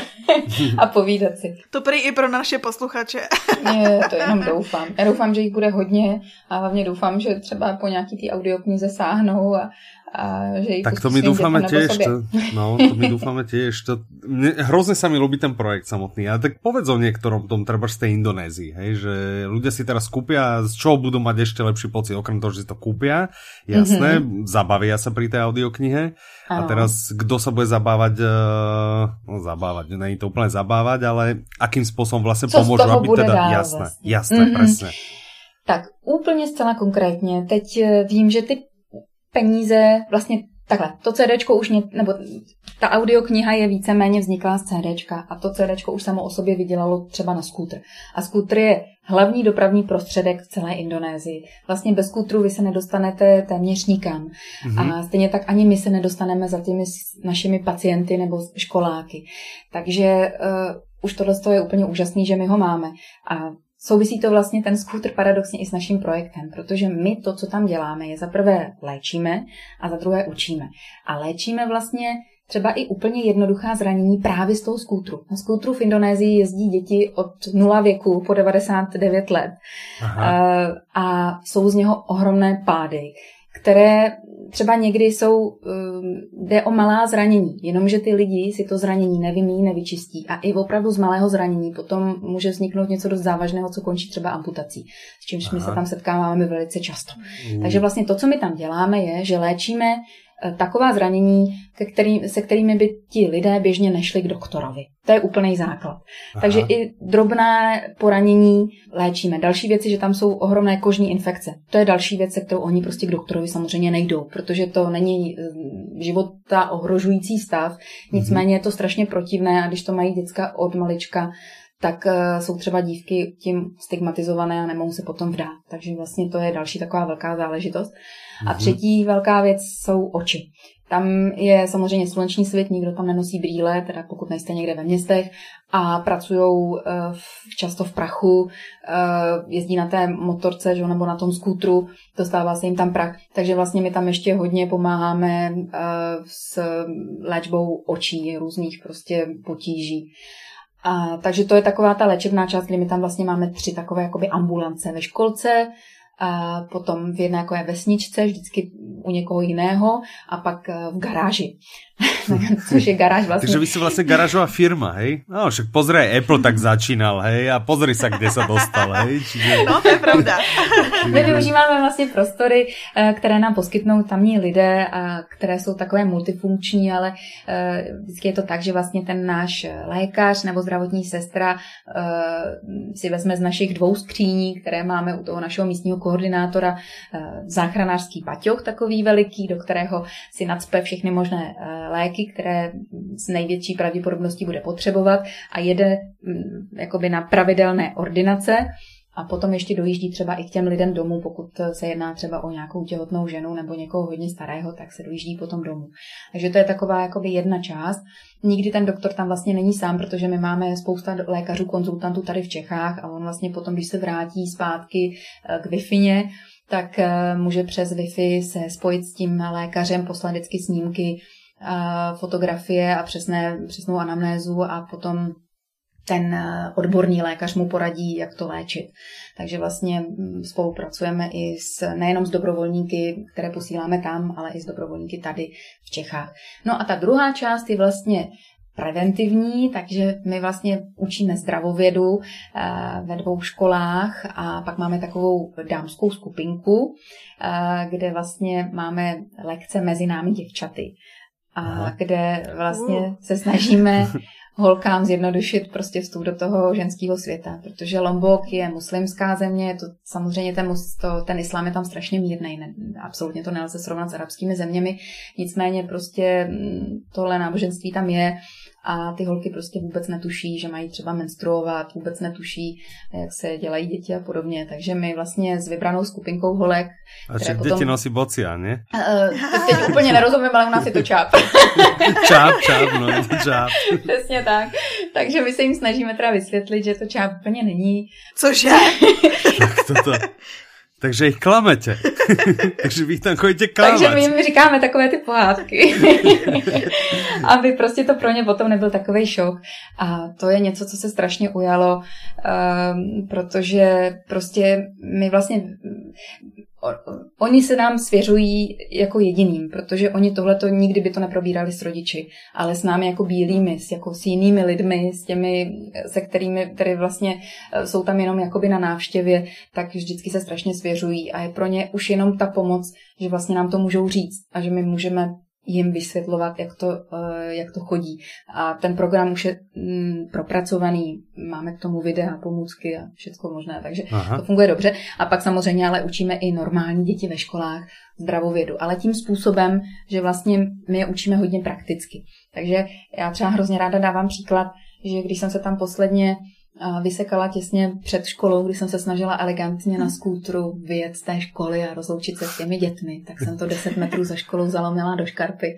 a 0.78 0.86
povídat 0.86 1.38
si. 1.38 1.56
To 1.70 1.80
prý 1.80 2.00
i 2.00 2.12
pro 2.12 2.28
naše 2.28 2.58
posluchače. 2.58 3.20
ne, 3.64 4.00
to 4.10 4.16
jenom 4.16 4.42
doufám. 4.42 4.88
Já 4.98 5.04
doufám, 5.04 5.34
že 5.34 5.40
jich 5.40 5.52
bude 5.52 5.70
hodně 5.70 6.20
a 6.50 6.58
hlavně 6.58 6.84
doufám, 6.84 7.20
že 7.20 7.34
třeba 7.34 7.65
po 7.74 7.88
nějaký 7.88 8.16
té 8.16 8.26
audioknize 8.30 8.88
sáhnou 8.88 9.54
a, 9.54 9.70
a 10.14 10.24
že 10.62 10.86
Tak 10.86 11.02
to 11.02 11.10
my 11.10 11.20
doufáme 11.20 11.66
tiež, 11.66 11.98
to, 11.98 12.12
no, 12.54 12.78
to 12.78 12.94
my 12.94 13.04
doufáme 13.10 13.42
tiež. 13.44 13.74
To, 13.84 14.06
mne, 14.24 14.54
hrozne 14.70 14.94
sa 14.94 15.10
mi 15.10 15.18
ľúbi 15.18 15.36
ten 15.36 15.58
projekt 15.58 15.90
samotný. 15.90 16.30
A 16.30 16.38
tak 16.38 16.62
povedz 16.62 16.88
o 16.88 16.96
niektorom 16.96 17.50
tom 17.50 17.68
treba 17.68 17.90
z 17.90 18.06
tej 18.06 18.10
Indonézii, 18.16 18.70
hej, 18.72 18.90
že 19.02 19.14
ľudia 19.50 19.74
si 19.74 19.82
teraz 19.84 20.08
kúpia, 20.08 20.62
z 20.64 20.72
čoho 20.78 20.96
budú 20.96 21.18
mať 21.18 21.36
ešte 21.44 21.60
lepší 21.66 21.92
pocit, 21.92 22.14
okrem 22.16 22.38
toho, 22.40 22.54
že 22.54 22.64
si 22.64 22.68
to 22.70 22.78
kúpia, 22.78 23.34
jasné, 23.68 24.22
mm-hmm. 24.22 24.48
zabavia 24.48 24.96
sa 24.96 25.10
pri 25.12 25.26
tej 25.28 25.42
audioknihe. 25.42 26.16
A 26.46 26.62
teraz, 26.70 27.10
kdo 27.10 27.42
sa 27.42 27.50
bude 27.50 27.66
zabávať, 27.66 28.22
uh, 28.22 29.10
no 29.26 29.42
zabávať, 29.42 29.98
není 29.98 30.14
to 30.14 30.30
úplne 30.30 30.46
zabávať, 30.46 31.00
ale 31.02 31.24
akým 31.58 31.82
spôsobom 31.82 32.22
vlastne 32.22 32.46
Co 32.46 32.62
pomôžu, 32.62 32.86
aby 32.86 33.08
teda, 33.10 33.34
dál 33.34 33.50
jasné, 33.50 33.78
vlastně. 33.78 34.10
jasné, 34.10 34.38
mm-hmm. 34.38 34.56
presne. 34.56 34.90
Tak 35.66 35.82
úplně 36.04 36.46
zcela 36.46 36.74
konkrétně. 36.74 37.46
Teď 37.48 37.76
eh, 37.76 38.04
vím, 38.04 38.30
že 38.30 38.42
ty 38.42 38.62
peníze 39.32 39.98
vlastně 40.10 40.42
Takhle, 40.68 40.92
to 41.02 41.12
CDčko 41.12 41.56
už, 41.56 41.70
mě, 41.70 41.82
nebo 41.92 42.12
ta 42.80 42.90
audiokniha 42.90 43.52
je 43.52 43.68
víceméně 43.68 44.20
vzniklá 44.20 44.58
z 44.58 44.62
CDčka 44.62 45.16
a 45.28 45.36
to 45.38 45.52
CDčko 45.52 45.92
už 45.92 46.02
samo 46.02 46.22
o 46.22 46.30
sobě 46.30 46.56
vydělalo 46.56 47.04
třeba 47.04 47.34
na 47.34 47.42
skútr. 47.42 47.76
A 48.14 48.22
skútr 48.22 48.58
je 48.58 48.84
hlavní 49.02 49.42
dopravní 49.42 49.82
prostředek 49.82 50.42
v 50.42 50.48
celé 50.48 50.74
Indonésii. 50.74 51.42
Vlastně 51.66 51.92
bez 51.92 52.08
skútru 52.08 52.42
vy 52.42 52.50
se 52.50 52.62
nedostanete 52.62 53.42
téměř 53.42 53.86
nikam. 53.86 54.28
Mm-hmm. 54.66 54.94
A 54.94 55.02
stejně 55.02 55.28
tak 55.28 55.42
ani 55.46 55.64
my 55.64 55.76
se 55.76 55.90
nedostaneme 55.90 56.48
za 56.48 56.60
těmi 56.60 56.84
našimi 57.24 57.58
pacienty 57.58 58.16
nebo 58.16 58.38
školáky. 58.56 59.24
Takže 59.72 60.32
uh, 60.40 60.80
už 61.02 61.14
tohle 61.14 61.34
je 61.50 61.60
úplně 61.60 61.86
úžasný, 61.86 62.26
že 62.26 62.36
my 62.36 62.46
ho 62.46 62.58
máme. 62.58 62.88
A 63.30 63.34
Souvisí 63.86 64.20
to 64.20 64.30
vlastně 64.30 64.62
ten 64.62 64.76
skútr 64.76 65.10
paradoxně 65.10 65.60
i 65.60 65.66
s 65.66 65.72
naším 65.72 65.98
projektem, 65.98 66.50
protože 66.54 66.88
my 66.88 67.16
to, 67.16 67.36
co 67.36 67.46
tam 67.46 67.66
děláme, 67.66 68.06
je 68.06 68.18
za 68.18 68.26
prvé 68.26 68.72
léčíme 68.82 69.44
a 69.80 69.88
za 69.88 69.96
druhé 69.96 70.26
učíme. 70.26 70.64
A 71.06 71.18
léčíme 71.18 71.68
vlastně 71.68 72.08
třeba 72.48 72.70
i 72.70 72.86
úplně 72.86 73.22
jednoduchá 73.22 73.74
zranění 73.74 74.16
právě 74.16 74.56
z 74.56 74.60
toho 74.60 74.78
skútru. 74.78 75.20
Na 75.30 75.36
skútru 75.36 75.74
v 75.74 75.80
Indonésii 75.80 76.38
jezdí 76.38 76.68
děti 76.68 77.12
od 77.14 77.32
0 77.54 77.80
věku 77.80 78.22
po 78.26 78.34
99 78.34 79.30
let 79.30 79.50
Aha. 80.02 80.32
Eh, 80.32 80.72
a 80.94 81.38
jsou 81.44 81.70
z 81.70 81.74
něho 81.74 82.02
ohromné 82.02 82.62
pády, 82.66 83.12
které 83.60 84.12
třeba 84.50 84.74
někdy 84.74 85.04
jsou, 85.04 85.48
um, 85.48 85.56
jde 86.46 86.62
o 86.62 86.70
malá 86.70 87.06
zranění, 87.06 87.56
jenomže 87.62 87.98
ty 87.98 88.14
lidi 88.14 88.52
si 88.52 88.64
to 88.64 88.78
zranění 88.78 89.18
nevymí, 89.18 89.62
nevyčistí 89.62 90.26
a 90.28 90.36
i 90.36 90.52
opravdu 90.52 90.90
z 90.90 90.98
malého 90.98 91.28
zranění 91.28 91.72
potom 91.72 92.16
může 92.20 92.50
vzniknout 92.50 92.88
něco 92.88 93.08
dost 93.08 93.20
závažného, 93.20 93.70
co 93.70 93.80
končí 93.80 94.10
třeba 94.10 94.30
amputací, 94.30 94.86
s 95.20 95.26
čímž 95.26 95.46
Aha. 95.46 95.54
my 95.54 95.60
se 95.60 95.74
tam 95.74 95.86
setkáváme 95.86 96.46
velice 96.46 96.80
často. 96.80 97.12
Mm. 97.54 97.62
Takže 97.62 97.80
vlastně 97.80 98.04
to, 98.04 98.14
co 98.14 98.26
my 98.26 98.38
tam 98.38 98.54
děláme, 98.54 98.98
je, 98.98 99.24
že 99.24 99.38
léčíme 99.38 99.96
taková 100.56 100.92
zranění, 100.92 101.46
ke 101.76 101.84
který, 101.84 102.28
se 102.28 102.42
kterými 102.42 102.74
by 102.74 102.96
ti 103.10 103.26
lidé 103.26 103.60
běžně 103.60 103.90
nešli 103.90 104.22
k 104.22 104.28
doktorovi. 104.28 104.82
To 105.06 105.12
je 105.12 105.20
úplný 105.20 105.56
základ. 105.56 105.96
Aha. 106.34 106.40
Takže 106.40 106.60
i 106.60 106.94
drobné 107.00 107.82
poranění 107.98 108.66
léčíme. 108.92 109.38
Další 109.38 109.68
věc 109.68 109.84
je, 109.84 109.90
že 109.90 109.98
tam 109.98 110.14
jsou 110.14 110.32
ohromné 110.32 110.76
kožní 110.76 111.10
infekce. 111.10 111.50
To 111.70 111.78
je 111.78 111.84
další 111.84 112.16
věc, 112.16 112.32
se 112.32 112.40
kterou 112.40 112.60
oni 112.60 112.82
prostě 112.82 113.06
k 113.06 113.10
doktorovi 113.10 113.48
samozřejmě 113.48 113.90
nejdou, 113.90 114.24
protože 114.24 114.66
to 114.66 114.90
není 114.90 115.36
eh, 115.38 115.42
života 116.04 116.70
ohrožující 116.70 117.38
stav. 117.38 117.76
Nicméně 118.12 118.54
je 118.54 118.60
to 118.60 118.70
strašně 118.70 119.06
protivné 119.06 119.64
a 119.64 119.68
když 119.68 119.82
to 119.82 119.92
mají 119.92 120.12
děcka 120.12 120.58
od 120.58 120.74
malička, 120.74 121.30
tak 121.80 122.04
uh, 122.06 122.40
jsou 122.40 122.58
třeba 122.58 122.80
dívky 122.80 123.36
tím 123.40 123.70
stigmatizované 123.80 124.62
a 124.62 124.66
nemohou 124.66 124.92
se 124.92 125.02
potom 125.02 125.32
vdát. 125.32 125.56
Takže 125.68 125.94
vlastně 125.94 126.28
to 126.28 126.38
je 126.38 126.52
další 126.52 126.78
taková 126.78 127.04
velká 127.04 127.36
záležitost. 127.36 127.92
A 128.46 128.50
mhm. 128.50 128.58
třetí 128.58 129.04
velká 129.04 129.42
věc 129.42 129.58
jsou 129.82 130.06
oči. 130.06 130.38
Tam 130.88 131.08
je 131.36 131.68
samozřejmě 131.68 132.06
sluneční 132.06 132.44
svět, 132.44 132.70
nikdo 132.70 132.92
tam 132.92 133.06
nenosí 133.06 133.38
brýle, 133.38 133.82
teda 133.82 134.02
pokud 134.02 134.30
nejste 134.30 134.52
někde 134.52 134.74
ve 134.74 134.84
městech 134.84 135.30
a 135.72 135.98
pracují 135.98 136.76
eh, 136.86 136.92
často 137.58 137.84
v 137.84 137.92
prachu, 137.92 138.48
eh, 138.88 138.94
jezdí 139.48 139.76
na 139.76 139.86
té 139.86 140.06
motorce 140.06 140.76
že, 140.76 140.86
nebo 140.86 141.06
na 141.06 141.16
tom 141.16 141.32
skútru, 141.32 141.88
dostává 142.16 142.56
se 142.56 142.66
jim 142.66 142.76
tam 142.76 142.92
prach. 142.92 143.16
Takže 143.34 143.54
vlastně 143.54 143.82
my 143.82 143.90
tam 143.90 144.08
ještě 144.08 144.34
hodně 144.34 144.66
pomáháme 144.66 145.54
eh, 145.54 145.78
s 146.26 146.62
léčbou 147.20 147.74
očí, 147.74 148.36
různých 148.36 148.80
prostě 148.82 149.26
potíží. 149.44 150.12
A, 150.86 151.16
takže 151.16 151.44
to 151.44 151.54
je 151.54 151.62
taková 151.62 151.94
ta 151.94 152.06
léčebná 152.06 152.46
část, 152.46 152.66
kdy 152.66 152.76
my 152.76 152.86
tam 152.86 153.00
vlastně 153.00 153.24
máme 153.24 153.50
tři 153.50 153.74
takové 153.74 154.02
jakoby 154.02 154.28
ambulance 154.28 154.92
ve 154.92 155.02
školce, 155.02 155.68
a 156.18 156.60
potom 156.72 157.12
v 157.12 157.20
jedné 157.20 157.38
jako 157.38 157.54
je 157.54 157.64
vesničce, 157.64 158.26
vždycky 158.26 158.70
u 159.04 159.10
někoho 159.10 159.40
jiného 159.40 160.00
a 160.28 160.36
pak 160.36 160.68
v 160.68 160.98
garáži. 160.98 161.58
což 162.68 162.86
je 162.86 162.94
garáž 162.94 163.26
vlastně. 163.26 163.46
Takže 163.46 163.58
vy 163.58 163.66
si 163.66 163.78
vlastně 163.78 164.04
garážová 164.04 164.46
firma, 164.46 164.90
hej? 164.90 165.24
No, 165.28 165.50
však 165.50 165.66
pozri, 165.72 166.18
Apple 166.18 166.38
tak 166.38 166.58
začínal, 166.58 167.20
hej, 167.20 167.50
a 167.50 167.60
pozri 167.60 167.94
se, 167.94 168.10
kde 168.10 168.30
se 168.30 168.40
dostal, 168.48 168.92
hej? 168.92 169.20
Čiže... 169.32 169.56
No, 169.66 169.80
to 169.80 169.88
je 169.88 169.98
pravda. 169.98 170.38
My 171.12 171.22
využíváme 171.22 171.80
vlastně 171.80 172.06
prostory, 172.06 172.66
eh, 172.96 173.14
které 173.16 173.38
nám 173.38 173.54
poskytnou 173.54 174.02
tamní 174.02 174.38
lidé, 174.38 174.86
a 174.86 175.22
které 175.22 175.58
jsou 175.58 175.74
takové 175.74 176.04
multifunkční, 176.04 176.92
ale 176.92 177.14
eh, 177.48 177.84
vždycky 178.02 178.28
je 178.28 178.34
to 178.34 178.42
tak, 178.42 178.62
že 178.62 178.72
vlastně 178.72 179.02
ten 179.02 179.26
náš 179.26 179.66
lékař 179.86 180.44
nebo 180.44 180.62
zdravotní 180.62 181.04
sestra 181.04 181.56
eh, 181.56 182.00
si 182.94 183.10
vezme 183.10 183.36
z 183.36 183.40
našich 183.40 183.74
dvou 183.74 183.94
skříní, 183.94 184.60
které 184.60 184.84
máme 184.84 185.18
u 185.18 185.24
toho 185.24 185.40
našeho 185.40 185.66
místního 185.66 185.98
koordinátora, 186.06 186.76
záchranářský 187.46 188.22
paťoch 188.26 188.62
takový 188.62 189.02
veliký, 189.02 189.46
do 189.46 189.56
kterého 189.56 190.04
si 190.32 190.46
nadspe 190.46 190.82
všechny 190.82 191.10
možné 191.10 191.54
léky, 191.90 192.32
které 192.32 192.72
s 193.16 193.28
největší 193.28 193.74
pravděpodobností 193.74 194.44
bude 194.44 194.60
potřebovat 194.60 195.20
a 195.52 195.60
jede 195.60 195.96
mm, 196.22 196.68
jakoby 196.78 197.08
na 197.08 197.22
pravidelné 197.22 197.92
ordinace 197.96 198.56
a 199.16 199.24
potom 199.24 199.52
ještě 199.52 199.76
dojíždí 199.76 200.10
třeba 200.10 200.34
i 200.34 200.44
k 200.44 200.50
těm 200.50 200.66
lidem 200.66 200.94
domů, 200.94 201.20
pokud 201.20 201.50
se 201.72 201.86
jedná 201.86 202.14
třeba 202.14 202.44
o 202.44 202.50
nějakou 202.50 202.84
těhotnou 202.84 203.28
ženu 203.28 203.54
nebo 203.54 203.74
někoho 203.74 204.06
hodně 204.06 204.30
starého, 204.30 204.72
tak 204.72 204.92
se 204.92 205.02
dojíždí 205.02 205.36
potom 205.36 205.62
domů. 205.62 205.86
Takže 206.32 206.50
to 206.50 206.58
je 206.58 206.64
taková 206.64 207.02
jakoby 207.02 207.28
jedna 207.28 207.62
část. 207.62 207.98
Nikdy 208.42 208.70
ten 208.70 208.86
doktor 208.86 209.12
tam 209.12 209.26
vlastně 209.26 209.54
není 209.54 209.72
sám, 209.72 209.98
protože 209.98 210.28
my 210.28 210.38
máme 210.38 210.76
spousta 210.76 211.16
lékařů, 211.26 211.64
konzultantů 211.64 212.22
tady 212.22 212.42
v 212.42 212.48
Čechách 212.48 213.04
a 213.04 213.10
on 213.10 213.22
vlastně 213.22 213.50
potom, 213.50 213.74
když 213.74 213.88
se 213.88 213.98
vrátí 213.98 214.46
zpátky 214.46 215.16
eh, 215.48 215.58
k 215.58 215.66
Wi-Fi, 215.66 216.28
tak 216.68 216.98
eh, 216.98 217.36
může 217.36 217.64
přes 217.64 217.92
Wi-Fi 217.92 218.40
se 218.40 218.70
spojit 218.70 219.04
s 219.04 219.14
tím 219.14 219.40
lékařem, 219.52 220.06
poslat 220.06 220.30
vždycky 220.30 220.58
snímky 220.58 221.20
fotografie 222.14 222.96
a 222.96 223.02
přesné, 223.02 223.58
přesnou 223.68 223.96
anamnézu 223.96 224.62
a 224.62 224.86
potom 224.90 225.32
ten 226.08 226.34
eh, 226.34 226.72
odborný 226.74 227.22
lékař 227.22 227.54
mu 227.54 227.68
poradí, 227.68 228.16
jak 228.16 228.34
to 228.34 228.48
léčit. 228.48 228.86
Takže 229.36 229.58
vlastně 229.58 230.00
mm, 230.00 230.44
spolupracujeme 230.44 231.28
i 231.32 231.56
s, 231.58 231.94
nejenom 231.94 232.26
s 232.26 232.30
dobrovolníky, 232.30 233.24
které 233.32 233.50
posíláme 233.50 234.02
tam, 234.02 234.34
ale 234.36 234.50
i 234.52 234.60
s 234.60 234.66
dobrovolníky 234.66 235.18
tady 235.18 235.48
v 235.84 235.90
Čechách. 235.90 236.34
No 236.64 236.80
a 236.80 236.84
ta 236.84 236.94
druhá 236.94 237.32
část 237.32 237.70
je 237.70 237.76
vlastně 237.76 238.28
preventivní, 238.76 239.70
takže 239.70 240.14
my 240.26 240.40
vlastně 240.40 240.82
učíme 240.96 241.36
zdravovědu 241.36 242.20
eh, 242.20 243.02
ve 243.04 243.16
dvou 243.16 243.40
školách 243.40 244.26
a 244.36 244.62
pak 244.62 244.78
máme 244.78 244.98
takovou 244.98 245.54
dámskou 245.68 246.10
skupinku, 246.10 246.94
eh, 247.40 247.86
kde 247.90 248.12
vlastně 248.12 248.70
máme 248.72 249.16
lekce 249.44 249.80
mezi 249.80 250.06
námi 250.06 250.30
děvčaty 250.30 250.94
a 251.54 251.60
Aha. 251.60 251.94
kde 251.96 252.42
vlastně 252.56 253.16
se 253.20 253.36
snažíme 253.36 254.06
holkám 254.58 255.04
zjednodušit 255.04 255.72
prostě 255.72 256.00
vstup 256.00 256.22
do 256.22 256.34
toho 256.34 256.74
ženského 256.74 257.16
světa, 257.18 257.60
protože 257.62 258.00
Lombok 258.00 258.52
je 258.52 258.68
muslimská 258.68 259.36
země, 259.36 259.76
to 259.80 259.86
samozřejmě 260.04 260.52
ten, 260.52 260.74
to, 261.00 261.24
ten 261.24 261.38
islám 261.38 261.66
je 261.66 261.72
tam 261.72 261.84
strašně 261.84 262.20
mírný, 262.20 262.56
ne, 262.56 262.74
absolutně 263.02 263.42
to 263.42 263.50
nelze 263.50 263.78
srovnat 263.78 264.10
s 264.10 264.14
arabskými 264.14 264.56
zeměmi, 264.56 264.98
nicméně 265.38 265.82
prostě 265.82 266.48
mm, 266.50 266.86
tohle 267.14 267.38
náboženství 267.38 267.92
tam 267.92 268.08
je 268.08 268.36
a 268.86 269.12
ty 269.12 269.24
holky 269.24 269.50
prostě 269.50 269.80
vůbec 269.80 270.08
netuší, 270.08 270.58
že 270.58 270.68
mají 270.68 270.90
třeba 270.90 271.12
menstruovat, 271.12 271.94
vůbec 271.94 272.20
netuší, 272.20 272.82
jak 273.20 273.32
se 273.32 273.56
dělají 273.58 273.86
děti 273.86 274.14
a 274.14 274.20
podobně. 274.20 274.66
Takže 274.68 274.94
my 274.94 275.14
vlastně 275.14 275.60
s 275.60 275.68
vybranou 275.68 276.04
skupinkou 276.04 276.54
holek... 276.54 276.86
A 277.28 277.38
že 277.38 277.54
potom... 277.54 277.72
děti 277.72 277.84
nosí 277.84 278.08
bocia, 278.08 278.56
ne? 278.56 278.84
Uh, 278.94 279.66
teď 279.66 279.88
úplně 279.88 280.12
nerozumím, 280.12 280.50
ale 280.54 280.66
u 280.66 280.70
nás 280.70 280.86
je 280.86 280.92
to 280.92 281.02
čáp. 281.02 281.28
čáp, 282.26 282.60
čáp, 282.60 283.00
no 283.00 283.08
je 283.08 283.24
to 283.24 283.36
čáp. 283.44 283.70
Přesně 284.02 284.42
tak. 284.42 284.68
Takže 285.14 285.40
my 285.40 285.52
se 285.52 285.62
jim 285.62 285.74
snažíme 285.74 286.14
teda 286.14 286.30
vysvětlit, 286.30 286.84
že 286.84 286.94
to 286.94 287.06
čáp 287.06 287.32
úplně 287.40 287.62
není. 287.62 288.06
Cože? 288.36 288.70
tak 289.58 289.86
to, 289.86 290.12
takže 291.00 291.28
ich 291.28 291.38
klamete. 291.38 291.98
Takže 292.82 293.04
vy 293.04 293.18
tam 293.18 293.36
chodíte 293.36 293.66
klamat. 293.66 294.00
Takže 294.00 294.14
my 294.14 294.20
jim 294.20 294.42
říkáme 294.42 294.80
takové 294.80 295.08
ty 295.08 295.16
pohádky. 295.16 295.94
Aby 297.44 297.72
prostě 297.72 298.04
to 298.04 298.14
pro 298.14 298.30
ně 298.30 298.44
potom 298.44 298.68
nebyl 298.68 298.90
takový 298.90 299.26
šok. 299.26 299.54
A 299.98 300.28
to 300.40 300.50
je 300.50 300.58
něco, 300.58 300.86
co 300.86 300.96
se 300.96 301.08
strašně 301.08 301.50
ujalo, 301.50 301.96
um, 301.96 303.28
protože 303.28 304.18
prostě 304.28 304.86
my 305.18 305.30
vlastně 305.30 305.62
oni 307.38 307.62
se 307.62 307.76
nám 307.76 307.98
svěřují 307.98 308.78
jako 308.90 309.20
jediným, 309.20 309.68
protože 309.68 310.10
oni 310.10 310.30
tohleto 310.30 310.68
nikdy 310.68 311.00
by 311.00 311.10
to 311.10 311.20
neprobírali 311.20 311.72
s 311.72 311.82
rodiči, 311.82 312.28
ale 312.54 312.74
s 312.74 312.82
námi 312.82 313.06
jako 313.06 313.24
bílými, 313.24 313.78
s, 313.78 313.92
jako 313.92 314.14
s 314.14 314.26
jinými 314.26 314.64
lidmi, 314.64 315.10
s 315.14 315.24
těmi, 315.24 315.72
se 316.06 316.20
kterými 316.20 316.70
které 316.74 316.96
vlastně 316.96 317.40
eh, 317.72 317.86
jsou 317.86 318.02
tam 318.02 318.20
jenom 318.20 318.38
jakoby 318.38 318.68
na 318.68 318.78
návštěvě, 318.78 319.46
tak 319.74 319.94
vždycky 319.94 320.30
se 320.30 320.40
strašně 320.40 320.74
svěřují 320.74 321.32
a 321.32 321.42
je 321.42 321.48
pro 321.48 321.66
ně 321.66 321.88
už 321.92 322.10
jenom 322.10 322.38
ta 322.38 322.46
pomoc, 322.46 322.92
že 323.20 323.28
vlastně 323.28 323.54
nám 323.54 323.70
to 323.70 323.78
můžou 323.78 324.08
říct 324.08 324.44
a 324.52 324.60
že 324.60 324.70
my 324.70 324.82
můžeme 324.82 325.28
jim 325.66 325.92
vysvětlovat, 325.92 326.58
jak 326.58 326.74
to, 326.74 326.90
eh, 326.90 327.54
jak 327.54 327.72
to 327.72 327.80
chodí. 327.80 328.18
A 328.54 328.74
ten 328.74 328.96
program 328.96 329.32
už 329.32 329.44
je 329.44 329.60
mm, 329.76 330.28
propracovaný, 330.32 331.22
máme 331.50 331.72
k 331.72 331.80
tomu 331.80 332.00
videa, 332.00 332.38
pomůcky 332.42 332.98
a 332.98 333.02
všechno 333.14 333.50
možné, 333.50 333.80
takže 333.82 334.02
Aha. 334.10 334.38
to 334.38 334.44
funguje 334.44 334.68
dobře. 334.68 334.92
A 335.18 335.26
pak 335.26 335.42
samozřejmě 335.42 335.88
ale 335.88 336.02
učíme 336.02 336.34
i 336.34 336.52
normální 336.52 337.04
děti 337.04 337.28
ve 337.28 337.36
školách 337.36 337.88
zdravovědu, 338.18 338.82
ale 338.82 338.96
tím 338.96 339.14
způsobem, 339.14 339.80
že 340.10 340.20
vlastně 340.20 340.66
my 340.88 340.98
je 340.98 341.06
učíme 341.06 341.36
hodně 341.36 341.60
prakticky. 341.60 342.24
Takže 342.54 342.86
já 343.18 343.30
třeba 343.30 343.50
hrozně 343.50 343.78
ráda 343.78 343.98
dávám 343.98 344.28
příklad, 344.28 344.66
že 345.04 345.22
když 345.22 345.38
jsem 345.38 345.50
se 345.50 345.58
tam 345.58 345.76
posledně 345.76 346.36
vysekala 347.02 347.48
těsně 347.48 347.92
před 348.02 348.26
školou, 348.26 348.64
kdy 348.64 348.74
jsem 348.74 348.88
se 348.88 348.98
snažila 348.98 349.38
elegantně 349.40 349.98
na 349.98 350.10
skútru 350.10 350.80
vyjet 350.84 351.16
z 351.16 351.22
té 351.22 351.40
školy 351.40 351.84
a 351.84 351.94
rozloučit 351.94 352.38
se 352.38 352.44
s 352.44 352.58
těmi 352.58 352.76
dětmi, 352.76 353.22
tak 353.26 353.40
jsem 353.40 353.58
to 353.58 353.66
10 353.66 353.96
metrů 353.96 354.24
za 354.24 354.36
školou 354.36 354.66
zalomila 354.66 355.14
do 355.14 355.26
škarpy. 355.26 355.76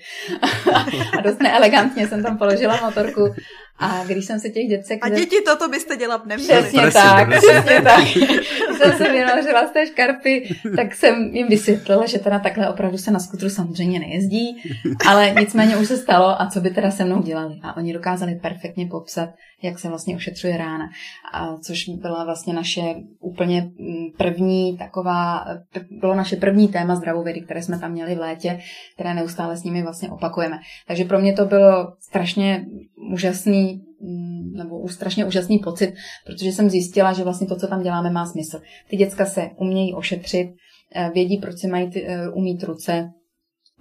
a 1.18 1.20
dost 1.20 1.40
neelegantně 1.40 2.08
jsem 2.08 2.22
tam 2.22 2.38
položila 2.38 2.80
motorku 2.84 3.34
a 3.78 4.04
když 4.04 4.24
jsem 4.24 4.40
se 4.40 4.48
těch 4.48 4.68
děcek... 4.68 4.98
A 5.02 5.08
děti 5.08 5.36
toto 5.46 5.68
byste 5.68 5.96
dělat 5.96 6.26
neměli. 6.26 6.62
Přesně 6.62 6.80
presím, 6.80 7.02
tak, 7.02 7.28
přesně 7.28 7.82
tak. 7.82 8.04
Když 8.04 8.78
jsem 8.78 8.92
se 8.92 9.12
vynořila 9.12 9.66
z 9.66 9.70
té 9.70 9.86
škarpy, 9.86 10.54
tak 10.76 10.94
jsem 10.94 11.30
jim 11.32 11.48
vysvětlila, 11.48 12.06
že 12.06 12.18
teda 12.18 12.38
takhle 12.38 12.70
opravdu 12.70 12.98
se 12.98 13.10
na 13.10 13.18
skutru 13.18 13.50
samozřejmě 13.50 13.98
nejezdí, 14.00 14.62
ale 15.08 15.34
nicméně 15.40 15.76
už 15.76 15.88
se 15.88 15.96
stalo 15.96 16.42
a 16.42 16.46
co 16.46 16.60
by 16.60 16.70
teda 16.70 16.90
se 16.90 17.04
mnou 17.04 17.22
dělali. 17.22 17.54
A 17.62 17.76
oni 17.76 17.92
dokázali 17.92 18.34
perfektně 18.34 18.86
popsat, 18.86 19.30
jak 19.62 19.78
se 19.78 19.88
vlastně 19.88 20.16
ošetřuje 20.16 20.56
rána. 20.56 20.84
A 21.32 21.56
což 21.56 21.88
byla 21.88 22.24
vlastně 22.24 22.54
naše 22.54 22.82
úplně 23.20 23.60
mm, 23.60 24.06
první 24.18 24.78
taková, 24.78 25.44
bylo 25.90 26.14
naše 26.14 26.36
první 26.36 26.68
téma 26.68 26.96
zdravovědy, 26.96 27.40
které 27.40 27.62
jsme 27.62 27.78
tam 27.78 27.92
měli 27.92 28.14
v 28.14 28.18
létě, 28.18 28.58
které 28.94 29.14
neustále 29.14 29.56
s 29.56 29.64
nimi 29.64 29.82
vlastně 29.82 30.10
opakujeme. 30.10 30.58
Takže 30.86 31.04
pro 31.04 31.18
mě 31.18 31.32
to 31.32 31.44
bylo 31.44 31.92
strašně 32.00 32.64
úžasný 33.12 33.82
mm, 34.00 34.52
nebo 34.52 34.88
strašně 34.88 35.24
úžasný 35.24 35.58
pocit, 35.58 35.94
protože 36.26 36.52
jsem 36.52 36.70
zjistila, 36.70 37.12
že 37.12 37.24
vlastně 37.24 37.46
to, 37.46 37.56
co 37.56 37.66
tam 37.66 37.82
děláme, 37.82 38.10
má 38.10 38.26
smysl. 38.26 38.60
Ty 38.90 38.96
děcka 38.96 39.24
se 39.24 39.50
umějí 39.56 39.94
ošetřit, 39.94 40.48
eh, 40.94 41.10
vědí, 41.14 41.38
proč 41.38 41.58
si 41.58 41.68
mají 41.68 41.90
ty, 41.90 42.06
eh, 42.06 42.28
umít 42.28 42.62
ruce, 42.62 43.10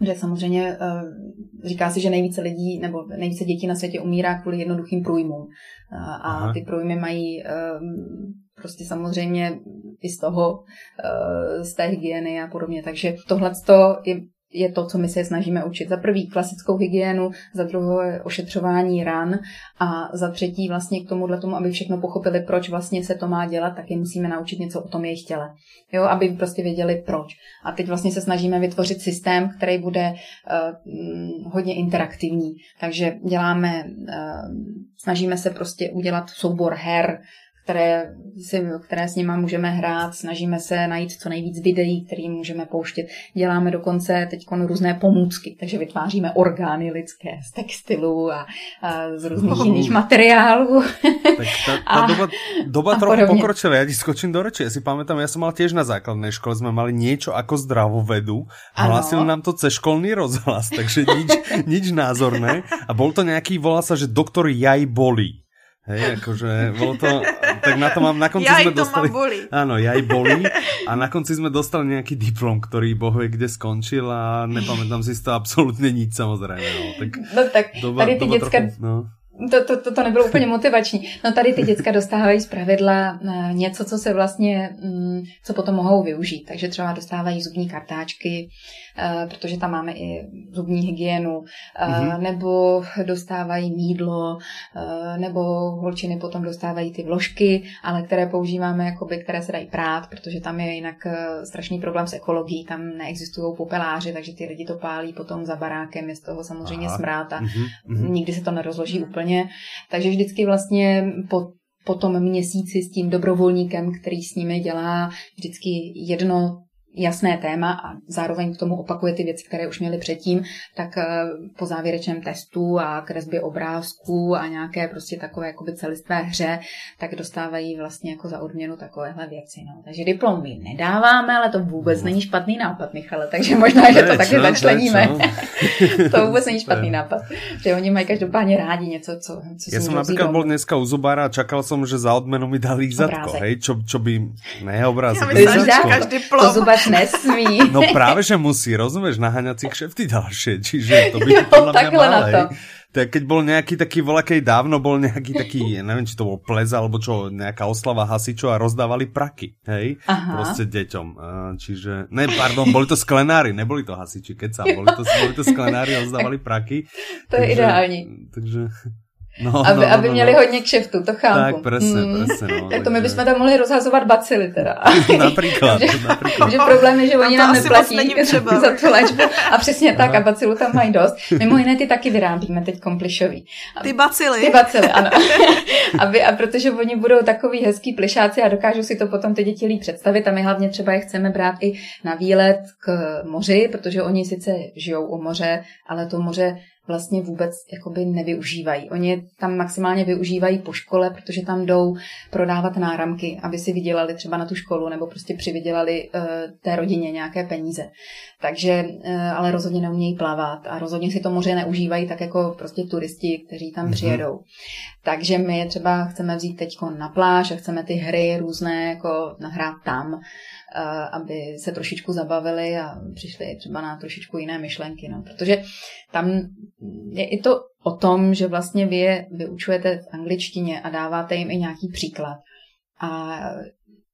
že 0.01 0.15
samozřejmě 0.15 0.77
eh, 0.81 1.01
říká 1.67 1.89
se, 1.89 1.99
že 1.99 2.09
nejvíce 2.09 2.41
lidí 2.41 2.79
nebo 2.79 3.03
nejvíce 3.17 3.45
dětí 3.45 3.67
na 3.67 3.75
světě 3.75 4.01
umírá 4.01 4.41
kvůli 4.41 4.59
jednoduchým 4.59 5.03
průjmům. 5.03 5.47
A 6.23 6.53
ty 6.53 6.61
průjmy 6.61 6.95
mají 6.95 7.43
prostě 8.55 8.85
samozřejmě 8.85 9.59
i 10.01 10.09
z 10.09 10.17
toho, 10.17 10.63
z 11.61 11.73
té 11.73 11.83
hygieny 11.83 12.41
a 12.41 12.47
podobně. 12.47 12.83
Takže 12.83 13.15
tohle 13.27 13.51
je 14.05 14.21
je 14.53 14.71
to, 14.71 14.85
co 14.85 14.97
my 14.97 15.09
se 15.09 15.25
snažíme 15.25 15.65
učit. 15.65 15.89
Za 15.89 15.97
prvý 15.97 16.27
klasickou 16.27 16.77
hygienu, 16.77 17.31
za 17.53 17.63
druhé 17.63 18.21
ošetřování 18.23 19.03
ran 19.03 19.39
a 19.79 20.17
za 20.17 20.31
třetí 20.31 20.67
vlastně 20.67 21.05
k 21.05 21.09
tomuhle 21.09 21.41
tomu, 21.41 21.55
aby 21.55 21.71
všechno 21.71 21.97
pochopili, 21.97 22.41
proč 22.41 22.69
vlastně 22.69 23.03
se 23.03 23.15
to 23.15 23.27
má 23.27 23.45
dělat, 23.45 23.75
tak 23.75 23.91
je 23.91 23.97
musíme 23.97 24.29
naučit 24.29 24.59
něco 24.59 24.81
o 24.81 24.87
tom 24.87 25.05
jejich 25.05 25.23
těle. 25.23 25.49
Jo, 25.93 26.03
aby 26.03 26.29
prostě 26.29 26.63
věděli 26.63 27.03
proč. 27.05 27.27
A 27.63 27.71
teď 27.71 27.87
vlastně 27.87 28.11
se 28.11 28.21
snažíme 28.21 28.59
vytvořit 28.59 29.01
systém, 29.01 29.49
který 29.57 29.77
bude 29.77 30.13
uh, 30.13 31.51
hodně 31.51 31.75
interaktivní. 31.75 32.55
Takže 32.79 33.15
děláme, 33.29 33.83
uh, 33.83 34.05
snažíme 34.97 35.37
se 35.37 35.49
prostě 35.49 35.89
udělat 35.89 36.29
soubor 36.29 36.73
her, 36.73 37.19
které, 37.67 38.15
si, 38.39 38.63
které 38.87 39.07
s 39.07 39.15
nimi 39.15 39.31
můžeme 39.35 39.69
hrát, 39.69 40.15
snažíme 40.15 40.59
se 40.59 40.87
najít 40.87 41.11
co 41.11 41.29
nejvíc 41.29 41.59
videí, 41.59 42.05
které 42.05 42.23
můžeme 42.29 42.65
pouštět. 42.65 43.07
Děláme 43.33 43.71
dokonce 43.71 44.27
teď 44.31 44.45
různé 44.51 44.93
pomůcky, 44.93 45.57
takže 45.59 45.77
vytváříme 45.77 46.31
orgány 46.31 46.91
lidské 46.91 47.29
z 47.43 47.51
textilu 47.51 48.31
a, 48.31 48.47
a 48.81 48.91
z 49.15 49.23
různých 49.25 49.65
jiných 49.65 49.91
materiálů. 49.91 50.83
Tak 51.37 51.47
ta, 51.65 51.77
ta 51.77 51.83
a, 51.85 52.07
doba, 52.07 52.27
doba 52.65 52.93
a 52.93 52.99
trochu 52.99 53.15
podobně. 53.15 53.41
pokročila, 53.41 53.75
ja 53.75 53.85
ti 53.85 53.93
skočím 53.93 54.31
do 54.31 54.39
reči. 54.43 54.63
Ja 54.63 54.71
si 54.71 54.79
pamätám, 54.79 55.19
ja 55.19 55.27
som 55.27 55.43
mal 55.43 55.51
tiež 55.51 55.75
na 55.75 55.83
základnej 55.83 56.31
škole, 56.31 56.55
sme 56.55 56.71
mali 56.71 56.95
niečo 56.95 57.35
ako 57.35 57.59
zdravovedu 57.67 58.47
a 58.79 58.79
hlasil 58.87 59.27
nám 59.27 59.43
to 59.43 59.51
cez 59.51 59.75
školný 59.75 60.15
rozhlas, 60.15 60.71
takže 60.71 61.03
nič, 61.03 61.29
nič 61.73 61.85
názorné. 61.91 62.63
A 62.87 62.91
bol 62.95 63.11
to 63.11 63.27
nejaký, 63.27 63.59
volá 63.59 63.83
sa, 63.83 63.99
že 63.99 64.07
doktor 64.07 64.47
Jaj 64.47 64.87
Boli. 64.87 65.43
Hej, 65.87 66.19
akože 66.19 66.75
bolo 66.75 66.99
to, 66.99 67.07
tak 67.67 67.79
na 67.79 67.89
to 67.91 67.99
mám, 67.99 68.15
na 68.15 68.29
konci 68.31 68.47
jaj 68.47 68.63
sme 68.63 68.73
dostali, 68.73 69.07
boli. 69.11 69.39
áno, 69.51 69.75
jaj 69.75 70.01
boli 70.07 70.47
a 70.87 70.91
na 70.95 71.07
konci 71.11 71.35
sme 71.35 71.51
dostali 71.51 71.99
nejaký 71.99 72.15
diplom, 72.15 72.63
ktorý 72.63 72.95
bohuje 72.95 73.27
kde 73.35 73.51
skončil 73.51 74.07
a 74.07 74.47
nepamätám 74.47 75.03
si 75.03 75.11
z 75.11 75.27
toho 75.27 75.35
absolútne 75.35 75.91
nič 75.91 76.15
samozrejme, 76.15 76.63
no. 76.63 76.83
Tak, 76.95 77.09
no 77.35 77.41
tak 77.51 77.65
doba, 77.83 77.99
tady 78.07 78.13
ty 78.15 78.25
doba 78.25 78.33
děcka, 78.39 78.59
trochu, 78.63 78.79
no 78.79 78.93
to, 79.51 79.65
to, 79.65 79.81
to, 79.81 79.93
to 79.93 80.03
nebylo 80.03 80.25
úplně 80.25 80.47
motivační. 80.47 81.09
No 81.23 81.31
tady 81.31 81.53
ty 81.53 81.63
děcka 81.63 81.91
dostávají 81.91 82.39
z 82.39 82.45
pravidla 82.45 83.19
eh, 83.21 83.53
něco, 83.53 83.85
co 83.85 83.97
se 83.97 84.13
vlastně, 84.13 84.69
mm, 84.83 85.21
co 85.43 85.53
potom 85.53 85.75
mohou 85.75 86.03
využít. 86.03 86.45
Takže 86.47 86.67
třeba 86.67 86.93
dostávají 86.93 87.41
zubní 87.41 87.69
kartáčky, 87.69 88.49
eh, 88.97 89.27
protože 89.29 89.57
tam 89.57 89.71
máme 89.71 89.91
i 89.91 90.27
zubní 90.51 90.81
hygienu, 90.81 91.43
mm-hmm. 91.81 92.21
nebo 92.21 92.83
dostávají 93.03 93.75
mídlo, 93.75 94.37
nebo 95.17 95.41
holčiny 95.71 96.17
potom 96.17 96.43
dostávají 96.43 96.93
ty 96.93 97.03
vložky, 97.03 97.63
ale 97.83 98.01
které 98.01 98.25
používáme, 98.25 98.85
jakoby, 98.85 99.17
které 99.17 99.41
se 99.41 99.51
dají 99.51 99.65
prát, 99.65 100.09
protože 100.09 100.41
tam 100.41 100.59
je 100.59 100.73
jinak 100.73 100.95
strašný 101.43 101.79
problém 101.79 102.07
s 102.07 102.13
ekologií, 102.13 102.65
tam 102.65 102.97
neexistují 102.97 103.55
popeláři, 103.57 104.13
takže 104.13 104.33
ty 104.33 104.45
lidi 104.45 104.65
to 104.65 104.75
pálí 104.75 105.13
potom 105.13 105.45
za 105.45 105.55
barákem, 105.55 106.09
je 106.09 106.15
z 106.15 106.19
toho 106.19 106.43
samozřejmě 106.43 106.89
smrát 106.89 107.33
a 107.33 107.41
mm-hmm. 107.41 108.09
nikdy 108.09 108.33
se 108.33 108.41
to 108.41 108.51
nerozloží 108.51 109.03
úplně 109.03 109.26
úplně. 109.27 109.49
Takže 109.91 110.09
vždycky 110.09 110.45
vlastně 110.45 111.05
po 111.29 111.57
po 111.85 111.95
tom 111.95 112.19
měsíci 112.19 112.81
s 112.81 112.91
tím 112.91 113.09
dobrovolníkem, 113.09 113.91
který 114.01 114.21
s 114.21 114.35
nimi 114.35 114.59
dělá 114.59 115.09
vždycky 115.37 115.69
jedno 115.95 116.63
jasné 116.97 117.37
téma 117.37 117.71
a 117.71 117.93
zároveň 118.07 118.55
k 118.55 118.57
tomu 118.57 118.75
opakuje 118.75 119.13
ty 119.13 119.23
věci, 119.23 119.43
které 119.47 119.67
už 119.67 119.79
měli 119.79 119.97
předtím, 119.97 120.43
tak 120.75 120.97
eh, 120.97 121.05
po 121.57 121.65
závěrečném 121.65 122.21
testu 122.21 122.79
a 122.79 123.01
kresbě 123.01 123.41
obrázků 123.41 124.35
a 124.35 124.47
nějaké 124.47 124.87
prostě 124.87 125.17
takové 125.17 125.47
jakoby 125.47 125.75
celistvé 125.75 126.21
hře, 126.21 126.59
tak 126.99 127.15
dostávají 127.15 127.77
vlastně 127.77 128.11
jako 128.11 128.27
za 128.27 128.39
odměnu 128.39 128.77
takovéhle 128.77 129.27
věci. 129.27 129.59
No. 129.67 129.81
Takže 129.85 130.03
diplom 130.03 130.41
my 130.41 130.59
nedáváme, 130.63 131.37
ale 131.37 131.49
to 131.49 131.59
vůbec 131.59 132.03
není 132.03 132.21
špatný 132.21 132.57
nápad, 132.57 132.93
Michale, 132.93 133.27
takže 133.27 133.55
možná, 133.55 133.91
že 133.91 134.03
to 134.03 134.17
taky 134.17 134.39
začleníme. 134.39 135.09
to 136.11 136.27
vůbec 136.27 136.45
není 136.45 136.59
špatný 136.59 136.89
nápad. 136.89 137.21
Že 137.63 137.75
oni 137.75 137.91
mají 137.91 138.05
každopádně 138.05 138.57
rádi 138.57 138.87
něco, 138.87 139.19
co, 139.19 139.41
co 139.59 139.75
Já 139.75 139.81
jsem 139.81 139.95
například 139.95 140.31
byl 140.31 140.43
dneska 140.43 140.75
u 140.75 140.85
zubára 140.85 141.25
a 141.25 141.29
čakal 141.29 141.63
jsem, 141.63 141.85
že 141.85 141.97
za 141.97 142.13
odmenu 142.13 142.47
mi 142.47 142.59
dali 142.59 142.87
lízatko, 142.87 143.31
hej, 143.43 143.59
čo, 143.59 143.83
čo 143.83 143.99
by, 143.99 144.31
ne 144.63 144.87
obrázek, 144.87 145.21
Já 145.21 145.27
myslím, 145.27 145.65
že 145.65 145.71
každý 145.89 146.19
plom. 146.29 146.45
To 146.45 146.53
nesmí. 146.89 147.59
No 147.71 147.81
právě, 147.93 148.23
že 148.23 148.37
musí, 148.37 148.75
rozumíš, 148.75 149.17
naháňat 149.17 149.59
si 149.59 149.67
kšefty 149.69 150.07
další, 150.07 150.61
čiže 150.61 151.09
to 151.11 151.19
by 151.19 151.31
jo, 151.33 151.43
podľa 151.49 151.71
mňa 151.71 151.91
mal, 151.91 152.11
na 152.11 152.21
to. 152.31 152.55
Tak 152.87 153.13
keď 153.13 153.23
bol 153.29 153.45
nejaký 153.45 153.77
taký 153.77 153.99
volakej 154.01 154.41
dávno, 154.41 154.79
bol 154.79 154.97
nejaký 154.97 155.35
taký, 155.35 155.61
neviem, 155.87 156.07
či 156.07 156.17
to 156.17 156.25
bol 156.25 156.39
ples, 156.39 156.71
alebo 156.73 156.97
čo, 156.97 157.29
nejaká 157.29 157.67
oslava 157.67 158.07
hasičov 158.07 158.55
a 158.55 158.57
rozdávali 158.57 159.11
praky, 159.11 159.59
hej? 159.67 160.01
Aha. 160.07 160.41
Proste 160.41 160.65
deťom. 160.65 161.07
Čiže, 161.61 162.09
ne, 162.09 162.25
pardon, 162.31 162.71
boli 162.71 162.87
to 162.89 162.95
sklenári, 162.95 163.53
neboli 163.53 163.83
to 163.83 163.93
hasiči, 163.93 164.33
keď 164.33 164.51
sa, 164.55 164.63
boli 164.65 164.87
to, 164.95 165.03
boli 165.03 165.33
to 165.35 165.43
sklenári 165.43 165.93
a 165.93 166.01
rozdávali 166.01 166.39
praky. 166.39 166.87
To 167.29 167.37
takže, 167.37 167.43
je 167.43 167.53
ideální. 167.53 167.99
Takže... 168.33 168.61
No, 169.39 169.67
aby, 169.67 169.81
no, 169.81 169.93
aby 169.93 170.07
no, 170.07 170.13
měli 170.13 170.33
no. 170.33 170.39
hodně 170.39 170.61
kšeftu, 170.61 171.03
to 171.03 171.13
chápu. 171.13 171.39
Tak, 171.39 171.63
presne, 171.63 172.01
mm. 172.01 172.25
presne. 172.25 172.47
No, 172.61 172.69
tak 172.69 172.83
to 172.83 172.89
my 172.89 173.01
bychom 173.01 173.25
tam 173.25 173.37
mohli 173.37 173.57
rozhazovat 173.57 174.03
bacily 174.03 174.53
teda. 174.53 174.83
například, 175.17 175.81
že, 175.91 176.07
například. 176.07 176.49
Že 176.51 176.57
problém 176.57 176.99
je, 176.99 177.07
že 177.07 177.17
oni 177.17 177.37
nám 177.37 177.53
neplatí 177.53 178.15
za 178.61 178.69
tu 178.79 178.91
léčbu. 178.91 179.23
A 179.51 179.57
přesně 179.57 179.95
tak, 179.95 180.15
a 180.15 180.19
bacilu 180.19 180.55
tam 180.55 180.71
mají 180.73 180.91
dost. 180.91 181.15
Mimo 181.39 181.57
jiné 181.57 181.75
ty 181.75 181.87
taky 181.87 182.09
vyrábíme 182.09 182.61
teď 182.61 182.79
komplišový. 182.79 183.45
Ty 183.83 183.93
bacily. 183.93 184.39
Ty 184.39 184.49
bacily, 184.49 184.87
ano. 184.87 185.09
aby, 185.99 186.23
a 186.23 186.31
protože 186.31 186.71
oni 186.71 186.95
budou 186.95 187.19
takový 187.19 187.63
hezký 187.65 187.93
plišáci 187.93 188.41
a 188.41 188.47
dokážu 188.47 188.83
si 188.83 188.95
to 188.95 189.07
potom 189.07 189.33
ty 189.33 189.43
děti 189.43 189.67
líp 189.67 189.81
představit 189.81 190.27
a 190.27 190.31
my 190.31 190.41
hlavně 190.41 190.69
třeba 190.69 190.93
je 190.93 190.99
chceme 190.99 191.29
brát 191.29 191.55
i 191.61 191.73
na 192.03 192.15
výlet 192.15 192.59
k 192.85 193.21
moři, 193.23 193.69
protože 193.71 194.03
oni 194.03 194.25
sice 194.25 194.51
žijou 194.75 195.05
u 195.05 195.21
moře, 195.21 195.63
ale 195.87 196.05
to 196.05 196.21
moře 196.21 196.57
vlastně 196.87 197.21
vůbec 197.21 197.51
jakoby 197.73 198.05
nevyužívají. 198.05 198.89
Oni 198.89 199.23
tam 199.39 199.57
maximálně 199.57 200.05
využívají 200.05 200.59
po 200.59 200.73
škole, 200.73 201.09
protože 201.09 201.41
tam 201.45 201.65
jdou 201.65 201.95
prodávat 202.31 202.77
náramky, 202.77 203.39
aby 203.43 203.59
si 203.59 203.73
vydělali 203.73 204.15
třeba 204.15 204.37
na 204.37 204.45
tu 204.45 204.55
školu 204.55 204.89
nebo 204.89 205.07
prostě 205.07 205.33
přivydělali 205.33 206.09
uh, 206.09 206.21
té 206.61 206.75
rodině 206.75 207.11
nějaké 207.11 207.43
peníze. 207.43 207.89
Takže, 208.41 208.83
uh, 208.83 209.21
ale 209.21 209.51
rozhodně 209.51 209.81
neumějí 209.81 210.15
plavat 210.15 210.67
a 210.67 210.79
rozhodně 210.79 211.11
si 211.11 211.19
to 211.19 211.29
moře 211.29 211.55
neužívají 211.55 212.07
tak 212.07 212.21
jako 212.21 212.55
prostě 212.57 212.83
turisti, 212.83 213.43
kteří 213.47 213.71
tam 213.71 213.87
mm-hmm. 213.87 213.91
přijedou. 213.91 214.39
Takže 215.03 215.37
my 215.37 215.57
je 215.57 215.65
třeba 215.65 216.05
chceme 216.05 216.35
vzít 216.35 216.55
teď 216.55 216.77
na 216.97 217.09
pláž 217.09 217.51
a 217.51 217.55
chceme 217.55 217.83
ty 217.83 217.93
hry 217.93 218.37
různé 218.37 218.85
jako 218.89 219.35
nahrát 219.39 219.75
tam 219.85 220.19
aby 221.11 221.57
se 221.57 221.71
trošičku 221.71 222.13
zabavili 222.13 222.77
a 222.77 222.95
přišli 223.15 223.55
třeba 223.59 223.81
na 223.81 223.97
trošičku 223.97 224.37
jiné 224.37 224.59
myšlenky. 224.59 225.09
No. 225.09 225.23
Protože 225.23 225.63
tam 226.11 226.41
je 227.11 227.29
i 227.29 227.41
to 227.41 227.59
o 227.83 227.91
tom, 227.91 228.33
že 228.33 228.47
vlastně 228.47 228.85
vy 228.85 228.95
je 228.95 229.27
vyučujete 229.31 229.97
v 229.97 230.13
angličtině 230.13 230.81
a 230.81 230.89
dáváte 230.89 231.35
jim 231.35 231.51
i 231.51 231.57
nějaký 231.57 231.87
příklad. 231.93 232.37
A 233.01 233.39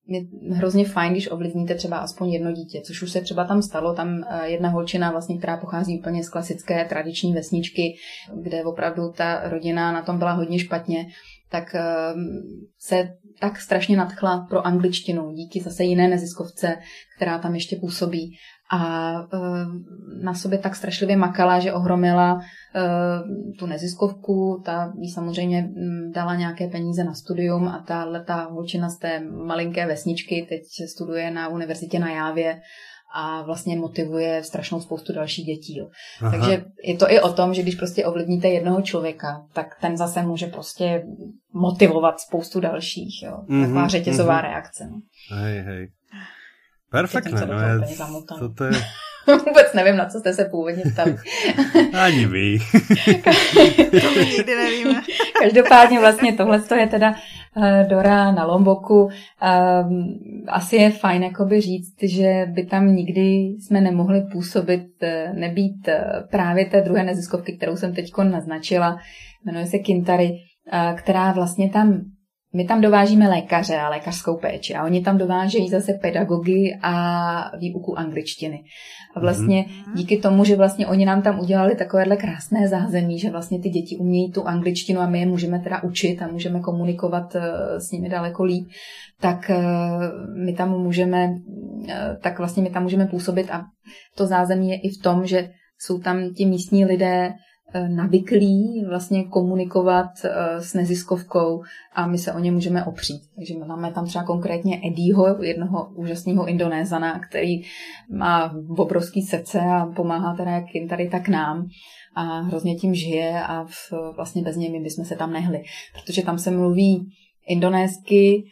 je 0.08 0.22
hrozně 0.52 0.86
fajn, 0.86 1.12
když 1.12 1.32
ovlivníte 1.32 1.76
třeba 1.76 1.98
aspoň 1.98 2.30
jedno 2.30 2.52
dítě, 2.52 2.82
což 2.82 3.02
už 3.02 3.12
se 3.12 3.22
třeba 3.22 3.44
tam 3.44 3.62
stalo. 3.62 3.94
Tam 3.94 4.24
eh, 4.30 4.50
jedna 4.50 4.70
holčina, 4.70 5.12
vlastně, 5.12 5.38
která 5.38 5.58
pochází 5.58 6.00
úplně 6.00 6.24
z 6.24 6.30
klasické 6.30 6.86
tradiční 6.86 7.34
vesničky, 7.34 7.96
kde 8.42 8.64
opravdu 8.64 9.12
ta 9.12 9.50
rodina 9.50 9.92
na 9.92 10.02
tom 10.02 10.20
byla 10.20 10.32
hodně 10.32 10.60
špatně, 10.60 11.06
tak 11.50 11.76
ehm, 11.76 12.42
se 12.80 13.10
tak 13.44 13.62
strašně 13.62 13.98
nadchla 13.98 14.46
pro 14.50 14.68
angličtinu 14.68 15.32
díky 15.32 15.62
zase 15.62 15.84
jiné 15.84 16.08
neziskovce, 16.08 16.78
která 17.16 17.38
tam 17.38 17.54
ještě 17.54 17.76
působí. 17.76 18.32
A 18.72 19.14
ehm, 19.34 19.84
na 20.24 20.34
sobě 20.34 20.58
tak 20.58 20.76
strašlivě 20.76 21.18
makala, 21.18 21.60
že 21.60 21.74
ohromila 21.74 22.40
ehm, 22.74 23.24
tu 23.60 23.66
neziskovku, 23.66 24.62
ta 24.66 24.94
jí 25.00 25.12
samozřejmě 25.12 25.70
dala 26.14 26.36
nějaké 26.36 26.68
peníze 26.68 27.04
na 27.04 27.14
studium 27.14 27.68
a 27.68 27.84
ta 27.88 28.06
letá 28.06 28.48
holčina 28.52 28.90
z 28.90 28.98
té 28.98 29.20
malinké 29.20 29.88
vesničky 29.88 30.46
teď 30.50 30.62
studuje 30.90 31.32
na 31.32 31.48
univerzitě 31.48 32.00
na 32.00 32.10
Jávě 32.10 32.62
a 33.14 33.42
vlastně 33.42 33.76
motivuje 33.76 34.44
strašnou 34.44 34.82
spoustu 34.82 35.14
dalších 35.14 35.46
dětí. 35.46 35.78
Jo. 35.78 35.90
Takže 36.32 36.66
je 36.84 36.98
to 36.98 37.12
i 37.12 37.20
o 37.20 37.34
tom, 37.34 37.54
že 37.54 37.62
když 37.62 37.76
prostě 37.76 38.06
ovlivníte 38.06 38.48
jednoho 38.48 38.82
člověka, 38.82 39.46
tak 39.54 39.68
ten 39.82 39.98
zase 39.98 40.22
může 40.22 40.48
prostě 40.48 41.04
motivovat 41.54 42.20
spoustu 42.20 42.60
dalších. 42.60 43.24
Jo. 43.24 43.38
Mm-hmm, 43.50 43.62
Taková 43.62 43.88
řetězová 43.88 44.40
mm-hmm. 44.40 44.44
reakce. 44.44 44.88
No. 44.92 45.02
Hej, 45.38 45.60
hej. 45.60 45.92
Perfektné. 46.92 47.46
No, 48.00 48.24
to, 48.40 48.54
to 48.54 48.64
je... 48.64 48.72
Vůbec 49.28 49.74
nevím, 49.74 49.98
na 49.98 50.06
co 50.06 50.20
jste 50.20 50.34
se 50.34 50.46
původně 50.46 50.84
ptali. 50.94 51.18
Ani 51.94 52.26
vy. 52.26 52.60
to 54.02 54.12
my 54.20 54.26
nikdy 54.26 54.56
nevíme. 54.56 55.02
Každopádně 55.40 56.00
vlastně 56.00 56.34
tohle 56.34 56.64
je 56.80 56.88
teda 56.88 57.16
Dora 57.90 58.32
na 58.32 58.46
Lomboku. 58.46 59.10
Ehm, 59.42 60.20
asi 60.48 60.76
je 60.76 60.90
fajn 60.90 61.24
jakoby 61.24 61.62
říct, 61.62 61.96
že 62.04 62.46
by 62.54 62.66
tam 62.66 62.96
nikdy 62.96 63.22
jsme 63.60 63.82
nemohli 63.82 64.22
působit, 64.32 64.88
eh, 65.02 65.34
nebýt 65.34 65.88
eh, 65.88 66.04
právě 66.32 66.66
té 66.66 66.82
druhé 66.82 67.04
neziskovky, 67.04 67.58
kterou 67.58 67.76
jsem 67.76 67.94
teď 67.94 68.12
naznačila. 68.24 68.98
Jmenuje 69.46 69.66
se 69.66 69.80
Kintary, 69.80 70.38
která 70.96 71.32
vlastně 71.32 71.70
tam 71.70 72.02
my 72.56 72.66
tam 72.66 72.82
dovážíme 72.82 73.30
lékaře 73.30 73.78
a 73.78 73.90
lékařskou 73.90 74.38
péči 74.38 74.76
a 74.76 74.84
oni 74.84 75.02
tam 75.02 75.18
dovážejí 75.18 75.70
zase 75.70 75.94
pedagogy 75.94 76.78
a 76.82 77.58
výuku 77.58 78.00
angličtiny. 78.00 78.64
A 79.16 79.20
vlastně 79.20 79.62
mm-hmm. 79.62 79.94
díky 79.96 80.18
tomu, 80.18 80.44
že 80.44 80.56
vlastně 80.56 80.88
oni 80.88 81.06
nám 81.06 81.22
tam 81.22 81.40
udělali 81.40 81.76
takovéhle 81.76 82.18
krásné 82.18 82.68
zázemí, 82.68 83.20
že 83.20 83.30
vlastně 83.30 83.60
ty 83.60 83.70
děti 83.70 83.98
umějí 83.98 84.32
tu 84.32 84.48
angličtinu 84.48 85.00
a 85.00 85.06
my 85.06 85.20
je 85.20 85.26
můžeme 85.26 85.60
teda 85.60 85.84
učit 85.84 86.22
a 86.22 86.28
můžeme 86.28 86.60
komunikovat 86.60 87.36
eh, 87.36 87.42
s 87.80 87.92
nimi 87.92 88.10
daleko 88.10 88.44
líp, 88.44 88.68
tak 89.22 89.50
eh, 89.50 89.62
my 90.46 90.54
tam 90.54 90.70
můžeme, 90.70 91.36
eh, 91.90 92.18
tak 92.22 92.38
vlastně 92.38 92.64
my 92.64 92.70
tam 92.70 92.84
můžeme 92.84 93.08
působit 93.08 93.52
a 93.52 93.64
to 94.16 94.26
zázemí 94.26 94.70
je 94.70 94.82
i 94.82 94.90
v 94.90 95.02
tom, 95.04 95.26
že 95.26 95.50
jsou 95.80 96.00
tam 96.00 96.34
ti 96.34 96.46
místní 96.46 96.86
lidé 96.86 97.34
navyklí 97.88 98.86
vlastně 98.90 99.24
komunikovat 99.24 100.10
eh, 100.24 100.62
s 100.62 100.74
neziskovkou 100.74 101.64
a 101.96 102.08
my 102.08 102.18
se 102.18 102.34
o 102.34 102.40
ně 102.40 102.52
můžeme 102.52 102.86
opřít. 102.86 103.22
Takže 103.36 103.54
máme 103.68 103.92
tam 103.92 104.06
třeba 104.06 104.24
konkrétně 104.24 104.82
Edího, 104.88 105.44
jednoho 105.44 105.90
úžasného 105.96 106.48
Indonézana, 106.48 107.20
který 107.20 107.62
má 108.10 108.56
obrovský 108.78 109.22
srdce 109.22 109.60
a 109.60 109.86
pomáhá 109.86 110.36
teda 110.36 110.52
jak 110.52 110.76
jim 110.76 110.88
tady, 110.88 111.10
tak 111.10 111.28
nám 111.28 111.68
a 112.16 112.40
hrozně 112.40 112.76
tím 112.76 112.96
žije 112.96 113.44
a 113.44 113.66
vlastně 114.16 114.42
bez 114.42 114.56
něj 114.56 114.72
my 114.72 114.80
bychom 114.80 115.06
se 115.06 115.16
tam 115.16 115.34
nehli, 115.34 115.64
protože 115.94 116.22
tam 116.22 116.38
se 116.38 116.52
mluví 116.52 117.08
indonésky, 117.48 118.44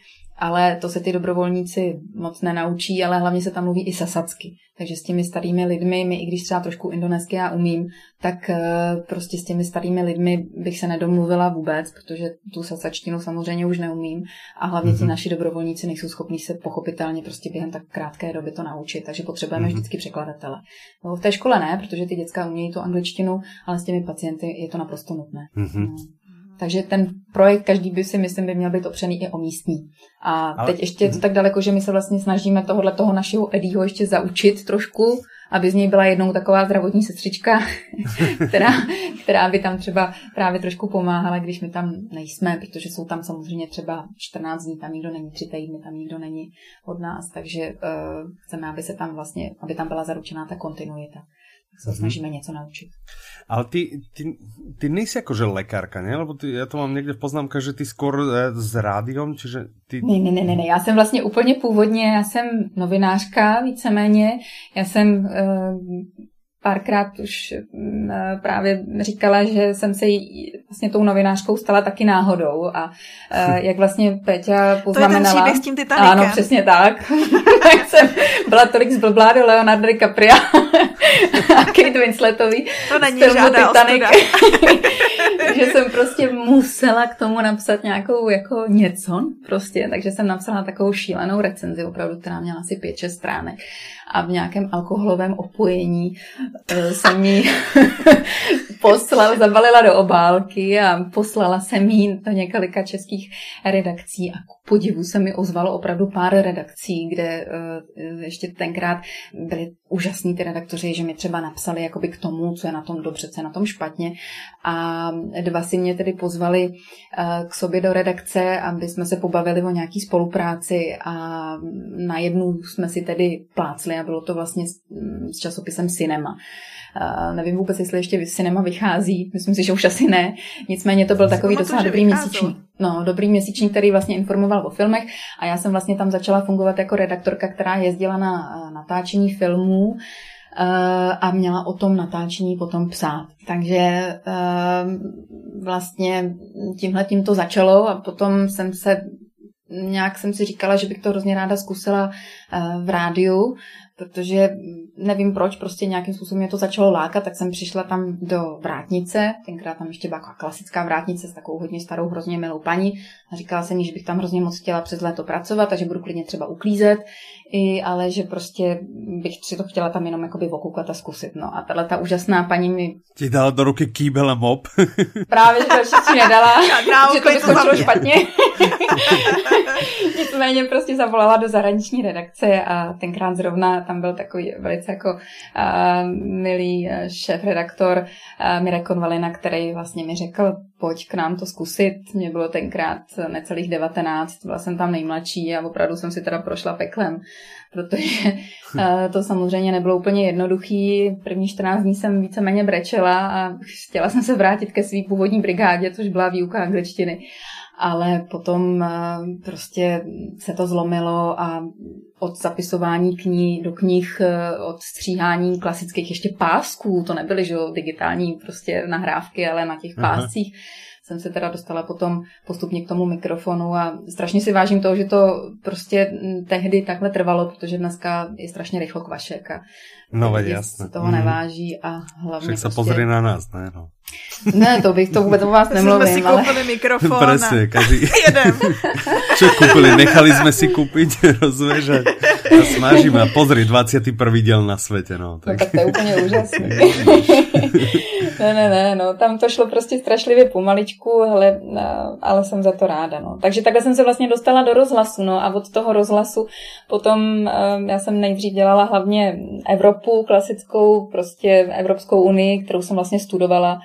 ale 0.42 0.78
to 0.82 0.90
se 0.90 1.00
ty 1.00 1.14
dobrovolníci 1.14 2.00
moc 2.16 2.42
nenaučí, 2.42 3.04
ale 3.04 3.20
hlavně 3.20 3.42
se 3.42 3.52
tam 3.52 3.64
mluví 3.64 3.88
i 3.88 3.94
sasacky. 3.94 4.56
Takže 4.78 4.96
s 4.96 5.04
těmi 5.04 5.24
starými 5.24 5.66
lidmi, 5.66 6.06
my 6.06 6.16
i 6.16 6.26
když 6.26 6.44
třeba 6.44 6.60
trošku 6.60 6.90
indonésky 6.90 7.36
já 7.36 7.52
umím, 7.52 7.88
tak 8.22 8.50
eh, 8.50 8.60
prostě 9.10 9.38
s 9.38 9.44
těmi 9.44 9.64
starými 9.64 10.04
lidmi 10.04 10.46
bych 10.58 10.80
se 10.80 10.88
nedomluvila 10.88 11.50
vůbec, 11.50 11.92
protože 11.92 12.30
tu 12.54 12.64
sasačtinu 12.64 13.20
samozřejmě 13.20 13.66
už 13.66 13.80
neumím 13.80 14.24
a 14.60 14.68
hlavně 14.68 14.92
mm-hmm. 14.92 14.98
ti 14.98 15.04
mhm. 15.04 15.10
naši 15.10 15.30
dobrovolníci 15.30 15.88
nejsou 15.88 16.08
schopní 16.08 16.40
se 16.40 16.54
pochopitelně 16.54 17.22
prostě 17.22 17.50
během 17.50 17.72
tak 17.72 17.84
krátké 17.92 18.34
doby 18.34 18.52
to 18.52 18.64
naučit, 18.64 19.02
takže 19.02 19.24
potřebujeme 19.24 19.68
mm-hmm. 19.68 19.74
vždycky 19.74 19.98
překladatele. 19.98 20.56
No, 21.06 21.16
v 21.16 21.22
té 21.22 21.32
škole 21.32 21.60
ne, 21.60 21.82
protože 21.86 22.06
ty 22.06 22.16
děcka 22.16 22.48
umějí 22.48 22.72
tu 22.72 22.80
angličtinu, 22.80 23.40
ale 23.66 23.80
s 23.80 23.84
těmi 23.84 24.04
pacienty 24.04 24.62
je 24.62 24.70
to 24.70 24.78
naprosto 24.78 25.14
nutné. 25.14 25.42
Mm-hmm. 25.58 25.90
No. 25.90 25.96
Takže 26.62 26.84
ten 26.84 27.08
projekt 27.34 27.66
každý 27.66 27.92
by 27.92 28.04
si 28.04 28.18
myslím 28.18 28.46
by 28.46 28.56
měl 28.56 28.72
být 28.72 28.86
opřený 28.86 29.22
i 29.22 29.30
o 29.30 29.38
místní. 29.38 29.76
A 30.22 30.52
Ale... 30.52 30.72
teď 30.72 30.82
ještě 30.82 31.06
je 31.06 31.12
to 31.12 31.20
tak 31.20 31.34
daleko, 31.34 31.62
že 31.62 31.72
my 31.72 31.82
se 31.82 31.92
vlastně 31.92 32.20
snažíme 32.20 32.64
tohohle 32.64 32.92
toho 32.92 33.14
našeho 33.14 33.56
Edího 33.56 33.84
ještě 33.84 34.08
zaučit 34.08 34.66
trošku, 34.66 35.22
aby 35.52 35.72
z 35.72 35.74
něj 35.74 35.88
byla 35.88 36.06
jednou 36.06 36.34
taková 36.34 36.66
zdravotní 36.66 37.04
sestřička, 37.04 37.60
která, 38.48 38.72
která 39.24 39.50
by 39.50 39.60
tam 39.60 39.78
třeba 39.78 40.14
právě 40.36 40.60
trošku 40.60 40.90
pomáhala, 40.90 41.40
když 41.40 41.62
my 41.62 41.70
tam 41.70 41.94
nejsme, 42.12 42.58
protože 42.62 42.90
jsou 42.90 43.06
tam 43.06 43.24
samozřejmě 43.24 43.68
třeba 43.68 44.08
14 44.18 44.64
dní, 44.64 44.78
tam 44.78 44.94
nikdo 44.94 45.12
není, 45.12 45.32
tři 45.32 45.46
týdny, 45.46 45.80
tam 45.84 45.94
nikdo 45.94 46.20
není 46.20 46.50
od 46.86 47.00
nás, 47.00 47.30
takže 47.34 47.70
uh, 47.70 48.32
chceme, 48.42 48.68
aby 48.68 48.84
se 48.84 48.94
tam 48.94 49.16
vlastně, 49.16 49.52
aby 49.62 49.76
tam 49.76 49.88
byla 49.88 50.04
zaručená 50.04 50.46
ta 50.46 50.56
kontinuita. 50.56 51.20
Se 51.80 51.90
mm-hmm. 51.90 51.94
snažíme 51.94 52.30
něco 52.30 52.52
naučit. 52.52 52.90
Ale 53.50 53.66
ty, 53.66 54.02
ty, 54.14 54.38
ty 54.80 54.90
nejsi 54.90 55.20
akože 55.20 55.46
lekárka, 55.46 56.02
ne? 56.02 56.16
Lebo 56.16 56.34
ty, 56.34 56.54
ja 56.54 56.66
to 56.66 56.78
mám 56.78 56.96
někde 56.96 57.14
v 57.14 57.20
poznámkách, 57.20 57.62
že 57.62 57.74
ty 57.74 57.86
skôr 57.86 58.16
e, 58.22 58.56
s 58.56 58.76
rádiom, 58.76 59.36
čiže 59.36 59.76
ty... 59.88 60.02
Ne, 60.02 60.20
ne, 60.20 60.32
ne, 60.32 60.56
ne, 60.56 60.66
já 60.68 60.80
jsem 60.80 60.96
vlastně 60.96 61.24
úplně 61.24 61.56
původně, 61.56 62.08
já 62.08 62.24
jsem 62.24 62.46
novinářka 62.76 63.62
víceméně, 63.62 64.40
já 64.76 64.86
jsem 64.86 65.26
e, 65.26 65.44
párkrát 66.64 67.20
už 67.20 67.54
mm, 67.74 68.12
e, 68.12 68.40
právě 68.42 68.84
říkala, 69.00 69.44
že 69.44 69.74
jsem 69.74 69.94
se 69.94 70.06
jí 70.06 70.54
vlastně 70.70 70.90
tou 70.90 71.04
novinářkou 71.04 71.58
stala 71.58 71.82
taky 71.82 72.06
náhodou 72.06 72.72
a 72.74 72.92
jak 73.56 73.78
vlastně 73.78 74.20
Peťa 74.26 74.82
poznamenala... 74.84 75.42
To 75.42 75.48
je 75.48 75.54
ten 75.54 75.62
s 75.62 75.64
tím 75.64 75.76
Titanikem. 75.76 76.20
Ano, 76.20 76.30
přesně 76.32 76.64
tak. 76.64 77.12
tak 77.64 77.88
jsem 77.88 78.10
byla 78.50 78.66
tolik 78.66 78.92
zblblá 78.92 79.34
do 79.34 79.46
Leonardo 79.46 79.88
DiCaprio 79.88 80.36
a 81.58 81.66
Kate 81.66 82.00
Winsletový 82.00 82.66
to 82.90 83.00
není 83.00 83.20
žádná 83.20 83.68
Titanic, 83.68 84.04
že 85.56 85.66
jsem 85.66 85.92
prostě 85.92 86.30
musela 86.30 87.08
k 87.08 87.16
tomu 87.16 87.42
napsat 87.42 87.84
nějakou 87.84 88.30
jako 88.30 88.66
něco 88.68 89.22
prostě, 89.46 89.88
takže 89.90 90.12
jsem 90.12 90.28
napsala 90.28 90.64
takovou 90.64 90.94
šílenou 90.94 91.42
recenzi, 91.42 91.86
opravdu, 91.86 92.20
která 92.20 92.40
měla 92.40 92.60
asi 92.60 92.76
5-6 92.76 93.10
stránek 93.10 93.60
a 94.14 94.22
v 94.22 94.30
nějakém 94.30 94.70
alkoholovém 94.72 95.34
opojení 95.34 96.14
jsem 96.92 97.22
mi 97.22 97.44
poslala, 98.82 99.36
zabalila 99.36 99.82
do 99.82 99.96
obálky 99.96 100.80
a 100.80 101.04
poslala 101.14 101.60
jsem 101.60 101.90
jí 101.90 102.18
do 102.18 102.32
několika 102.32 102.84
českých 102.84 103.30
redakcí. 103.66 104.32
A 104.32 104.34
ku 104.34 104.70
podivu 104.70 105.04
se 105.04 105.20
mi 105.20 105.36
ozvalo 105.36 105.74
opravdu 105.74 106.08
pár 106.08 106.42
redakcí, 106.42 107.10
kde 107.10 107.24
eh, 107.24 107.46
ještě 108.24 108.48
tenkrát 108.58 109.02
byli 109.34 109.68
úžasní 109.92 110.36
ty 110.36 110.44
redaktoři, 110.44 110.94
že 110.94 111.04
mi 111.04 111.14
třeba 111.14 111.42
napsali 111.42 111.84
jakoby 111.84 112.08
k 112.08 112.18
tomu, 112.18 112.54
co 112.54 112.68
je 112.68 112.74
na 112.74 112.82
tom 112.82 113.02
dobře, 113.02 113.30
co 113.30 113.40
je 113.40 113.44
na 113.44 113.50
tom 113.50 113.66
špatně 113.66 114.14
a 114.64 115.12
dva 115.42 115.64
si 115.64 115.78
mě 115.78 115.96
tedy 115.96 116.14
pozvali 116.14 116.74
eh, 117.18 117.46
k 117.50 117.56
sobě 117.56 117.82
do 117.82 117.94
redakce, 117.94 118.60
aby 118.60 118.90
jsme 118.90 119.06
se 119.06 119.16
pobavili 119.16 119.64
o 119.64 119.70
nějaký 119.70 120.00
spolupráci 120.02 120.98
a 121.06 121.14
na 121.98 122.18
jednu 122.18 122.64
jsme 122.64 122.90
si 122.90 123.02
tedy 123.02 123.46
plácli 123.54 123.96
a 123.96 124.04
bylo 124.04 124.22
to 124.22 124.34
vlastně 124.34 124.68
s, 124.68 124.80
s 125.32 125.38
časopisem 125.38 125.90
Cinema. 125.90 126.38
Uh, 127.02 127.36
nevím 127.36 127.58
vůbec, 127.58 127.80
jestli 127.80 127.98
ještě 127.98 128.26
cinema 128.26 128.62
vychází, 128.62 129.32
myslím 129.34 129.56
si, 129.56 129.64
že 129.64 129.74
už 129.74 129.86
asi 129.86 130.08
ne. 130.08 130.36
Nicméně 130.70 131.06
to 131.06 131.16
byl 131.16 131.30
takový 131.30 131.56
docela 131.56 131.82
dobrý 131.82 132.06
měsíčník. 132.06 132.58
No, 132.82 133.04
dobrý 133.04 133.30
měsíčník, 133.30 133.72
který 133.72 133.92
vlastně 133.92 134.16
informoval 134.16 134.68
o 134.68 134.70
filmech 134.70 135.04
a 135.40 135.46
já 135.46 135.58
jsem 135.58 135.72
vlastně 135.72 135.96
tam 135.96 136.12
začala 136.12 136.42
fungovat 136.42 136.80
jako 136.80 136.96
redaktorka, 136.96 137.48
která 137.48 137.76
jezdila 137.76 138.18
na 138.18 138.56
natáčení 138.74 139.34
filmů 139.34 139.88
uh, 139.88 139.98
a 141.22 141.32
měla 141.32 141.68
o 141.68 141.74
tom 141.74 141.96
natáčení 141.96 142.56
potom 142.58 142.90
psát. 142.90 143.28
Takže 143.48 144.16
uh, 144.28 145.64
vlastně 145.64 146.34
tímhle 146.80 147.04
tím 147.04 147.24
to 147.24 147.36
začalo 147.36 147.90
a 147.90 147.96
potom 147.96 148.50
jsem 148.50 148.74
se 148.74 149.02
nějak 149.72 150.18
jsem 150.18 150.34
si 150.34 150.46
říkala, 150.46 150.76
že 150.76 150.88
bych 150.88 151.00
to 151.00 151.10
hrozně 151.10 151.36
ráda 151.36 151.58
zkusila 151.58 152.12
v 152.84 152.90
rádiu, 152.90 153.56
protože 154.06 154.50
nevím 154.98 155.34
proč, 155.34 155.56
prostě 155.56 155.86
nějakým 155.86 156.14
způsobem 156.14 156.40
mě 156.40 156.48
to 156.48 156.58
začalo 156.58 156.92
lákat, 156.92 157.24
tak 157.24 157.36
jsem 157.36 157.52
přišla 157.52 157.84
tam 157.84 158.18
do 158.22 158.58
vrátnice, 158.62 159.34
tenkrát 159.46 159.78
tam 159.78 159.88
ještě 159.88 160.08
byla 160.08 160.20
klasická 160.20 160.86
vrátnice 160.86 161.28
s 161.28 161.34
takovou 161.34 161.60
hodně 161.60 161.80
starou, 161.80 162.10
hrozně 162.10 162.38
milou 162.38 162.60
paní 162.60 162.94
a 163.32 163.36
říkala 163.36 163.64
jsem 163.64 163.84
že 163.84 163.92
bych 163.92 164.06
tam 164.06 164.18
hrozně 164.18 164.42
moc 164.42 164.60
chtěla 164.60 164.82
přes 164.82 165.02
léto 165.02 165.24
pracovat, 165.24 165.70
takže 165.70 165.86
budu 165.86 166.00
klidně 166.00 166.24
třeba 166.24 166.46
uklízet, 166.46 167.00
i, 167.52 167.82
ale 167.82 168.12
že 168.12 168.24
prostě 168.24 168.80
bych 169.22 169.34
si 169.44 169.58
to 169.58 169.64
chtěla 169.64 169.90
tam 169.90 170.06
jenom 170.06 170.24
jakoby 170.24 170.50
okoukat 170.50 170.90
a 170.90 170.94
zkusit. 170.94 171.32
No 171.36 171.58
a 171.58 171.62
tahle 171.62 171.86
ta 171.86 171.98
úžasná 171.98 172.44
paní 172.44 172.70
mi... 172.70 172.96
Ti 173.18 173.30
dala 173.30 173.50
do 173.50 173.64
ruky 173.64 173.86
kýbel 173.86 174.30
a 174.30 174.36
mop. 174.36 174.68
Právě, 175.30 175.62
že 175.62 175.68
to 175.68 176.02
si 176.02 176.16
nedala, 176.18 176.66
že 177.14 177.22
to 177.22 177.30
by 177.30 177.40
skončilo 177.40 177.76
špatně. 177.76 178.14
Nicméně 180.18 180.64
prostě 180.64 180.96
zavolala 180.96 181.38
do 181.38 181.50
zahraniční 181.50 182.02
redakce 182.02 182.62
a 182.62 182.94
tenkrát 182.94 183.36
zrovna 183.36 183.82
tam 183.82 184.02
byl 184.02 184.16
takový 184.16 184.54
velice 184.60 184.92
jako 184.92 185.10
uh, 185.14 185.20
milý 186.42 186.90
šéf-redaktor 187.08 187.98
uh, 187.98 188.64
Mirek 188.64 188.88
Konvalina, 188.88 189.34
který 189.34 189.74
vlastně 189.74 190.06
mi 190.06 190.16
řekl, 190.16 190.54
pojď 190.82 191.08
k 191.08 191.14
nám 191.14 191.36
to 191.36 191.46
zkusit. 191.46 192.14
Mě 192.14 192.30
bylo 192.30 192.50
tenkrát 192.50 193.02
necelých 193.28 193.70
19, 193.70 194.46
byla 194.46 194.60
jsem 194.60 194.78
tam 194.78 194.92
nejmladší 194.92 195.56
a 195.56 195.66
opravdu 195.66 195.96
jsem 195.96 196.12
si 196.12 196.22
teda 196.22 196.42
prošla 196.42 196.74
peklem, 196.74 197.22
protože 197.74 198.34
eh, 198.80 199.10
to 199.10 199.24
samozřejmě 199.24 199.72
nebylo 199.72 199.98
úplně 199.98 200.26
jednoduchý. 200.26 201.12
První 201.24 201.48
14 201.48 201.84
dní 201.84 201.96
jsem 201.96 202.22
víceméně 202.22 202.64
brečela 202.64 203.28
a 203.28 203.58
chtěla 203.90 204.10
jsem 204.10 204.22
se 204.22 204.36
vrátit 204.36 204.72
ke 204.72 204.84
své 204.84 205.00
původní 205.10 205.42
brigádě, 205.42 205.92
což 205.92 206.08
byla 206.08 206.30
výuka 206.30 206.64
angličtiny. 206.64 207.20
Ale 207.84 208.28
potom 208.32 208.84
eh, 208.84 208.90
prostě 209.46 210.06
se 210.40 210.54
to 210.54 210.68
zlomilo 210.68 211.40
a 211.40 211.68
od 212.20 212.38
zapisování 212.42 213.18
knih 213.18 213.64
do 213.64 213.72
knih, 213.72 214.22
eh, 214.22 214.58
od 214.58 214.82
stříhání 214.82 215.60
klasických 215.60 216.10
ještě 216.10 216.30
pásků, 216.38 217.04
to 217.08 217.14
nebyly 217.14 217.46
že 217.46 217.56
digitální 217.74 218.34
prostě 218.34 218.84
nahrávky, 218.88 219.48
ale 219.48 219.66
na 219.66 219.78
těch 219.80 219.96
páscích, 219.96 220.54
jsem 221.12 221.20
se 221.20 221.30
teda 221.30 221.50
dostala 221.50 221.84
potom 221.84 222.22
postupně 222.48 222.86
k 222.86 222.88
tomu 222.88 223.06
mikrofonu 223.06 223.76
a 223.76 224.00
strašně 224.10 224.42
si 224.42 224.52
vážím 224.52 224.82
toho, 224.82 224.96
že 224.96 225.06
to 225.06 225.52
prostě 225.64 226.12
tehdy 226.50 226.82
takhle 226.82 227.10
trvalo, 227.10 227.50
protože 227.50 227.78
dneska 227.78 228.30
je 228.38 228.50
strašně 228.50 228.80
rychlo 228.80 229.02
kvašek 229.02 229.52
a 229.52 229.62
no, 230.14 230.38
jasně. 230.38 230.90
toho 230.90 231.06
mm. 231.06 231.12
neváží 231.12 231.80
a 231.84 232.00
hlavně 232.24 232.48
Však 232.48 232.58
se 232.58 232.62
prostě... 232.62 232.76
pozri 232.76 233.06
na 233.06 233.22
nás, 233.22 233.52
ne? 233.52 233.72
No. 233.76 233.90
Ne, 234.54 234.82
to 234.82 234.94
bych 234.94 235.10
to 235.10 235.24
vůbec 235.24 235.42
o 235.42 235.48
vás 235.48 235.70
nemluvím. 235.70 236.08
Jsme 236.08 236.16
si 236.16 236.22
koupili 236.22 236.56
ale... 236.56 236.64
mikrofon 236.64 237.20
Presne, 237.20 237.68
každý... 237.68 238.02
jedem. 238.26 238.60
Čo 239.38 239.48
kúpili? 239.58 239.96
Nechali 239.96 240.34
sme 240.34 240.50
si 240.50 240.68
kúpiť, 240.74 241.10
rozumieš? 241.42 242.02
A 242.50 242.62
smažíme 242.78 243.22
a 243.22 243.28
pozri, 243.30 243.66
21. 243.66 244.18
diel 244.42 244.66
na 244.66 244.82
svete, 244.82 245.18
no. 245.18 245.38
Tak. 245.46 245.54
no 245.54 245.58
tak 245.62 245.72
to 245.72 245.78
je 245.78 245.86
úplně 245.86 246.16
úžasný. 246.16 246.70
ne, 248.40 248.54
ne, 248.54 248.70
ne, 248.70 248.96
no, 248.96 249.14
tam 249.14 249.38
to 249.38 249.50
šlo 249.50 249.68
prostě 249.68 250.00
strašlivě 250.00 250.46
pomaličku, 250.46 251.22
ale, 251.22 251.62
ale 252.22 252.44
jsem 252.44 252.64
za 252.64 252.72
to 252.72 252.88
ráda, 252.88 253.20
no. 253.20 253.38
Takže 253.42 253.62
takhle 253.62 253.82
jsem 253.82 253.96
se 253.96 254.04
vlastně 254.04 254.30
dostala 254.30 254.64
do 254.64 254.74
rozhlasu, 254.74 255.24
no, 255.24 255.44
a 255.44 255.54
od 255.54 255.70
toho 255.70 255.94
rozhlasu 255.94 256.48
potom 256.90 257.48
ehm, 257.48 257.90
já 257.90 258.00
jsem 258.00 258.22
nejdřív 258.22 258.54
dělala 258.54 258.84
hlavně 258.84 259.40
Evropu 259.70 260.24
klasickou, 260.28 261.06
prostě 261.12 261.70
Evropskou 261.78 262.22
unii, 262.22 262.64
kterou 262.64 262.82
jsem 262.82 262.96
vlastně 262.96 263.20
studovala 263.20 263.80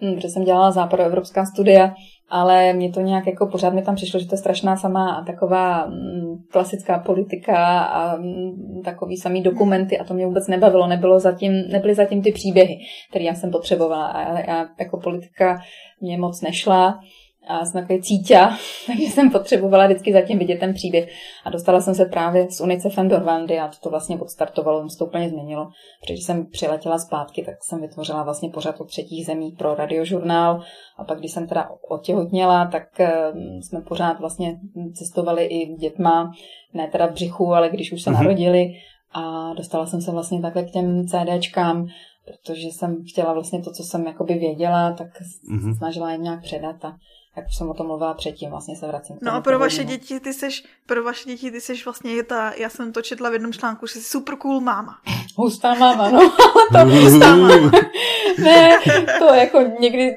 protože 0.00 0.28
jsem 0.28 0.44
dělala 0.44 0.70
západoevropská 0.70 1.46
studia, 1.46 1.94
ale 2.30 2.72
mě 2.72 2.90
to 2.90 3.00
nějak 3.00 3.26
jako 3.26 3.46
pořád 3.46 3.74
mi 3.74 3.82
tam 3.82 3.94
přišlo, 3.94 4.20
že 4.20 4.26
to 4.26 4.34
je 4.34 4.38
strašná 4.38 4.76
sama 4.76 5.24
taková 5.26 5.86
mm, 5.86 6.36
klasická 6.52 6.98
politika 6.98 7.80
a 7.80 8.16
mm, 8.16 8.82
takový 8.84 9.16
samý 9.16 9.42
dokumenty 9.42 9.98
a 9.98 10.04
to 10.04 10.14
mě 10.14 10.26
vůbec 10.26 10.48
nebavilo, 10.48 10.86
nebylo 10.86 11.20
zatím, 11.20 11.52
nebyly 11.52 11.94
zatím 11.94 12.22
ty 12.22 12.32
příběhy, 12.32 12.78
které 13.10 13.24
já 13.24 13.34
jsem 13.34 13.50
potřebovala. 13.50 14.06
A 14.06 14.40
já 14.40 14.66
jako 14.80 15.00
politika 15.00 15.60
mě 16.00 16.18
moc 16.18 16.40
nešla 16.40 17.00
a 17.48 17.64
jsem 17.64 17.80
takový 17.80 18.02
cítia, 18.02 18.50
takže 18.86 19.02
jsem 19.02 19.30
potřebovala 19.30 19.86
vždycky 19.86 20.12
zatím 20.12 20.38
vidět 20.38 20.60
ten 20.60 20.74
příběh. 20.74 21.08
A 21.44 21.50
dostala 21.50 21.80
jsem 21.80 21.94
se 21.94 22.04
právě 22.04 22.50
z 22.50 22.60
UNICEFem 22.60 23.08
do 23.08 23.18
Rwandy 23.18 23.58
a 23.58 23.68
to, 23.68 23.76
to 23.82 23.90
vlastně 23.90 24.18
odstartovalo, 24.18 24.86
to 24.98 25.06
úplně 25.06 25.28
změnilo. 25.28 25.68
Protože 26.00 26.22
jsem 26.22 26.46
přiletěla 26.46 26.98
zpátky, 26.98 27.42
tak 27.42 27.54
jsem 27.62 27.80
vytvořila 27.80 28.22
vlastně 28.22 28.50
pořád 28.50 28.80
o 28.80 28.84
třetích 28.84 29.26
zemí 29.26 29.52
pro 29.52 29.74
radiožurnál 29.74 30.62
a 30.98 31.04
pak, 31.04 31.18
když 31.18 31.32
jsem 31.32 31.46
teda 31.46 31.70
otěhotněla, 31.88 32.66
tak 32.66 32.82
uh, 33.00 33.38
jsme 33.60 33.80
pořád 33.80 34.20
vlastně 34.20 34.60
cestovali 34.94 35.44
i 35.44 35.74
dětma, 35.74 36.32
ne 36.74 36.88
teda 36.92 37.06
v 37.06 37.12
břichu, 37.12 37.54
ale 37.54 37.68
když 37.68 37.92
už 37.92 38.02
se 38.02 38.10
uh-huh. 38.10 38.14
narodili 38.14 38.72
a 39.12 39.54
dostala 39.54 39.86
jsem 39.86 40.00
se 40.00 40.10
vlastně 40.10 40.40
takhle 40.40 40.62
k 40.62 40.70
těm 40.70 41.06
CDčkám, 41.06 41.86
protože 42.24 42.68
jsem 42.68 42.96
chtěla 43.12 43.32
vlastně 43.32 43.62
to, 43.62 43.72
co 43.72 43.82
jsem 43.82 44.06
jakoby 44.06 44.34
věděla, 44.34 44.92
tak 44.92 45.06
uh-huh. 45.52 45.76
snažila 45.76 46.12
jim 46.12 46.22
nějak 46.22 46.42
předat 46.42 46.84
a 46.84 46.96
jak 47.40 47.48
už 47.48 47.56
jsem 47.56 47.70
o 47.70 47.74
tom 47.74 47.86
mluvila 47.86 48.14
předtím, 48.14 48.50
vlastně 48.50 48.76
se 48.76 48.86
vracím. 48.86 49.16
No 49.22 49.32
a 49.32 49.40
pro 49.40 49.58
vaše 49.58 49.84
děti, 49.84 50.20
ty 50.20 50.32
seš, 50.32 50.64
pro 50.86 51.04
vaše 51.04 51.28
děti, 51.28 51.50
ty 51.50 51.60
seš 51.60 51.84
vlastně 51.84 52.22
ta, 52.22 52.52
já 52.56 52.68
jsem 52.68 52.92
to 52.92 53.02
četla 53.02 53.30
v 53.30 53.32
jednom 53.32 53.52
článku, 53.52 53.86
že 53.86 53.92
jsi 53.92 54.02
super 54.02 54.36
cool 54.36 54.60
máma. 54.60 54.98
Hustá 55.36 55.74
máma, 55.74 56.10
no, 56.10 56.20
to 56.72 56.78
hustá 56.78 57.36
máma. 57.36 57.70
ne, 58.38 58.78
to 59.18 59.24
jako 59.24 59.60
někdy 59.80 60.16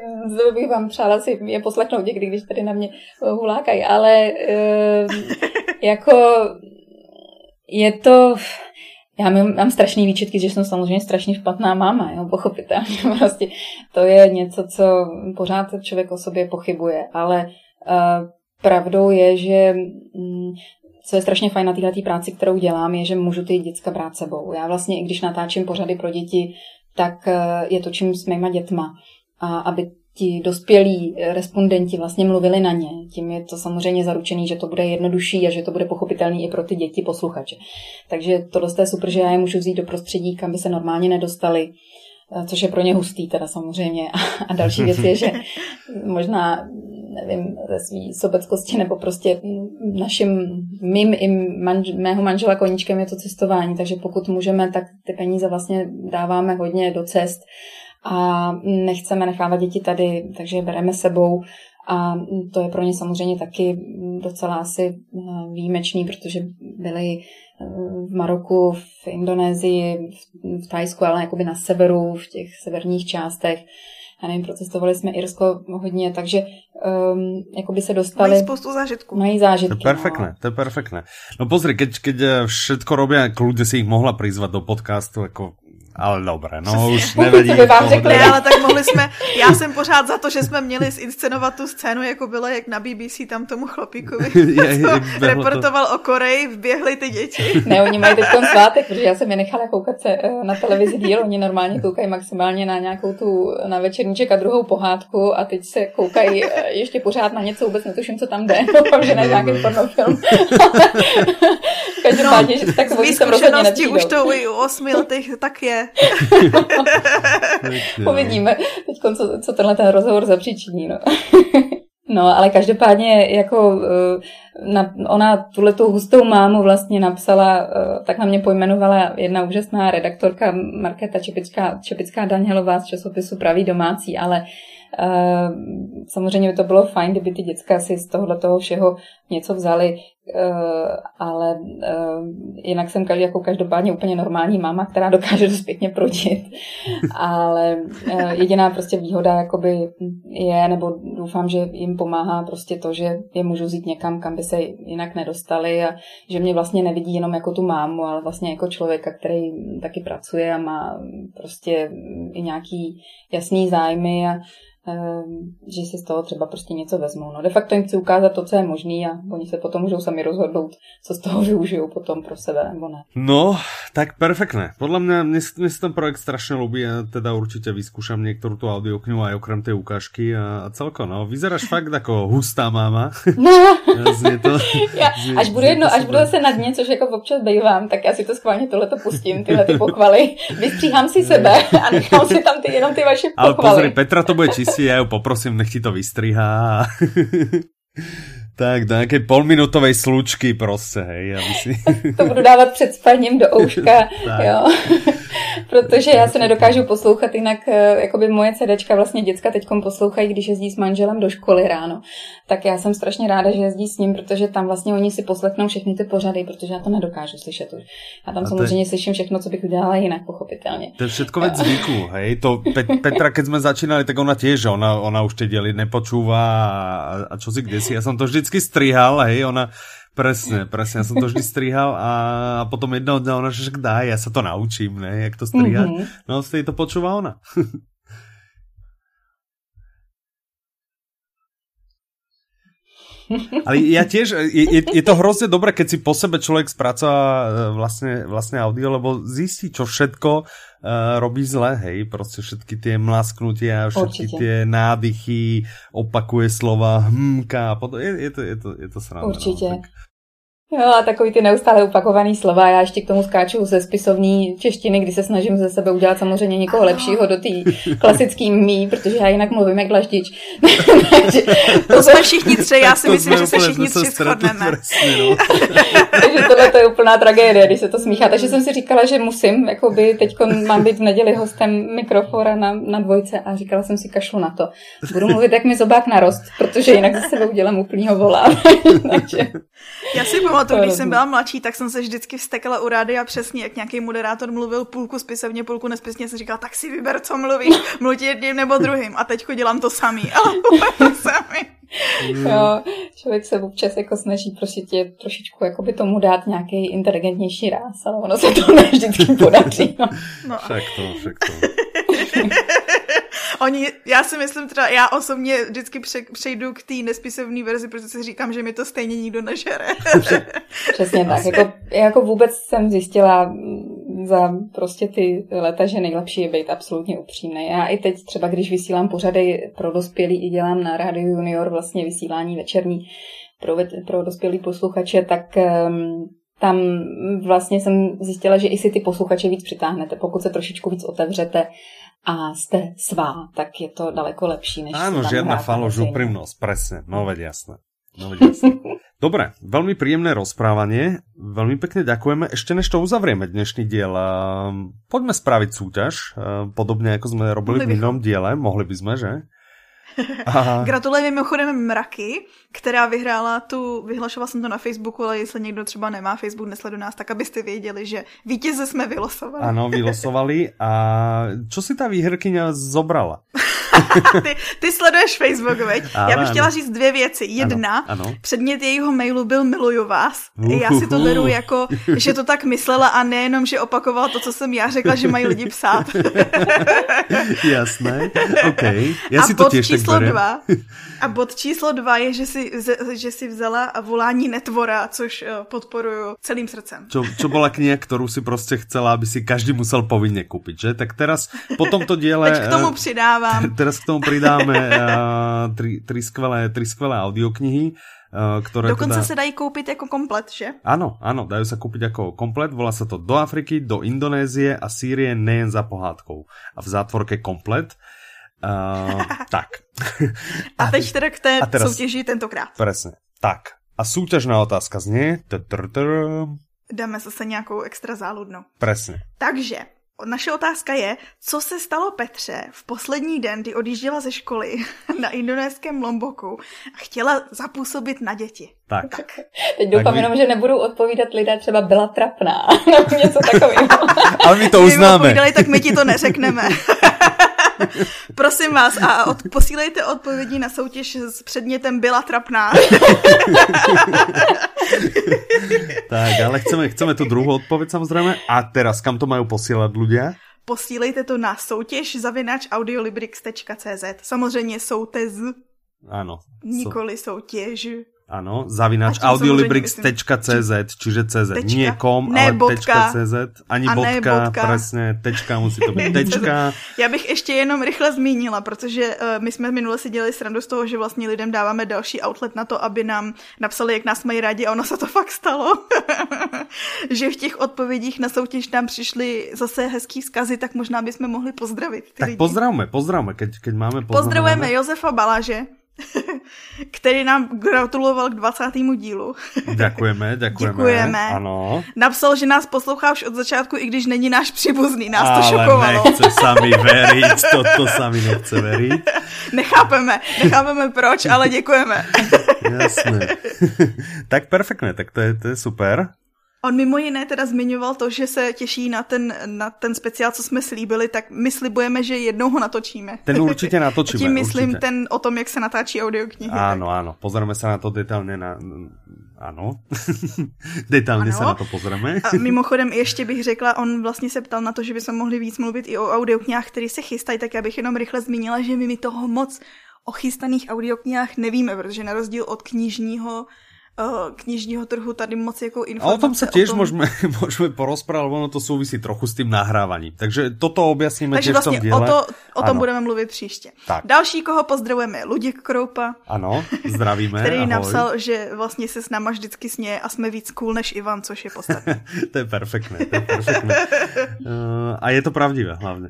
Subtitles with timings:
[0.53, 2.89] bych vám přála si je poslechnout někdy, když tady na mě
[3.21, 5.15] hulákají, ale uh,
[5.81, 6.11] jako
[7.67, 8.35] je to,
[9.19, 12.97] já mám, mám strašný výčetky, že jsem samozřejmě strašně špatná máma, jo, pochopitelně.
[13.19, 13.47] Prostě
[13.93, 14.83] to je něco, co
[15.37, 18.29] pořád člověk o sobě pochybuje, ale uh,
[18.61, 19.75] pravdou je, že
[20.13, 20.53] um,
[21.05, 24.15] co je strašně fajn na této práci, kterou dělám, je, že můžu ty děcka brát
[24.15, 24.53] sebou.
[24.53, 26.53] Já vlastně, i když natáčím pořady pro děti,
[26.95, 27.33] tak uh,
[27.69, 28.93] je točím s mýma dětma.
[29.39, 32.89] A aby ti dospělí respondenti vlastně mluvili na ně.
[33.11, 36.51] Tím je to samozřejmě zaručený, že to bude jednodušší a že to bude pochopitelný i
[36.51, 37.55] pro ty děti posluchače.
[38.09, 41.09] Takže to je super, že já je můžu vzít do prostředí, kam by se normálně
[41.09, 41.71] nedostali,
[42.35, 44.03] eh, což je pro ně hustý teda samozřejmě.
[44.47, 45.31] A další věc je, že
[46.05, 46.67] možná,
[47.15, 49.41] nevím, ze svý sobeckosti nebo prostě
[49.93, 50.47] naším,
[50.81, 51.27] mým i
[51.63, 56.55] manž, mého manžela koníčkem je to cestování, takže pokud můžeme, tak ty peníze vlastně dáváme
[56.55, 57.41] hodně do cest
[58.03, 61.43] a nechceme nechávat děti tady, takže je bereme sebou
[61.87, 62.15] a
[62.53, 63.77] to je pro ně samozřejmě taky
[64.23, 65.19] docela asi eh,
[65.53, 66.39] výjimečný, protože
[66.77, 67.65] byli eh,
[68.07, 70.11] v Maroku, v Indonésii,
[70.65, 73.65] v Tajsku, ale jakoby na severu, v těch severních částech.
[74.23, 76.41] Já nevím, procestovali jsme Irsko hodně, takže
[77.13, 78.29] um, jako by se dostali...
[78.29, 79.15] Mají spoustu zážitků.
[79.15, 79.77] Mají zážitky.
[79.77, 80.35] To je perfektné, no.
[80.39, 81.03] to je perfektné.
[81.39, 85.59] No pozri, keď, keď eh, všetko robí, kľudne si ich mohla prizvat do podcastu, jako
[85.95, 87.53] ale dobré, no už nevedí.
[87.53, 90.61] by vám řekli, ne, ale tak mohli jsme, já jsem pořád za to, že jsme
[90.61, 94.87] měli zinscenovat tu scénu, jako bylo jak na BBC tam tomu chlapíkovi, je, je,
[95.21, 95.95] reportoval to.
[95.95, 97.63] o Koreji, vběhly ty děti.
[97.65, 100.97] Ne, oni mají teď svátek, protože já jsem je nechala koukat se eh, na televizi
[100.97, 105.65] díl, oni normálně koukají maximálně na nějakou tu, na večerníček a druhou pohádku a teď
[105.65, 109.25] se koukají eh, ještě pořád na něco, vůbec netuším, co tam jde, doufám, že na
[109.25, 110.21] nějaký pornofilm.
[112.03, 115.82] Každopádně, no, že tak jsem rozhodně už to u osmi letech tak je.
[118.09, 118.55] Uvidíme
[118.85, 120.87] teď, co, co tenhle ten rozhovor zapříčiní.
[120.87, 120.99] No.
[122.09, 128.17] no, ale každopádně jako eh, na, ona tuhle tu hustou mámu vlastně napsala, eh, tak
[128.17, 134.45] na mě pojmenovala jedna úžasná redaktorka Markéta Čepická, Čepická Danielová z časopisu Pravý domácí, ale
[134.99, 135.55] Uh,
[136.07, 138.95] samozřejmě by to bylo fajn, kdyby ty děcka si z tohohle toho všeho
[139.29, 139.97] něco vzali.
[140.35, 142.27] Eh, ale uh,
[142.63, 146.43] jinak jsem každý, jako každopádně úplně normální máma, která dokáže to zpětně prodit.
[147.15, 147.77] ale
[148.13, 149.89] uh, jediná prostě výhoda jakoby
[150.29, 154.43] je, nebo doufám, že jim pomáhá prostě to, že je můžu vzít někam, kam by
[154.43, 155.89] se jinak nedostali a
[156.29, 159.41] že mě vlastně nevidí jenom jako tu mámu, ale vlastně jako člověka, který
[159.81, 160.99] taky pracuje a má
[161.37, 161.91] prostě
[162.33, 163.01] i nějaký
[163.31, 164.33] jasný zájmy a
[165.67, 167.31] že si z toho třeba prostě něco vezmou.
[167.31, 169.99] No de facto jim chci ukázat to, co je možný a oni se potom můžou
[169.99, 173.03] sami rozhodnout, co z toho využijou potom pro sebe nebo ne.
[173.15, 173.57] No,
[173.93, 174.73] tak perfektné.
[174.79, 178.69] Podle mě, mě, mě se ten projekt strašně lubí, já teda určitě vyskúšam některou tu
[178.69, 181.25] audioknihu aj okrem té ukážky a, a celko, no.
[181.25, 183.11] Vyzeráš fakt jako hustá máma.
[183.37, 183.77] No.
[184.41, 184.57] to,
[184.93, 188.13] já, až budu jedno, až budu se na dně, což jako občas bývám, tak já
[188.13, 190.35] si to schválně tohleto pustím, tyhle ty pochvaly.
[190.59, 193.55] Vystříhám si sebe a nechám si tam ty, jenom ty vaše pochvaly.
[193.57, 196.85] Ale pozri, Petra to bude čistě si, ja ju poprosím, nech ti to vystrihá.
[198.55, 201.75] Tak, do nějaké polminutovej slučky prostě, hej, aby si...
[202.17, 204.09] to budu dávat před spaním do ouška,
[204.43, 204.67] jo.
[205.69, 210.47] Protože já se nedokážu poslouchat, jinak eh, jakoby moje CDčka vlastně děcka teďkom poslouchají, když
[210.47, 212.01] jezdí s manželem do školy ráno.
[212.47, 215.67] Tak já jsem strašně ráda, že jezdí s ním, protože tam vlastně oni si poslechnou
[215.67, 217.83] všechny ty pořady, protože já to nedokážu slyšet už.
[218.27, 218.85] Já tam A samozřejmě je...
[218.85, 220.91] slyším všechno, co bych udělala jinak, pochopitelně.
[220.97, 222.35] To je všetko věc zvyku, hej.
[222.35, 226.41] To Pe- Petra, keď jsme začínali, tak ona tiež, ona, ona už tie diely nepočúva
[226.41, 226.73] a,
[227.29, 227.93] a čo si kde si.
[227.93, 229.71] Ja som to vždycky strihal, hej, ona
[230.13, 232.09] Presne, presne, ja som to vždy strihal a
[232.69, 235.89] potom jedného dňa ona, že daj, ja sa to naučím, ne, jak to strihať.
[235.89, 236.29] Mm-hmm.
[236.29, 237.41] No, vtedy to počúva ona.
[243.67, 247.21] Ale ja tiež, je, je, je to hrozne dobré, keď si po sebe človek spracová
[247.21, 250.31] e, vlastne, vlastne audio, lebo zistí, čo všetko
[250.83, 254.37] uh, robí zle, hej, prostě všetky tie mlasknutia, všetky Určite.
[254.37, 259.27] tie nádychy, opakuje slova, hmka a potom, je, je to, je to, je to sranda.
[259.27, 259.69] Určitě.
[259.69, 259.89] No, tak
[260.79, 262.69] Jo, a takový ty neustále opakovaný slova.
[262.69, 266.57] Já ještě k tomu skáču ze spisovní češtiny, kdy se snažím ze sebe udělat samozřejmě
[266.57, 267.49] někoho lepšího do té
[267.99, 270.31] klasický mý, protože já jinak mluvím jak dlaždič.
[271.87, 274.71] to jsme všichni tři, já si myslím, že se všichni tři shodneme.
[275.19, 275.35] No.
[276.11, 278.29] Takže tohle to je úplná tragédie, když se to smíchá.
[278.29, 280.35] Takže jsem si říkala, že musím, jakoby teď
[280.67, 284.53] mám být v neděli hostem mikrofora na, na dvojce a říkala jsem si kašlu na
[284.57, 284.69] to.
[285.13, 288.49] Budu mluvit jak mi zobák narost, protože jinak ze sebe udělám úplnýho volá.
[290.15, 293.63] já si pamatuju, když jsem byla mladší, tak jsem se vždycky vstekla u rádia přesně,
[293.63, 297.75] jak nějaký moderátor mluvil půlku spisevně, půlku nespisně, jsem říkala, tak si vyber, co mluvíš,
[297.99, 299.13] mluví jedním nebo druhým.
[299.17, 300.53] A teď dělám to samý, ale
[300.97, 301.59] to samý.
[302.49, 302.81] jo,
[303.15, 308.17] člověk se občas jako snaží prostě tě trošičku jakoby tomu dát nějaký inteligentnější ráz, ale
[308.17, 309.95] ono se to ne vždycky podaří.
[309.99, 310.05] No.
[310.47, 310.57] no.
[310.57, 311.67] Však to, však to.
[313.63, 318.07] Oni, já si myslím třeba, já osobně vždycky pře, přejdu k té nespisovné verzi, protože
[318.07, 319.85] si říkám, že mi to stejně nikdo nežere.
[320.93, 321.45] Přesně tak.
[321.45, 323.55] Jako, jako vůbec jsem zjistila
[324.23, 327.67] za prostě ty leta, že nejlepší je být absolutně upřímný.
[327.67, 332.05] Já i teď třeba, když vysílám pořady pro dospělí, i dělám na Radio Junior vlastně
[332.05, 333.07] vysílání večerní
[333.61, 335.57] pro, pro dospělý posluchače, tak
[335.87, 336.79] um, tam
[337.43, 341.67] vlastně jsem zjistila, že i si ty posluchače víc přitáhnete, pokud se trošičku víc otevřete
[342.23, 347.27] a jste svá, tak je to daleko lepší, než Áno, žiadna falož, úprimnosť, presne, no
[347.27, 347.83] veď jasné.
[348.15, 348.79] No veď jasné.
[349.23, 352.51] Dobre, veľmi príjemné rozprávanie, veľmi pekne ďakujeme.
[352.51, 354.11] Ešte než to uzavrieme dnešný diel,
[355.07, 356.35] poďme spraviť súťaž,
[356.75, 359.47] podobne ako sme robili v minulom diele, mohli by sme, že?
[360.83, 366.09] Gratuluji mimochodem Mraky, která vyhrála tu, vyhlašovala jsem to na Facebooku, ale jestli někdo třeba
[366.09, 369.63] nemá Facebook, nesleduje nás, tak abyste věděli, že vítěze jsme vylosovali.
[369.63, 370.71] Ano, vylosovali.
[370.79, 373.41] A co si ta výherkyně zobrala?
[374.43, 376.03] ty, ty sleduješ Facebook, veď?
[376.15, 376.75] Ale, Já bych chtěla ano.
[376.75, 377.45] říct dvě věci.
[377.45, 378.35] Jedna, ano, ano.
[378.41, 380.49] předmět jejího mailu byl miluju vás.
[380.67, 384.53] Já si to beru jako, že to tak myslela a nejenom, že opakovala to, co
[384.53, 386.07] jsem já řekla, že mají lidi psát.
[387.63, 388.31] Jasné,
[388.67, 388.83] OK.
[389.31, 390.59] Já a si to těž číslo tak dva,
[391.23, 392.71] A bod číslo dva je, že si,
[393.15, 397.07] že si vzala volání netvora, což eh, podporuju celým srdcem.
[397.07, 400.93] Čo, čo bola kniha, kterou si prostě chcela, aby si každý musel povinně koupit, že?
[400.93, 401.47] Tak teraz
[401.77, 402.51] po tomto diele...
[402.51, 403.75] Teď k tomu eh, přidávám.
[403.75, 407.91] Teraz k tomu přidáme uh, tři, tři, skvělé, tři skvělé audioknihy.
[408.33, 409.29] Uh, ktoré Dokonce teda...
[409.29, 410.73] se dají koupit jako komplet, že?
[410.83, 414.89] Ano, ano, dají se koupit jako komplet, volá se to do Afriky, do Indonésie a
[414.89, 416.45] Sýrie nejen za pohádkou.
[416.75, 417.93] A v zátvorke komplet.
[418.63, 419.67] Uh, tak.
[420.77, 422.69] a teď teda k té teraz, soutěži tentokrát.
[422.77, 423.11] Presne.
[423.41, 423.77] Tak.
[423.97, 425.37] A soutěžná otázka zní...
[426.93, 428.61] Dáme zase nějakou extra záludnou.
[428.79, 429.21] Presne.
[429.37, 429.77] Takže,
[430.25, 434.75] naše otázka je, co se stalo Petře v poslední den, kdy odjížděla ze školy
[435.19, 436.57] na indonéském Lomboku
[436.93, 438.69] a chtěla zapůsobit na děti.
[438.87, 439.15] Tak.
[439.15, 439.39] tak.
[439.77, 442.67] Teď doufám jenom, že nebudou odpovídat lidé, třeba byla trapná,
[443.23, 443.87] něco takového.
[444.45, 445.31] Ale my to uznáme.
[445.31, 446.69] Kdyby tak my ti to neřekneme.
[448.35, 452.71] Prosím vás, a od, posílejte odpovědi na soutěž s předmětem Byla trapná.
[456.09, 458.35] tak, ale chceme, chceme tu druhou odpověď samozřejmě.
[458.49, 460.33] A teraz, kam to mají posílat ľudia?
[460.65, 464.03] Posílejte to na soutěž zavinač audiolibrix.cz.
[464.21, 465.33] Samozřejmě soutez.
[466.09, 466.39] Ano.
[466.63, 467.87] Nikoli soutěž.
[468.23, 471.75] Ano, zavinač audiolibrix.cz, čiže CZ, tečka.
[471.75, 473.11] nie kom, ne ale bodka.
[473.11, 476.73] .cz, ani a bodka, bodka, presne, tečka, musí to být tečka.
[476.97, 480.67] Já bych ještě jenom rychle zmínila, protože uh, my jsme minule si dělali srandu z
[480.67, 484.41] toho, že vlastně lidem dáváme další outlet na to, aby nám napsali, jak nás mají
[484.41, 485.73] rádi a ono se to fakt stalo.
[487.11, 491.51] že v těch odpovědích na soutěž nám přišly zase hezký vzkazy, tak možná bychom mohli
[491.51, 492.05] pozdravit.
[492.17, 492.37] tak lidi.
[492.37, 495.82] pozdravme, pozdravme, keď, keď máme Pozdravujeme Josefa Balaže,
[496.91, 498.63] který nám gratuloval k 20.
[498.95, 499.35] dílu.
[499.75, 500.73] Děkujeme, děkujeme.
[500.73, 501.27] Děkujeme.
[501.27, 501.83] Ano.
[501.95, 505.09] Napsal, že nás poslouchá už od začátku, i když není náš příbuzný.
[505.09, 505.83] Nás Ale to šokovalo.
[505.83, 507.25] Ale nechce sami veriť,
[507.77, 509.01] to sami nechce veriť.
[509.53, 512.05] Nechápeme, nechápeme proč, ale děkujeme.
[512.79, 513.27] Jasné.
[514.27, 516.09] tak perfektné, tak to je, to je super.
[516.65, 520.43] On mimo jiné teda zmiňoval to, že se těší na ten, na ten speciál, co
[520.43, 523.19] jsme slíbili, tak my slibujeme, že jednou ho natočíme.
[523.23, 524.19] Ten určitě natočíme.
[524.23, 524.79] Tím myslím určitě.
[524.79, 526.51] ten o tom, jak se natáčí audioknihy.
[526.51, 526.95] Ano, tak.
[526.95, 528.57] ano, pozrieme se na to detailně na...
[529.37, 529.71] Ano,
[530.89, 531.37] detailně ano.
[531.37, 532.21] se na to pozrieme.
[532.23, 535.57] A mimochodem ještě bych řekla, on vlastně se ptal na to, že bychom mohli víc
[535.57, 538.87] mluvit i o audioknihách, které se chystají, tak já bych jenom rychle zmínila, že my
[538.87, 539.59] mi toho moc
[540.05, 543.45] o chystaných audioknihách nevíme, protože na rozdíl od knižního
[544.35, 546.13] knižního trhu tady moc jako informace.
[546.13, 546.77] A o tom se těž tom...
[546.77, 547.05] můžeme,
[547.41, 550.13] můžeme porozprávat, ono to souvisí trochu s tím nahrávaním.
[550.15, 552.01] Takže toto objasníme Takže vlastně v tom díle.
[552.01, 552.79] o, to, o tom ano.
[552.79, 553.71] budeme mluvit příště.
[553.87, 554.05] Tak.
[554.05, 556.15] Další, koho pozdravujeme, je Luděk Kroupa.
[556.27, 557.39] Ano, zdravíme.
[557.39, 557.69] který ahoj.
[557.69, 561.45] napsal, že vlastně se s náma vždycky směje a jsme víc cool než Ivan, což
[561.45, 562.05] je podstatné.
[562.31, 563.87] to je perfektné, to je perfektné.
[564.45, 566.07] Uh, a je to pravdivé hlavně.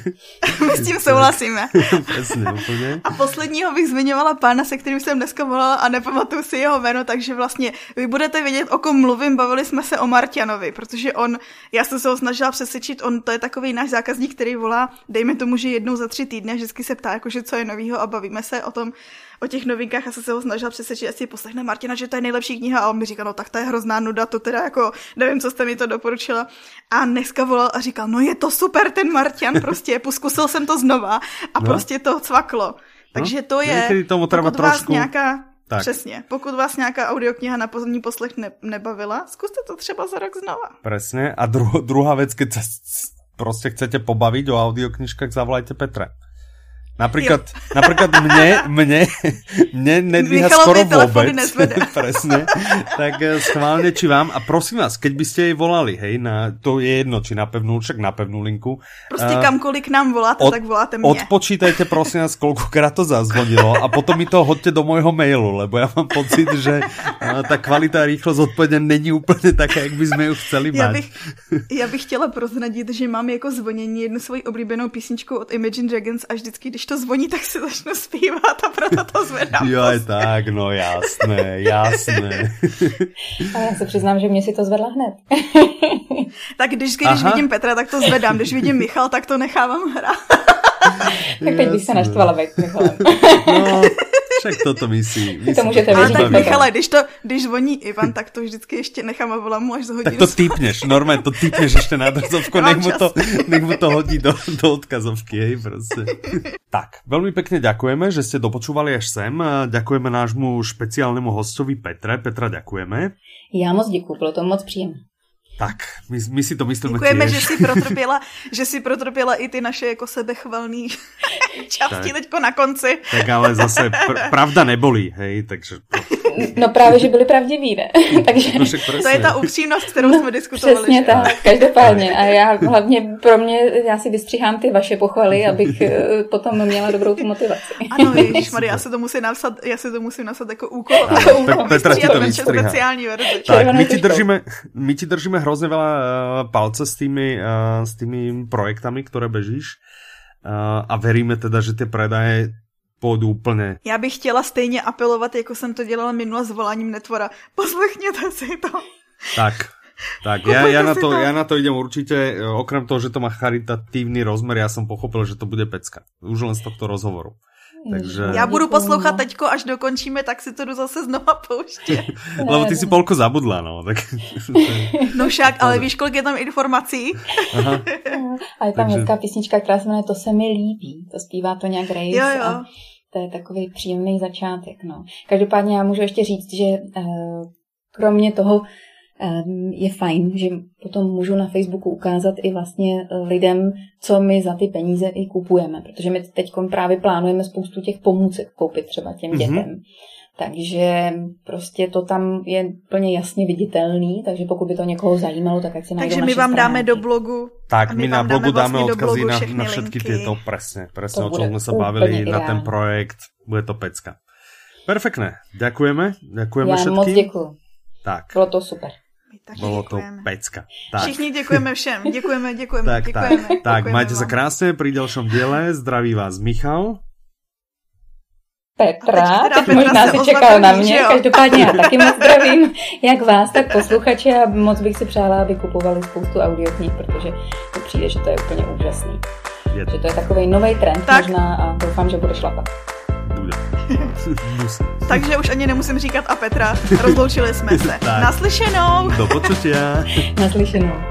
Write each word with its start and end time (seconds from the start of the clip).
My 0.66 0.76
s 0.76 0.86
tím 0.86 1.00
souhlasíme. 1.00 1.68
Přesně, 2.06 2.44
úplně. 2.62 3.00
A 3.04 3.10
posledního 3.10 3.72
bych 3.72 3.88
zmiňovala 3.88 4.34
pána, 4.34 4.64
se 4.64 4.76
kterým 4.76 5.00
jsem 5.00 5.18
dneska 5.18 5.44
volala 5.44 5.74
a 5.74 5.88
nepamatuju 5.88 6.42
si 6.42 6.56
jeho 6.56 6.80
jméno, 6.80 7.04
tak 7.04 7.19
takže 7.20 7.34
vlastně 7.34 7.72
vy 7.96 8.06
budete 8.06 8.42
vědět, 8.42 8.68
o 8.70 8.78
kom 8.78 9.00
mluvím, 9.00 9.36
bavili 9.36 9.64
jsme 9.64 9.82
se 9.82 9.98
o 9.98 10.06
Martianovi, 10.06 10.72
protože 10.72 11.12
on, 11.12 11.38
já 11.72 11.84
jsem 11.84 11.98
se 12.00 12.08
ho 12.08 12.16
snažila 12.16 12.50
přesvědčit, 12.50 13.02
on 13.02 13.22
to 13.22 13.32
je 13.32 13.38
takový 13.38 13.72
náš 13.72 13.90
zákazník, 13.90 14.34
který 14.34 14.56
volá, 14.56 14.88
dejme 15.08 15.34
tomu, 15.34 15.56
že 15.56 15.68
jednou 15.68 15.96
za 15.96 16.08
tři 16.08 16.26
týdny 16.26 16.54
vždycky 16.54 16.84
se 16.84 16.94
ptá, 16.94 17.12
jakože 17.12 17.42
co 17.42 17.56
je 17.56 17.64
novýho 17.64 18.00
a 18.00 18.06
bavíme 18.06 18.42
se 18.42 18.64
o 18.64 18.70
tom, 18.70 18.92
o 19.40 19.46
těch 19.46 19.66
novinkách 19.66 20.06
a 20.06 20.12
jsem 20.12 20.22
se 20.22 20.32
ho 20.32 20.42
snažila 20.42 20.70
přesvědčit, 20.70 21.04
jestli 21.04 21.26
poslechne 21.26 21.62
Martina, 21.62 21.94
že 21.94 22.08
to 22.08 22.16
je 22.16 22.22
nejlepší 22.22 22.58
kniha 22.58 22.80
a 22.80 22.90
on 22.90 22.98
mi 22.98 23.04
říkal, 23.04 23.24
no 23.24 23.32
tak 23.32 23.48
to 23.48 23.58
je 23.58 23.64
hrozná 23.64 24.00
nuda, 24.00 24.26
to 24.26 24.38
teda 24.38 24.62
jako, 24.64 24.92
nevím, 25.16 25.40
co 25.40 25.50
jste 25.50 25.64
mi 25.64 25.76
to 25.76 25.86
doporučila. 25.86 26.46
A 26.90 27.04
dneska 27.04 27.44
volal 27.44 27.70
a 27.74 27.80
říkal, 27.80 28.08
no 28.08 28.20
je 28.20 28.34
to 28.34 28.50
super 28.50 28.90
ten 28.90 29.12
Martian, 29.12 29.60
prostě, 29.60 30.00
zkusil 30.10 30.48
jsem 30.48 30.66
to 30.66 30.78
znova 30.78 31.20
a 31.54 31.60
no. 31.60 31.66
prostě 31.66 31.98
to 31.98 32.20
cvaklo. 32.20 32.74
Takže 33.12 33.36
no, 33.36 33.42
to 33.42 33.60
je, 33.60 34.04
tomu 34.08 34.26
pokud 34.26 34.56
trošku... 34.56 34.62
vás 34.62 34.88
nějaká 34.88 35.49
tak. 35.70 35.80
Přesně. 35.80 36.24
Pokud 36.28 36.54
vás 36.54 36.76
nějaká 36.76 37.10
audiokniha 37.10 37.56
na 37.56 37.66
pozorní 37.66 38.00
poslech 38.00 38.36
ne, 38.36 38.52
nebavila, 38.62 39.26
zkuste 39.26 39.60
to 39.66 39.76
třeba 39.76 40.06
za 40.06 40.18
rok 40.18 40.36
znova. 40.36 40.68
Přesně. 40.86 41.34
A 41.34 41.46
dru, 41.46 41.80
druhá 41.80 42.14
věc, 42.14 42.34
když 42.34 42.54
se 42.54 42.60
prostě 43.36 43.70
chcete 43.70 43.98
pobavit 43.98 44.48
o 44.48 44.64
audioknižkách, 44.64 45.32
zavolajte 45.32 45.74
Petra. 47.08 47.36
Například, 47.36 47.50
například 47.74 48.10
mě, 48.20 48.60
mě, 48.66 49.06
mě 49.72 50.02
nedvíha 50.02 50.48
skoro 50.48 50.84
vůbec. 50.84 51.56
Presne. 51.94 52.46
Tak 52.96 53.22
eh, 53.22 53.40
schválně 53.40 53.92
či 53.92 54.06
vám. 54.06 54.30
A 54.34 54.40
prosím 54.40 54.78
vás, 54.78 54.96
keď 54.96 55.12
byste 55.12 55.42
jej 55.42 55.54
volali, 55.54 55.96
hej, 55.96 56.18
na, 56.18 56.52
to 56.60 56.80
je 56.80 56.88
jedno, 56.88 57.20
či 57.20 57.34
na 57.34 57.46
pevnou, 57.46 57.80
však 57.80 57.98
na 57.98 58.12
pevnou 58.12 58.40
linku. 58.40 58.80
Prostě 59.08 59.34
uh, 59.34 59.42
kamkoliv 59.42 59.88
nám 59.88 60.12
voláte, 60.12 60.44
od, 60.44 60.50
tak 60.50 60.64
voláte 60.64 60.98
mě. 60.98 61.08
Odpočítajte 61.08 61.84
prosím 61.84 62.20
vás, 62.20 62.36
kolikrát 62.36 62.94
to 62.94 63.04
zazvonilo 63.04 63.82
a 63.82 63.88
potom 63.88 64.18
mi 64.18 64.26
to 64.26 64.44
hoďte 64.44 64.70
do 64.70 64.84
mojho 64.84 65.12
mailu, 65.12 65.56
lebo 65.56 65.78
já 65.78 65.90
mám 65.96 66.08
pocit, 66.08 66.52
že 66.52 66.80
uh, 66.80 67.42
ta 67.48 67.56
kvalita 67.56 68.02
a 68.02 68.06
rychlost 68.06 68.38
odpovědě 68.38 68.80
není 68.80 69.12
úplně 69.12 69.52
taká, 69.52 69.80
jak 69.80 69.92
bychom 69.92 70.20
ju 70.20 70.34
chceli 70.34 70.72
mít. 70.72 70.78
Já 70.78 70.92
bych, 70.92 71.10
já 71.70 71.86
bych 71.86 72.02
chtěla 72.02 72.28
prozradit, 72.28 72.94
že 72.94 73.08
mám 73.08 73.28
jako 73.30 73.50
zvonění 73.50 74.02
jednu 74.02 74.20
svoji 74.20 74.42
oblíbenou 74.42 74.88
písničku 74.88 75.36
od 75.36 75.52
Imagine 75.52 75.88
Dragons 75.88 76.24
a 76.28 76.34
vždycky, 76.34 76.70
když 76.70 76.86
to 76.90 76.98
zvoní, 76.98 77.28
tak 77.28 77.40
si 77.44 77.60
začnu 77.60 77.94
zpívat 77.94 78.64
a 78.66 78.68
proto 78.68 79.04
to 79.04 79.24
zvedám. 79.24 79.68
Jo, 79.68 79.84
je 79.84 80.00
tak, 80.00 80.48
no 80.48 80.70
jasné, 80.70 81.56
jasné. 81.62 82.56
A 83.54 83.58
já 83.58 83.74
se 83.74 83.86
přiznám, 83.86 84.20
že 84.20 84.28
mě 84.28 84.42
si 84.42 84.52
to 84.52 84.64
zvedla 84.64 84.88
hned. 84.88 85.14
tak 86.58 86.70
když, 86.70 86.96
když 86.96 87.22
vidím 87.22 87.48
Petra, 87.48 87.74
tak 87.74 87.90
to 87.90 88.00
zvedám, 88.00 88.36
když 88.36 88.52
vidím 88.52 88.76
Michal, 88.76 89.08
tak 89.08 89.26
to 89.26 89.38
nechávám 89.38 89.90
hrát. 89.90 90.18
tak 91.44 91.56
teď 91.56 91.68
bych 91.68 91.84
se 91.84 91.94
naštvala 91.94 92.32
veď 92.32 92.50
Michalem. 92.56 92.96
no, 93.46 93.82
však 94.40 94.54
toto 94.64 94.88
myslí. 94.88 95.38
myslí 95.38 95.54
to 95.54 95.64
můžete. 95.64 95.94
Ale 95.94 96.10
tak 96.10 96.30
Michale, 96.30 96.70
když, 96.70 96.88
to, 96.88 96.98
když 97.22 97.42
zvoní 97.42 97.84
Ivan, 97.84 98.12
tak 98.12 98.30
to 98.30 98.40
vždycky 98.40 98.76
ještě 98.76 99.02
nechám 99.02 99.32
a 99.32 99.36
volám 99.36 99.62
mu 99.62 99.74
až 99.74 99.86
za 99.86 99.94
hodinu. 99.94 100.16
Tak 100.16 100.28
to 100.28 100.34
typneš, 100.34 100.82
normálně 100.82 101.22
to 101.22 101.30
typneš 101.30 101.72
ještě 101.74 101.96
na 101.96 102.10
drzovku, 102.10 102.60
nech 102.60 102.76
mu, 102.76 102.90
to, 102.98 103.12
nech 103.48 103.62
mu 103.62 103.76
to 103.76 103.90
hodí 103.90 104.18
do, 104.18 104.34
do 104.62 104.72
odkazovky, 104.72 105.40
hej, 105.40 105.56
prostě. 105.56 106.04
tak, 106.70 106.88
velmi 107.06 107.32
pěkně 107.32 107.60
děkujeme, 107.60 108.10
že 108.10 108.22
jste 108.22 108.38
dopočúvali 108.38 108.94
až 108.94 109.08
sem. 109.08 109.44
Děkujeme 109.70 110.10
nášmu 110.10 110.62
špeciálnemu 110.62 111.30
hostovi 111.30 111.76
Petre. 111.76 112.18
Petra, 112.18 112.48
děkujeme. 112.48 113.10
Já 113.54 113.72
moc 113.72 113.88
děkuji, 113.88 114.18
bylo 114.18 114.32
to 114.32 114.44
moc 114.44 114.64
příjemné. 114.64 115.09
Tak, 115.60 115.76
my, 116.10 116.18
my 116.30 116.42
si 116.42 116.56
to 116.56 116.64
myslíme 116.64 116.92
Děkujeme, 116.92 117.28
že 117.28 117.40
si 117.40 117.56
protrpěla, 117.56 118.20
že 118.52 118.64
si 118.64 118.80
protrpěla 118.80 119.34
i 119.34 119.48
ty 119.48 119.60
naše 119.60 119.86
jako 119.86 120.06
sebechvalný 120.06 120.88
části 121.68 122.12
teďko 122.12 122.40
na 122.40 122.52
konci. 122.52 122.98
Tak 123.10 123.28
ale 123.28 123.54
zase 123.54 123.88
pr- 123.88 124.30
pravda 124.30 124.64
nebolí, 124.64 125.14
hej, 125.16 125.42
takže... 125.42 125.76
No 126.56 126.68
právě, 126.68 126.98
že 126.98 127.08
byly 127.08 127.24
pravdiví, 127.24 127.76
ne? 127.76 127.90
takže... 128.24 128.58
No 128.58 128.64
to 129.02 129.08
je 129.08 129.18
ta 129.18 129.36
upřímnost, 129.36 129.86
kterou 129.90 130.12
jsme 130.12 130.30
diskutovali. 130.30 130.76
Přesně 130.76 131.00
že? 131.00 131.06
tak, 131.06 131.42
každopádně. 131.42 132.16
A 132.16 132.24
já 132.24 132.52
hlavně 132.52 133.16
pro 133.22 133.38
mě, 133.38 133.58
já 133.86 133.98
si 133.98 134.10
vystříhám 134.10 134.60
ty 134.60 134.70
vaše 134.70 134.96
pochvaly, 134.96 135.46
abych 135.46 135.80
eh, 135.80 136.24
potom 136.30 136.64
měla 136.64 136.90
dobrou 136.90 137.14
tu 137.14 137.26
motivaci. 137.26 137.74
Ano, 137.90 138.14
Maria, 138.52 138.72
já 138.72 138.78
se 138.78 138.90
to 138.90 138.98
musím 138.98 139.22
napsat, 139.22 139.54
já 139.64 139.76
se 139.76 139.90
to 139.90 140.00
musím 140.00 140.24
napsat 140.24 140.48
jako 140.48 140.68
úkol. 140.68 140.96
Petra 141.68 141.94
ti 141.94 142.06
to 142.06 142.20
vystříhá. 142.20 142.62
speciální 142.62 143.06
verzi. 143.06 143.42
Tak, 143.46 143.74
my 143.74 143.84
ti 143.84 143.96
držíme, 143.96 144.40
my 144.74 144.94
ti 144.94 145.06
držíme 145.06 145.38
hrozně 145.50 145.68
veľa 145.68 145.90
uh, 145.90 146.50
palce 146.50 146.86
s 146.86 146.94
tými, 146.94 147.42
uh, 147.42 147.82
s 147.82 147.98
tými 147.98 148.46
projektami, 148.46 149.02
které 149.02 149.28
bežíš 149.28 149.66
uh, 150.46 150.86
a 150.88 150.96
veríme 150.96 151.36
teda, 151.36 151.60
že 151.60 151.74
ty 151.74 151.86
predaje 151.86 152.54
půjdu 153.00 153.28
úplně. 153.28 153.78
Já 153.84 153.98
bych 153.98 154.14
chtěla 154.14 154.42
stejně 154.42 154.82
apelovat, 154.82 155.34
jako 155.34 155.54
jsem 155.54 155.74
to 155.74 155.84
dělala 155.84 156.12
minule 156.12 156.44
s 156.44 156.50
voláním 156.50 156.90
Netvora. 156.90 157.30
Poslechněte 157.54 158.30
si 158.30 158.56
to. 158.56 158.68
Tak, 159.36 159.54
tak, 160.24 160.46
já, 160.46 160.66
já, 160.66 160.82
na 160.82 160.94
to, 160.94 161.12
já 161.12 161.32
na 161.32 161.44
to 161.44 161.56
idem 161.56 161.74
určitě, 161.74 162.36
okrem 162.54 162.86
toho, 162.86 163.00
že 163.00 163.10
to 163.10 163.20
má 163.20 163.28
charitatívny 163.28 164.22
rozmer, 164.22 164.56
já 164.56 164.68
jsem 164.68 164.86
pochopil, 164.86 165.24
že 165.24 165.34
to 165.34 165.46
bude 165.46 165.66
pecka. 165.66 166.00
Už 166.20 166.40
len 166.40 166.54
z 166.54 166.62
tohto 166.62 166.86
rozhovoru. 166.86 167.30
Takže... 167.92 168.22
Já 168.34 168.46
budu 168.46 168.68
poslouchat 168.68 169.12
teďko, 169.12 169.46
až 169.46 169.64
dokončíme, 169.64 170.22
tak 170.22 170.42
si 170.42 170.52
to 170.52 170.64
jdu 170.64 170.74
zase 170.74 171.04
znova 171.04 171.34
pouštět. 171.48 172.04
Lebo 172.48 172.64
ty 172.64 172.76
si 172.76 172.86
polku 172.86 173.14
zabudla, 173.14 173.60
no. 173.60 173.82
Tak... 173.82 173.96
no 175.16 175.28
však, 175.28 175.62
ale 175.62 175.78
víš, 175.78 175.94
kolik 175.94 176.14
je 176.14 176.22
tam 176.22 176.38
informací? 176.38 177.12
Aha. 177.54 177.72
A 178.60 178.66
je 178.66 178.72
tam 178.72 178.84
Takže... 178.84 178.98
hezká 178.98 179.16
písnička, 179.16 179.60
která 179.60 179.78
se 179.78 179.88
jmenuje 179.88 180.02
To 180.02 180.14
se 180.14 180.32
mi 180.32 180.48
líbí. 180.48 181.08
To 181.12 181.18
zpívá 181.18 181.54
to 181.54 181.66
nějak 181.66 181.86
Grace. 181.86 182.16
Jo, 182.16 182.26
jo. 182.36 182.42
A 182.44 182.64
to 183.12 183.18
je 183.18 183.30
takový 183.30 183.70
příjemný 183.74 184.18
začátek, 184.18 184.84
no. 184.84 185.04
Každopádně 185.28 185.76
já 185.76 185.84
můžu 185.84 186.02
ještě 186.02 186.24
říct, 186.24 186.54
že 186.54 186.64
uh, 186.96 187.44
kromě 187.92 188.32
toho, 188.32 188.62
je 189.70 189.92
fajn, 189.92 190.32
že 190.34 190.48
potom 190.82 191.10
můžu 191.10 191.36
na 191.36 191.48
Facebooku 191.48 191.90
ukázat 191.90 192.34
i 192.42 192.52
vlastně 192.52 193.02
eh, 193.02 193.16
lidem, 193.16 193.72
co 194.00 194.20
my 194.20 194.42
za 194.42 194.54
ty 194.54 194.68
peníze 194.68 195.08
i 195.08 195.26
kupujeme, 195.26 195.82
protože 195.82 196.10
my 196.10 196.22
teď 196.22 196.52
právě 196.70 197.00
plánujeme 197.00 197.44
spoustu 197.44 197.80
těch 197.80 197.98
pomůcek 197.98 198.52
koupit 198.52 198.86
třeba 198.86 199.12
těm 199.12 199.30
mm-hmm. 199.30 199.38
dětem. 199.38 199.82
Takže 200.38 201.12
prostě 201.44 201.88
to 201.88 202.02
tam 202.02 202.42
je 202.46 202.72
plně 202.88 203.16
jasně 203.16 203.46
viditelný, 203.46 204.22
takže 204.24 204.44
pokud 204.44 204.68
by 204.68 204.76
to 204.76 204.84
někoho 204.84 205.18
zajímalo, 205.18 205.60
tak 205.60 205.74
jak 205.74 205.86
se 205.86 205.94
Takže 205.94 206.22
my 206.22 206.34
vám 206.34 206.52
stránky. 206.52 206.56
dáme 206.56 206.82
do 206.82 206.96
blogu. 206.96 207.50
Tak, 207.70 207.90
my, 207.90 207.96
my 207.96 208.08
na 208.08 208.22
blogu 208.22 208.52
dáme 208.52 208.78
vlastně 208.78 208.92
odkazy 208.92 209.24
na, 209.24 209.40
na 209.54 209.64
všetky 209.64 209.98
tyto, 210.00 210.36
presne, 210.44 210.88
presne, 210.94 211.24
o 211.24 211.30
čom 211.30 211.48
jsme 211.48 211.60
se 211.60 211.72
bavili, 211.72 212.24
na 212.24 212.40
ten 212.40 212.60
projekt, 212.60 213.16
bude 213.46 213.62
to 213.62 213.74
pecka. 213.74 214.16
Perfektné, 214.86 215.32
děkujeme, 215.60 216.12
děkujeme 216.36 216.70
Já 216.70 216.76
všetkým. 216.76 216.96
moc 216.96 217.08
děkuji. 217.08 217.56
Tak. 218.04 218.24
Bylo 218.32 218.46
to 218.46 218.60
super. 218.60 218.90
Taky 219.50 219.60
Bylo 219.60 219.82
děkujeme. 219.82 220.16
to 220.16 220.22
pecka. 220.24 220.60
Tak. 220.92 221.02
Všichni 221.02 221.30
děkujeme 221.30 221.74
všem. 221.74 222.02
Děkujeme, 222.12 222.54
děkujeme, 222.54 222.86
tak, 222.92 223.04
děkujeme. 223.06 223.42
Tak, 223.42 223.62
tak 223.62 223.82
majte 223.90 224.14
sa 224.14 224.26
krásne 224.30 224.78
pri 224.78 224.94
ďalšom 224.94 225.26
diele. 225.26 225.74
Zdraví 225.74 226.14
vás 226.14 226.38
Michal. 226.38 227.02
Petra, 228.78 229.50
teď, 229.54 229.66
teď 229.66 229.74
možná 229.76 230.06
si 230.06 230.18
čekal 230.24 230.60
na 230.60 230.72
mě, 230.72 230.98
každopádně 231.08 231.62
já 231.64 231.72
taky 231.72 231.98
moc 231.98 232.16
zdravím, 232.22 232.72
jak 233.02 233.20
vás, 233.26 233.52
tak 233.52 233.72
posluchače 233.72 234.30
a 234.30 234.48
moc 234.48 234.80
bych 234.80 234.96
si 234.96 235.04
přála, 235.04 235.42
aby 235.42 235.54
kupovali 235.54 236.02
spoustu 236.02 236.40
audioknih, 236.40 236.92
protože 236.92 237.28
to 237.74 237.80
přijde, 237.80 238.08
že 238.08 238.18
to 238.18 238.28
je 238.30 238.36
úplně 238.46 238.66
úžasný. 238.66 239.20
Je. 239.74 239.86
Že 239.90 239.98
to 239.98 240.06
je 240.06 240.14
takový 240.14 240.46
nový 240.46 240.74
trend 240.74 241.04
tak. 241.06 241.26
možná 241.26 241.54
a 241.56 241.76
doufám, 241.76 242.10
že 242.10 242.16
bude 242.16 242.34
šlapat. 242.34 242.64
Bude. 243.34 243.52
Takže 245.08 245.36
už 245.36 245.48
ani 245.50 245.66
nemusím 245.66 245.98
říkat 245.98 246.24
a 246.28 246.34
Petra, 246.36 246.74
rozloučili 247.00 247.54
jsme 247.54 247.78
se. 247.78 247.98
Naslyšenou. 248.06 249.10
Do 249.16 249.26
počutia. 249.26 250.04
Naslyšenou. 250.40 251.09